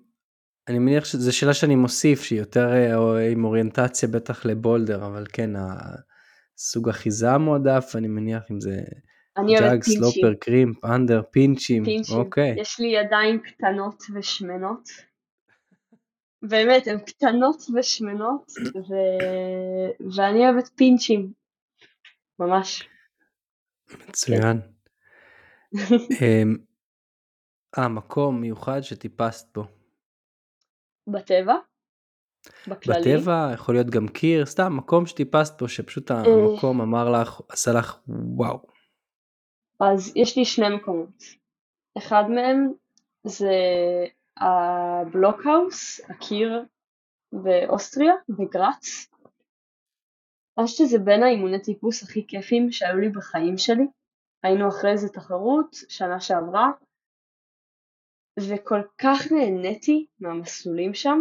אני 0.69 0.79
מניח 0.79 1.05
שזו 1.05 1.37
שאלה 1.37 1.55
שאני 1.55 1.75
מוסיף 1.77 2.23
שהיא 2.23 2.39
יותר 2.39 2.73
אה, 2.73 3.31
עם 3.31 3.45
אוריינטציה 3.45 4.09
בטח 4.09 4.45
ל 4.47 4.54
boulder 4.54 5.07
אבל 5.07 5.25
כן 5.33 5.51
הסוג 5.57 6.89
אחיזה 6.89 7.39
מועדף 7.39 7.93
אני 7.97 8.09
מניח 8.09 8.43
אם 8.51 8.61
זה 8.61 8.81
ג'אג, 9.39 9.83
סלופר, 9.83 10.35
קרימפ, 10.41 10.85
אנדר, 10.85 11.23
פינצ'ים, 11.31 11.85
פינצ'ים. 11.85 12.17
אוקיי. 12.17 12.55
יש 12.61 12.81
לי 12.81 12.87
ידיים 12.87 13.41
קטנות 13.41 14.03
ושמנות. 14.15 14.89
באמת, 16.43 16.87
הן 16.87 16.99
קטנות 16.99 17.63
ושמנות, 17.75 18.53
ו... 18.77 18.95
ואני 20.17 20.39
אוהבת 20.39 20.69
pinch 20.77 21.12
ים. 21.12 21.33
ממש. 22.39 22.89
מצוין. 24.09 24.61
אמ, 26.23 26.57
אה, 27.79 27.89
מקום 27.89 28.41
מיוחד 28.41 28.81
שטיפסת 28.81 29.47
בו. 29.55 29.82
בטבע? 31.07 31.55
בכללי? 32.69 33.17
בטבע, 33.17 33.51
יכול 33.55 33.75
להיות 33.75 33.91
גם 33.91 34.09
קיר, 34.09 34.47
סתם 34.47 34.77
מקום 34.77 35.07
שטיפסת 35.07 35.63
בו, 35.63 35.69
שפשוט 35.69 36.11
אה. 36.11 36.17
המקום 36.17 36.81
אמר 36.81 37.11
לך, 37.11 37.41
עשה 37.49 37.71
לך 37.73 37.99
וואו. 38.37 38.59
אז 39.81 40.13
יש 40.17 40.39
לי 40.39 40.45
שני 40.45 40.77
מקומות. 40.77 41.23
אחד 41.99 42.25
מהם 42.29 42.73
זה 43.25 43.55
הבלוקהאוס, 44.37 46.01
הקיר 46.11 46.65
באוסטריה, 47.33 48.15
בגראץ. 48.29 49.13
חושבת 50.61 50.77
שזה 50.77 50.99
בין 50.99 51.23
האימוני 51.23 51.63
טיפוס 51.63 52.03
הכי 52.03 52.27
כיפים 52.29 52.73
שהיו 52.73 52.99
לי 52.99 53.09
בחיים 53.09 53.59
שלי. 53.59 53.87
היינו 54.43 54.69
אחרי 54.69 54.91
איזה 54.91 55.09
תחרות, 55.09 55.77
שנה 55.89 56.21
שעברה, 56.21 56.71
וכל 58.41 58.81
כך 58.99 59.33
נהניתי 59.33 60.07
מהמסלולים 60.21 60.95
שם, 60.95 61.21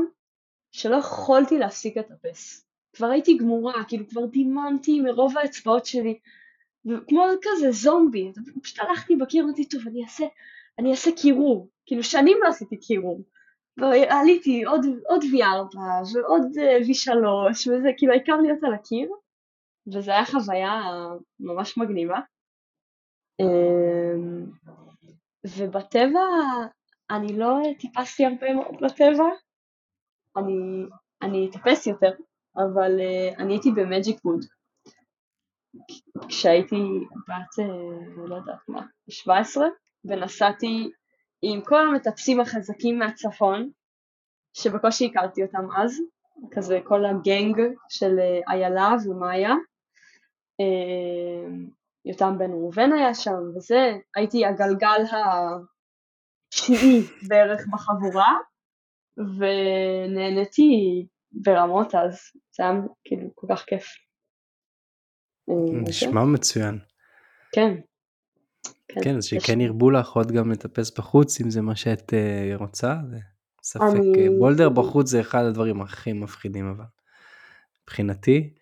שלא 0.71 0.95
יכולתי 0.95 1.59
להפסיק 1.59 1.97
לטפס. 1.97 2.67
כבר 2.93 3.07
הייתי 3.07 3.37
גמורה, 3.37 3.83
כאילו 3.87 4.07
כבר 4.09 4.25
דיממתי 4.25 5.01
מרוב 5.01 5.37
האצבעות 5.37 5.85
שלי, 5.85 6.19
וכמו 6.85 7.25
כזה 7.41 7.71
זומבי, 7.71 8.31
פשוט 8.63 8.79
הלכתי 8.79 9.15
בקיר, 9.15 9.43
אמרתי, 9.43 9.69
טוב, 9.69 9.81
אני 9.87 10.03
אעשה, 10.03 10.25
אני 10.79 10.91
אעשה 10.91 11.11
קירור, 11.21 11.69
כאילו 11.85 12.03
שנים 12.03 12.37
לא 12.43 12.47
עשיתי 12.47 12.79
קירור. 12.79 13.23
ועליתי 13.77 14.63
עוד, 14.63 14.85
עוד 15.07 15.21
V4 15.23 15.77
ועוד 16.13 16.57
אה, 16.57 16.77
V3 16.79 17.17
וזה, 17.51 17.89
כאילו 17.97 18.13
העיקר 18.13 18.35
להיות 18.35 18.63
על 18.63 18.73
הקיר, 18.73 19.09
וזה 19.87 20.11
היה 20.11 20.25
חוויה 20.25 20.81
ממש 21.39 21.77
מגניבה. 21.77 22.19
אמ, 23.39 24.45
ובטבע 25.57 26.19
אני 27.15 27.37
לא 27.37 27.59
טיפסתי 27.79 28.25
הרבה 28.25 28.53
מאוד 28.53 28.75
בטבע, 28.81 29.29
אני, 30.37 30.85
אני 31.21 31.49
אטפס 31.49 31.87
יותר, 31.87 32.11
אבל 32.55 32.91
uh, 32.99 33.39
אני 33.39 33.53
הייתי 33.53 33.71
במג'יק 33.71 34.25
ווד. 34.25 34.45
כשהייתי 36.27 36.75
בת, 37.27 37.65
uh, 37.65 38.29
לא 38.29 38.35
יודעת 38.35 38.59
מה, 38.67 38.85
17, 39.09 39.67
ונסעתי 40.05 40.91
עם 41.41 41.61
כל 41.61 41.87
המטפסים 41.87 42.39
החזקים 42.39 42.99
מהצפון, 42.99 43.69
שבקושי 44.53 45.05
הכרתי 45.05 45.43
אותם 45.43 45.67
אז, 45.77 46.01
כזה 46.51 46.79
כל 46.83 47.05
הגנג 47.05 47.57
של 47.89 48.19
uh, 48.19 48.51
איילה 48.51 48.89
ומאיה. 49.05 49.53
יותם 52.05 52.37
בן 52.37 52.51
ראובן 52.51 52.93
היה 52.93 53.13
שם 53.13 53.39
וזה, 53.55 53.97
הייתי 54.15 54.45
הגלגל 54.45 55.05
התשיעי 56.51 57.01
בערך 57.27 57.61
בחבורה, 57.71 58.37
ונהניתי 59.17 61.05
ברמות 61.31 61.95
אז, 61.95 62.19
זה 62.55 62.63
היה 62.63 62.73
כאילו 63.03 63.29
כל 63.35 63.47
כך 63.49 63.63
כיף. 63.67 63.85
אה, 65.49 65.55
נשמע 65.71 66.25
מצוין. 66.25 66.79
כן. 67.51 67.75
כן, 69.03 69.17
אז 69.17 69.25
שכן 69.25 69.61
ירבו 69.61 69.91
לך 69.91 70.09
עוד 70.11 70.31
גם 70.31 70.51
לטפס 70.51 70.97
בחוץ 70.97 71.41
אם 71.41 71.49
זה 71.49 71.61
מה 71.61 71.75
שאת 71.75 72.13
אה, 72.13 72.53
רוצה, 72.55 72.95
זה 73.09 73.17
ספק. 73.63 73.81
אני... 73.95 74.13
אה, 74.17 74.27
בולדר 74.39 74.69
בחוץ 74.69 75.07
זה 75.09 75.21
אחד 75.21 75.43
הדברים 75.43 75.81
הכי 75.81 76.13
מפחידים 76.13 76.69
אבל. 76.69 76.85
מבחינתי. 77.83 78.53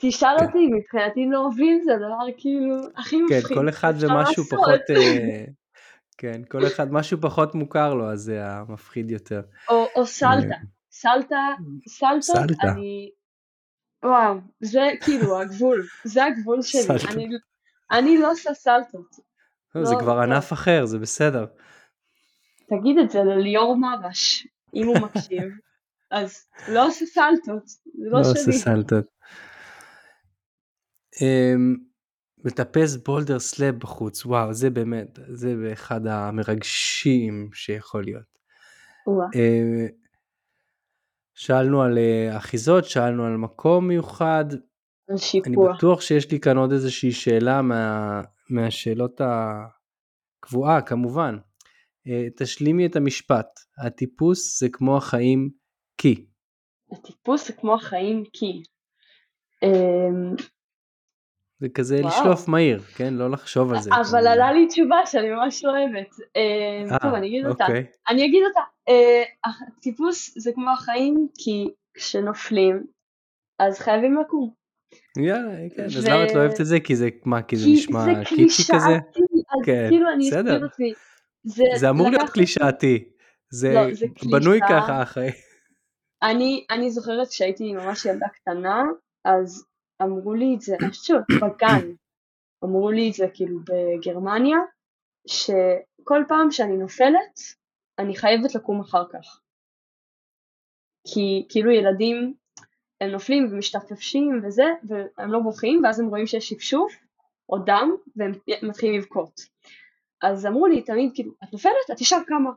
תשאל 0.00 0.38
כן. 0.38 0.46
אותי, 0.46 0.66
מבחינתי 0.66 1.26
להוביל 1.26 1.80
זה 1.84 1.92
דבר 1.96 2.32
כאילו 2.36 2.74
הכי 2.96 3.22
מפחיד. 3.22 3.46
כן, 3.48 3.54
כל 3.54 3.68
אחד 3.68 3.94
ומשהו 4.00 4.44
פחות, 4.44 4.80
כן, 6.18 6.44
כל 6.48 6.66
אחד 6.66 6.92
משהו 6.92 7.20
פחות 7.20 7.54
מוכר 7.54 7.94
לו, 7.94 8.12
אז 8.12 8.20
זה 8.20 8.46
המפחיד 8.46 9.10
יותר. 9.10 9.40
או, 9.68 9.86
או 9.96 10.06
סלטה, 10.06 10.56
סלטה, 10.90 11.48
סלטות, 11.88 12.50
אני, 12.64 13.10
וואו, 14.04 14.38
זה 14.60 14.88
כאילו 15.00 15.40
הגבול, 15.40 15.86
זה 16.04 16.24
הגבול 16.24 16.62
שלי, 16.62 16.82
אני, 17.14 17.28
אני 17.90 18.18
לא 18.18 18.30
עושה 18.30 18.54
סלטות. 18.54 19.16
לא, 19.74 19.84
זה 19.84 19.94
לא, 19.94 20.00
כבר 20.00 20.16
לא. 20.16 20.22
ענף 20.22 20.52
אחר, 20.52 20.86
זה 20.86 20.98
בסדר. 20.98 21.46
תגיד 22.68 22.98
את 22.98 23.10
זה 23.10 23.18
לליאור 23.18 23.76
מרש, 23.76 24.46
אם 24.74 24.86
הוא 24.86 24.98
מקשיב, 24.98 25.52
אז 26.10 26.46
לא 26.68 26.86
עושה 26.86 27.06
סלטות, 27.06 27.66
זה 27.68 28.10
לא, 28.10 28.18
לא 28.18 28.24
שלי. 28.24 28.34
לא 28.34 28.40
עושה 28.40 28.52
סלטות. 28.52 29.04
אמ, 31.22 31.76
מטפס 32.46 32.96
boulder 32.96 33.38
slab 33.38 33.74
בחוץ, 33.74 34.26
וואו, 34.26 34.52
זה 34.52 34.70
באמת, 34.70 35.18
זה 35.28 35.70
אחד 35.72 36.06
המרגשים 36.06 37.50
שיכול 37.54 38.04
להיות. 38.04 38.36
אה, 39.34 39.86
שאלנו 41.34 41.82
על 41.82 41.98
אה, 41.98 42.36
אחיזות, 42.36 42.84
שאלנו 42.84 43.24
על 43.24 43.36
מקום 43.36 43.88
מיוחד. 43.88 44.44
שיפוע. 45.16 45.66
אני 45.66 45.76
בטוח 45.76 46.00
שיש 46.00 46.30
לי 46.30 46.40
כאן 46.40 46.56
עוד 46.56 46.72
איזושהי 46.72 47.12
שאלה 47.12 47.62
מה, 47.62 48.20
מהשאלות 48.50 49.20
הקבועה, 49.20 50.82
כמובן. 50.82 51.36
אה, 52.08 52.26
תשלימי 52.36 52.86
את 52.86 52.96
המשפט, 52.96 53.46
הטיפוס 53.86 54.60
זה 54.60 54.68
כמו 54.72 54.96
החיים 54.96 55.50
כי. 55.98 56.26
הטיפוס 56.92 57.46
זה 57.46 57.52
כמו 57.52 57.74
החיים 57.74 58.24
כי. 58.32 58.62
זה 61.60 61.68
כזה 61.68 61.96
וואו. 62.00 62.08
לשלוף 62.08 62.48
מהיר, 62.48 62.80
כן? 62.80 63.14
לא 63.14 63.30
לחשוב 63.30 63.72
על 63.72 63.80
זה. 63.80 63.90
אבל 63.90 64.20
כמו... 64.20 64.30
עלה 64.30 64.52
לי 64.52 64.66
תשובה 64.66 65.06
שאני 65.06 65.30
ממש 65.30 65.64
לא 65.64 65.70
אוהבת. 65.70 66.14
אה, 66.36 66.98
טוב, 66.98 67.14
אני 67.14 67.26
אגיד 67.26 67.46
אותה. 67.46 67.64
אוקיי. 67.64 67.86
אני 68.08 68.24
אגיד 68.26 68.42
אותה. 68.48 68.60
אה, 68.88 69.22
הטיפוס 69.44 70.34
זה 70.38 70.52
כמו 70.54 70.70
החיים, 70.70 71.28
כי 71.34 71.68
כשנופלים, 71.94 72.86
אז 73.58 73.78
חייבים 73.78 74.16
לקום. 74.20 74.50
יאללה, 75.18 75.68
כן, 75.76 75.84
אז 75.84 76.06
למה 76.06 76.24
את 76.24 76.34
לא 76.34 76.40
אוהבת 76.40 76.60
את 76.60 76.66
זה? 76.66 76.80
כי 76.80 76.96
זה, 76.96 77.08
מה, 77.24 77.42
כי 77.42 77.56
זה 77.56 77.68
נשמע 77.68 78.24
קיצ'י 78.24 78.62
כזה? 78.72 78.98
כן, 79.64 79.86
כאילו 79.88 80.12
אני 80.12 80.28
אסביר 80.28 80.64
עצמי. 80.64 80.92
זה 81.76 81.90
אמור 81.90 82.10
להיות 82.10 82.30
קלישאתי. 82.30 83.08
זה 83.50 83.74
לא, 83.74 83.80
בנוי 84.30 84.60
ככה 84.68 85.02
אחרי. 85.02 85.30
אני 86.70 86.90
זוכרת 86.90 87.28
כשהייתי 87.28 87.72
ממש 87.72 88.04
ילדה 88.04 88.26
קטנה, 88.28 88.82
אז 89.24 89.64
אמרו 90.02 90.34
לי 90.34 90.54
את 90.56 90.60
זה, 90.60 90.76
אני 90.80 90.90
חושבת 90.90 91.24
בגן, 91.42 91.94
אמרו 92.64 92.90
לי 92.90 93.08
את 93.08 93.14
זה 93.14 93.26
כאילו 93.34 93.58
בגרמניה, 93.58 94.58
שכל 95.26 96.24
פעם 96.28 96.50
שאני 96.50 96.76
נופלת, 96.76 97.40
אני 97.98 98.16
חייבת 98.16 98.54
לקום 98.54 98.80
אחר 98.80 99.04
כך. 99.12 99.40
כי 101.06 101.46
כאילו 101.48 101.70
ילדים, 101.70 102.34
הם 103.00 103.10
נופלים 103.10 103.48
ומשתפשפים 103.50 104.40
וזה, 104.44 104.64
והם 104.88 105.32
לא 105.32 105.38
בוכים, 105.38 105.80
ואז 105.84 106.00
הם 106.00 106.06
רואים 106.06 106.26
שיש 106.26 106.48
שפשוף 106.48 106.94
או 107.48 107.58
דם, 107.58 107.90
והם 108.16 108.32
מתחילים 108.62 109.00
לבכות. 109.00 109.40
אז 110.22 110.46
אמרו 110.46 110.66
לי 110.66 110.82
תמיד, 110.82 111.10
כאילו, 111.14 111.32
את 111.44 111.52
נופלת? 111.52 111.90
את 111.92 112.00
ישר 112.00 112.18
קמה. 112.26 112.50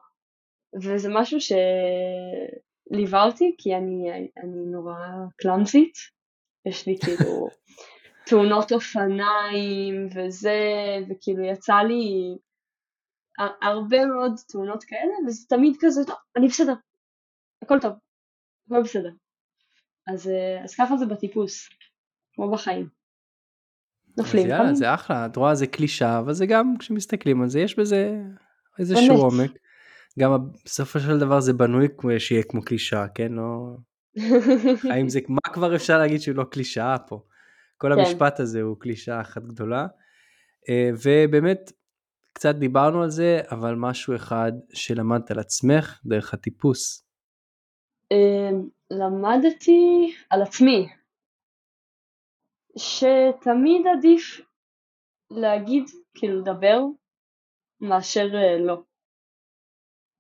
וזה 0.84 1.10
משהו 1.12 1.38
שליווה 2.92 3.26
אותי, 3.26 3.56
כי 3.58 3.76
אני, 3.76 4.12
אני 4.38 4.66
נורא 4.66 4.96
קלאמזית, 5.38 5.94
יש 6.66 6.88
לי 6.88 6.98
כאילו 7.04 7.48
תאונות 8.26 8.72
אופניים 8.72 10.08
וזה, 10.16 10.60
וכאילו 11.10 11.44
יצא 11.44 11.76
לי 11.76 12.38
הרבה 13.62 14.06
מאוד 14.06 14.32
תאונות 14.48 14.84
כאלה, 14.84 15.14
וזה 15.28 15.48
תמיד 15.50 15.76
כזה, 15.80 16.02
טוב, 16.08 16.16
אני 16.38 16.48
בסדר, 16.48 16.74
הכל 17.62 17.80
טוב, 17.82 17.94
הכל 18.66 18.84
בסדר. 18.84 19.12
אז, 20.08 20.28
אה, 20.28 20.64
אז 20.64 20.76
ככה 20.76 20.98
זה 20.98 21.06
בטיפוס, 21.06 21.70
כמו 22.34 22.52
בחיים. 22.52 22.90
נופלים. 24.18 24.46
אז 24.46 24.50
יאללה, 24.50 24.74
זה 24.74 24.94
אחלה, 24.94 25.26
את 25.26 25.36
רואה 25.36 25.56
זה 25.56 25.68
קלישה, 25.68 26.20
אבל 26.20 26.34
זה 26.34 26.46
גם 26.46 26.78
כשמסתכלים 26.80 27.42
על 27.42 27.50
זה, 27.50 27.60
יש 27.60 27.80
בזה 27.80 28.16
איזשהו 28.80 29.16
עומק. 29.16 29.52
גם 30.20 30.32
בסופו 30.66 31.00
של 31.00 31.20
דבר 31.20 31.40
זה 31.40 31.54
בנוי 31.54 31.88
שיהיה 32.18 32.44
כמו 32.44 32.62
קלישה, 32.62 33.06
כן? 33.16 33.32
לא... 33.32 33.76
האם 34.92 35.10
זה, 35.14 35.20
מה 35.30 35.54
כבר 35.54 35.76
אפשר 35.76 35.98
להגיד 35.98 36.22
שהוא 36.22 36.36
לא 36.36 36.44
קלישאה 36.44 36.98
פה? 37.08 37.24
כל 37.78 37.90
כן. 37.94 38.00
המשפט 38.00 38.40
הזה 38.40 38.62
הוא 38.62 38.80
קלישאה 38.80 39.22
אחת 39.22 39.42
גדולה. 39.44 39.88
אה, 40.70 40.90
ובאמת, 41.04 41.72
קצת 42.34 42.56
דיברנו 42.56 43.04
על 43.04 43.10
זה, 43.10 43.42
אבל 43.52 43.76
משהו 43.76 44.16
אחד 44.16 44.52
שלמדת 44.74 45.32
על 45.32 45.40
עצמך 45.40 46.00
דרך 46.06 46.34
הטיפוס. 46.34 47.06
אמ, 48.12 48.70
למדתי 48.92 50.14
על 50.30 50.42
עצמי, 50.42 50.88
שתמיד 52.78 53.88
עדיף 53.98 54.42
להגיד, 55.32 55.84
כאילו 56.14 56.42
לדבר, 56.42 56.80
מאשר 57.82 58.28
אה, 58.36 58.58
לא. 58.58 58.84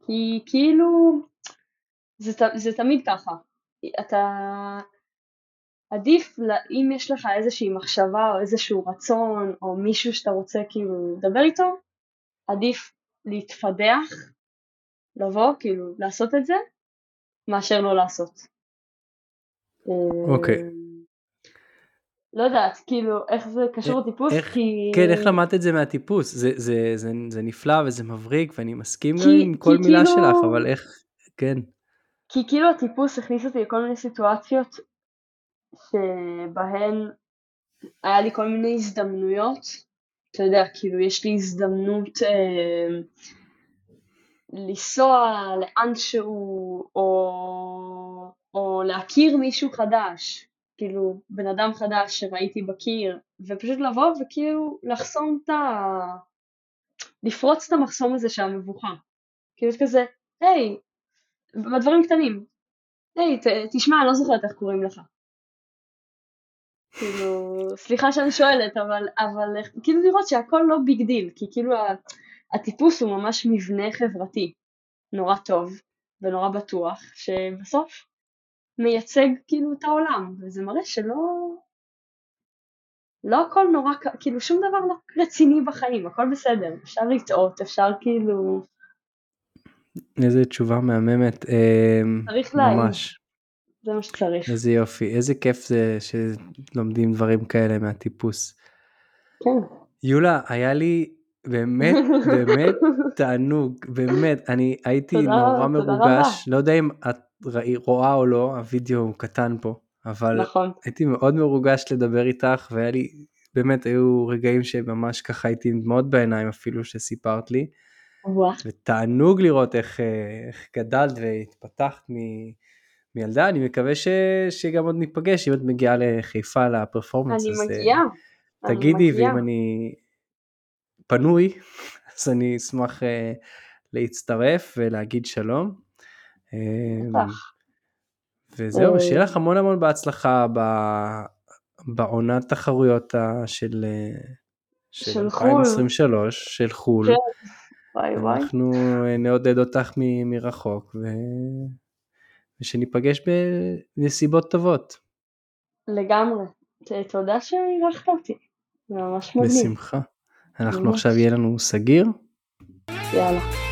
כי 0.05 0.43
כאילו, 0.45 0.87
זה, 2.17 2.31
זה 2.55 2.77
תמיד 2.77 3.05
ככה. 3.05 3.31
אתה... 3.99 4.27
עדיף, 5.91 6.39
אם 6.71 6.91
יש 6.95 7.11
לך 7.11 7.27
איזושהי 7.37 7.69
מחשבה 7.69 8.31
או 8.33 8.41
איזשהו 8.41 8.83
רצון 8.87 9.53
או 9.61 9.75
מישהו 9.75 10.13
שאתה 10.13 10.31
רוצה 10.31 10.59
כאילו 10.69 11.17
לדבר 11.17 11.39
איתו, 11.39 11.63
עדיף 12.47 12.91
להתפדח, 13.25 14.09
לבוא, 15.15 15.53
כאילו 15.59 15.93
לעשות 15.99 16.35
את 16.35 16.45
זה, 16.45 16.53
מאשר 17.47 17.81
לא 17.81 17.95
לעשות. 17.95 18.31
אוקיי. 20.29 20.55
Okay. 20.55 20.59
אמ, 20.59 21.03
לא 22.33 22.43
יודעת, 22.43 22.77
כאילו, 22.87 23.17
איך 23.29 23.49
זה 23.49 23.61
קשור 23.73 23.99
לטיפוס, 23.99 24.33
איך, 24.33 24.53
כי... 24.53 24.91
כן, 24.95 25.09
איך 25.09 25.19
למדת 25.25 25.53
את 25.53 25.61
זה 25.61 25.71
מהטיפוס? 25.71 26.35
זה, 26.35 26.51
זה, 26.55 26.91
זה, 26.95 27.11
זה 27.29 27.41
נפלא 27.41 27.73
וזה 27.87 28.03
מבריק 28.03 28.53
ואני 28.57 28.73
מסכים 28.73 29.15
כי, 29.17 29.41
עם 29.41 29.57
כל 29.57 29.77
מילה 29.77 30.05
כאילו... 30.05 30.17
שלך, 30.17 30.37
אבל 30.49 30.67
איך, 30.67 31.03
כן. 31.37 31.57
כי 32.29 32.47
כאילו 32.47 32.69
הטיפוס 32.69 33.19
הכניס 33.19 33.45
אותי 33.45 33.61
לכל 33.61 33.81
מיני 33.81 33.95
סיטואציות 33.95 34.75
שבהן 35.75 37.11
היה 38.03 38.21
לי 38.21 38.31
כל 38.33 38.47
מיני 38.47 38.73
הזדמנויות, 38.73 39.59
אתה 40.31 40.43
יודע, 40.43 40.63
כאילו 40.79 40.99
יש 40.99 41.25
לי 41.25 41.33
הזדמנות 41.33 42.23
אה, 42.23 42.99
לנסוע 44.53 45.43
לאנשהו 45.59 46.83
או, 46.95 48.31
או 48.53 48.83
להכיר 48.85 49.37
מישהו 49.37 49.71
חדש, 49.71 50.47
כאילו 50.77 51.21
בן 51.29 51.47
אדם 51.47 51.73
חדש 51.73 52.19
שראיתי 52.19 52.61
בקיר, 52.61 53.19
ופשוט 53.47 53.79
לבוא 53.79 54.13
וכאילו 54.21 54.79
לחסום 54.83 55.39
את 55.43 55.49
ה... 55.49 55.89
לפרוץ 57.23 57.67
את 57.67 57.73
המחסום 57.73 58.13
הזה 58.13 58.29
של 58.29 58.41
המבוכה. 58.41 58.93
כאילו 59.57 59.71
כזה, 59.79 60.05
היי, 60.41 60.77
בדברים 61.55 62.03
קטנים, 62.03 62.45
היי, 63.17 63.39
תשמע, 63.71 63.97
אני 63.97 64.07
לא 64.07 64.13
זוכרת 64.13 64.43
איך 64.43 64.53
קוראים 64.53 64.83
לך. 64.83 65.01
כאילו, 66.91 67.59
סליחה 67.75 68.11
שאני 68.11 68.31
שואלת, 68.31 68.77
אבל, 68.77 69.03
אבל 69.19 69.79
כאילו 69.83 70.01
לראות 70.01 70.27
שהכל 70.27 70.61
לא 70.67 70.75
big 70.85 71.07
deal, 71.07 71.29
כי 71.35 71.45
כאילו 71.51 71.75
הטיפוס 72.53 73.01
הוא 73.01 73.17
ממש 73.17 73.47
מבנה 73.51 73.91
חברתי. 73.91 74.53
נורא 75.13 75.35
טוב 75.45 75.71
ונורא 76.21 76.49
בטוח, 76.49 77.01
שבסוף 77.13 78.05
מייצג 78.77 79.27
כאילו 79.47 79.73
את 79.73 79.83
העולם, 79.83 80.35
וזה 80.39 80.61
מראה 80.63 80.85
שלא... 80.85 81.15
לא 83.23 83.47
הכל 83.47 83.67
נורא, 83.73 83.91
כאילו 84.19 84.41
שום 84.41 84.57
דבר 84.57 84.79
לא 84.79 84.95
רציני 85.17 85.61
בחיים, 85.61 86.07
הכל 86.07 86.31
בסדר, 86.31 86.73
אפשר 86.83 87.01
לטעות, 87.09 87.61
אפשר 87.61 87.89
כאילו... 88.01 88.65
איזה 90.23 90.45
תשובה 90.45 90.79
מהממת. 90.79 91.45
אמ, 91.49 92.23
צריך 92.29 92.55
להעיד. 92.55 92.77
ממש. 92.77 93.19
זה 93.83 93.93
מה 93.93 94.01
שצריך. 94.01 94.49
איזה 94.49 94.71
יופי, 94.71 95.15
איזה 95.15 95.35
כיף 95.35 95.67
זה 95.67 95.97
שלומדים 95.99 97.13
דברים 97.13 97.45
כאלה 97.45 97.79
מהטיפוס. 97.79 98.57
כן. 99.43 99.75
יולה, 100.03 100.41
היה 100.47 100.73
לי 100.73 101.09
באמת, 101.47 101.95
באמת 102.47 102.75
תענוג, 103.15 103.77
באמת, 103.87 104.49
אני 104.49 104.77
הייתי 104.85 105.15
תודה, 105.15 105.27
נורא 105.27 105.67
מרוגש, 105.67 106.47
לא 106.47 106.57
יודע 106.57 106.73
אם 106.73 106.89
את 107.09 107.17
רואה 107.75 108.13
או 108.13 108.25
לא, 108.25 108.57
הווידאו 108.57 108.99
הוא 108.99 109.13
קטן 109.17 109.55
פה, 109.61 109.79
אבל 110.05 110.41
נכון. 110.41 110.71
הייתי 110.85 111.05
מאוד 111.05 111.35
מרוגש 111.35 111.85
לדבר 111.91 112.27
איתך, 112.27 112.67
והיה 112.71 112.91
לי, 112.91 113.25
באמת 113.55 113.85
היו 113.85 114.27
רגעים 114.27 114.63
שממש 114.63 115.21
ככה 115.21 115.47
הייתי 115.47 115.69
עם 115.69 115.81
דמעות 115.81 116.09
בעיניים 116.09 116.47
אפילו 116.47 116.83
שסיפרת 116.83 117.51
לי. 117.51 117.67
ותענוג 118.65 119.41
לראות 119.41 119.75
איך, 119.75 119.99
איך 120.47 120.67
גדלת 120.77 121.13
והתפתחת 121.15 122.09
מ... 122.09 122.15
מילדה, 123.15 123.49
אני 123.49 123.59
מקווה 123.65 123.95
ש... 123.95 124.07
שגם 124.49 124.85
עוד 124.85 124.95
ניפגש, 124.95 125.47
אם 125.47 125.53
את 125.53 125.59
מגיעה 125.63 125.95
לחיפה 125.99 126.67
לפרפורמנס. 126.67 127.45
אני 127.45 127.51
אז, 127.51 127.61
מגיעה. 127.61 128.01
תגידי, 128.67 129.11
ואם 129.11 129.37
אני 129.37 129.93
פנוי, 131.07 131.53
אז 132.17 132.29
אני 132.29 132.57
אשמח 132.57 133.03
uh, 133.03 133.05
להצטרף 133.93 134.73
ולהגיד 134.77 135.25
שלום. 135.25 135.75
בטח. 137.13 137.53
וזהו, 138.57 138.95
אה, 138.95 138.99
שיהיה 138.99 139.23
לך 139.23 139.35
המון 139.35 139.57
המון 139.57 139.79
בהצלחה 139.79 140.47
ב... 140.53 140.59
בעונת 141.87 142.49
תחרויות 142.49 143.13
של, 143.45 143.85
של, 144.91 145.11
של 145.11 145.23
2023, 145.23 146.11
חול. 146.11 146.31
של 146.31 146.73
חו"ל. 146.73 147.07
כן. 147.07 147.13
וואי 147.99 148.17
וואי. 148.17 148.41
אנחנו 148.41 148.71
נעודד 149.19 149.57
אותך 149.57 149.91
מ... 149.97 150.29
מרחוק, 150.29 150.95
ו... 150.95 151.07
ושניפגש 152.61 153.21
בנסיבות 153.97 154.51
טובות. 154.51 154.97
לגמרי. 155.87 156.45
תודה 157.09 157.41
שאירחת 157.41 158.07
אותי. 158.07 158.37
זה 158.89 158.95
ממש 158.95 159.35
מגניב. 159.35 159.51
בשמחה. 159.51 159.99
אנחנו 160.59 160.83
ממש. 160.83 160.93
עכשיו 160.93 161.11
יהיה 161.11 161.31
לנו 161.31 161.59
סגיר. 161.59 162.05
יאללה. 163.13 163.68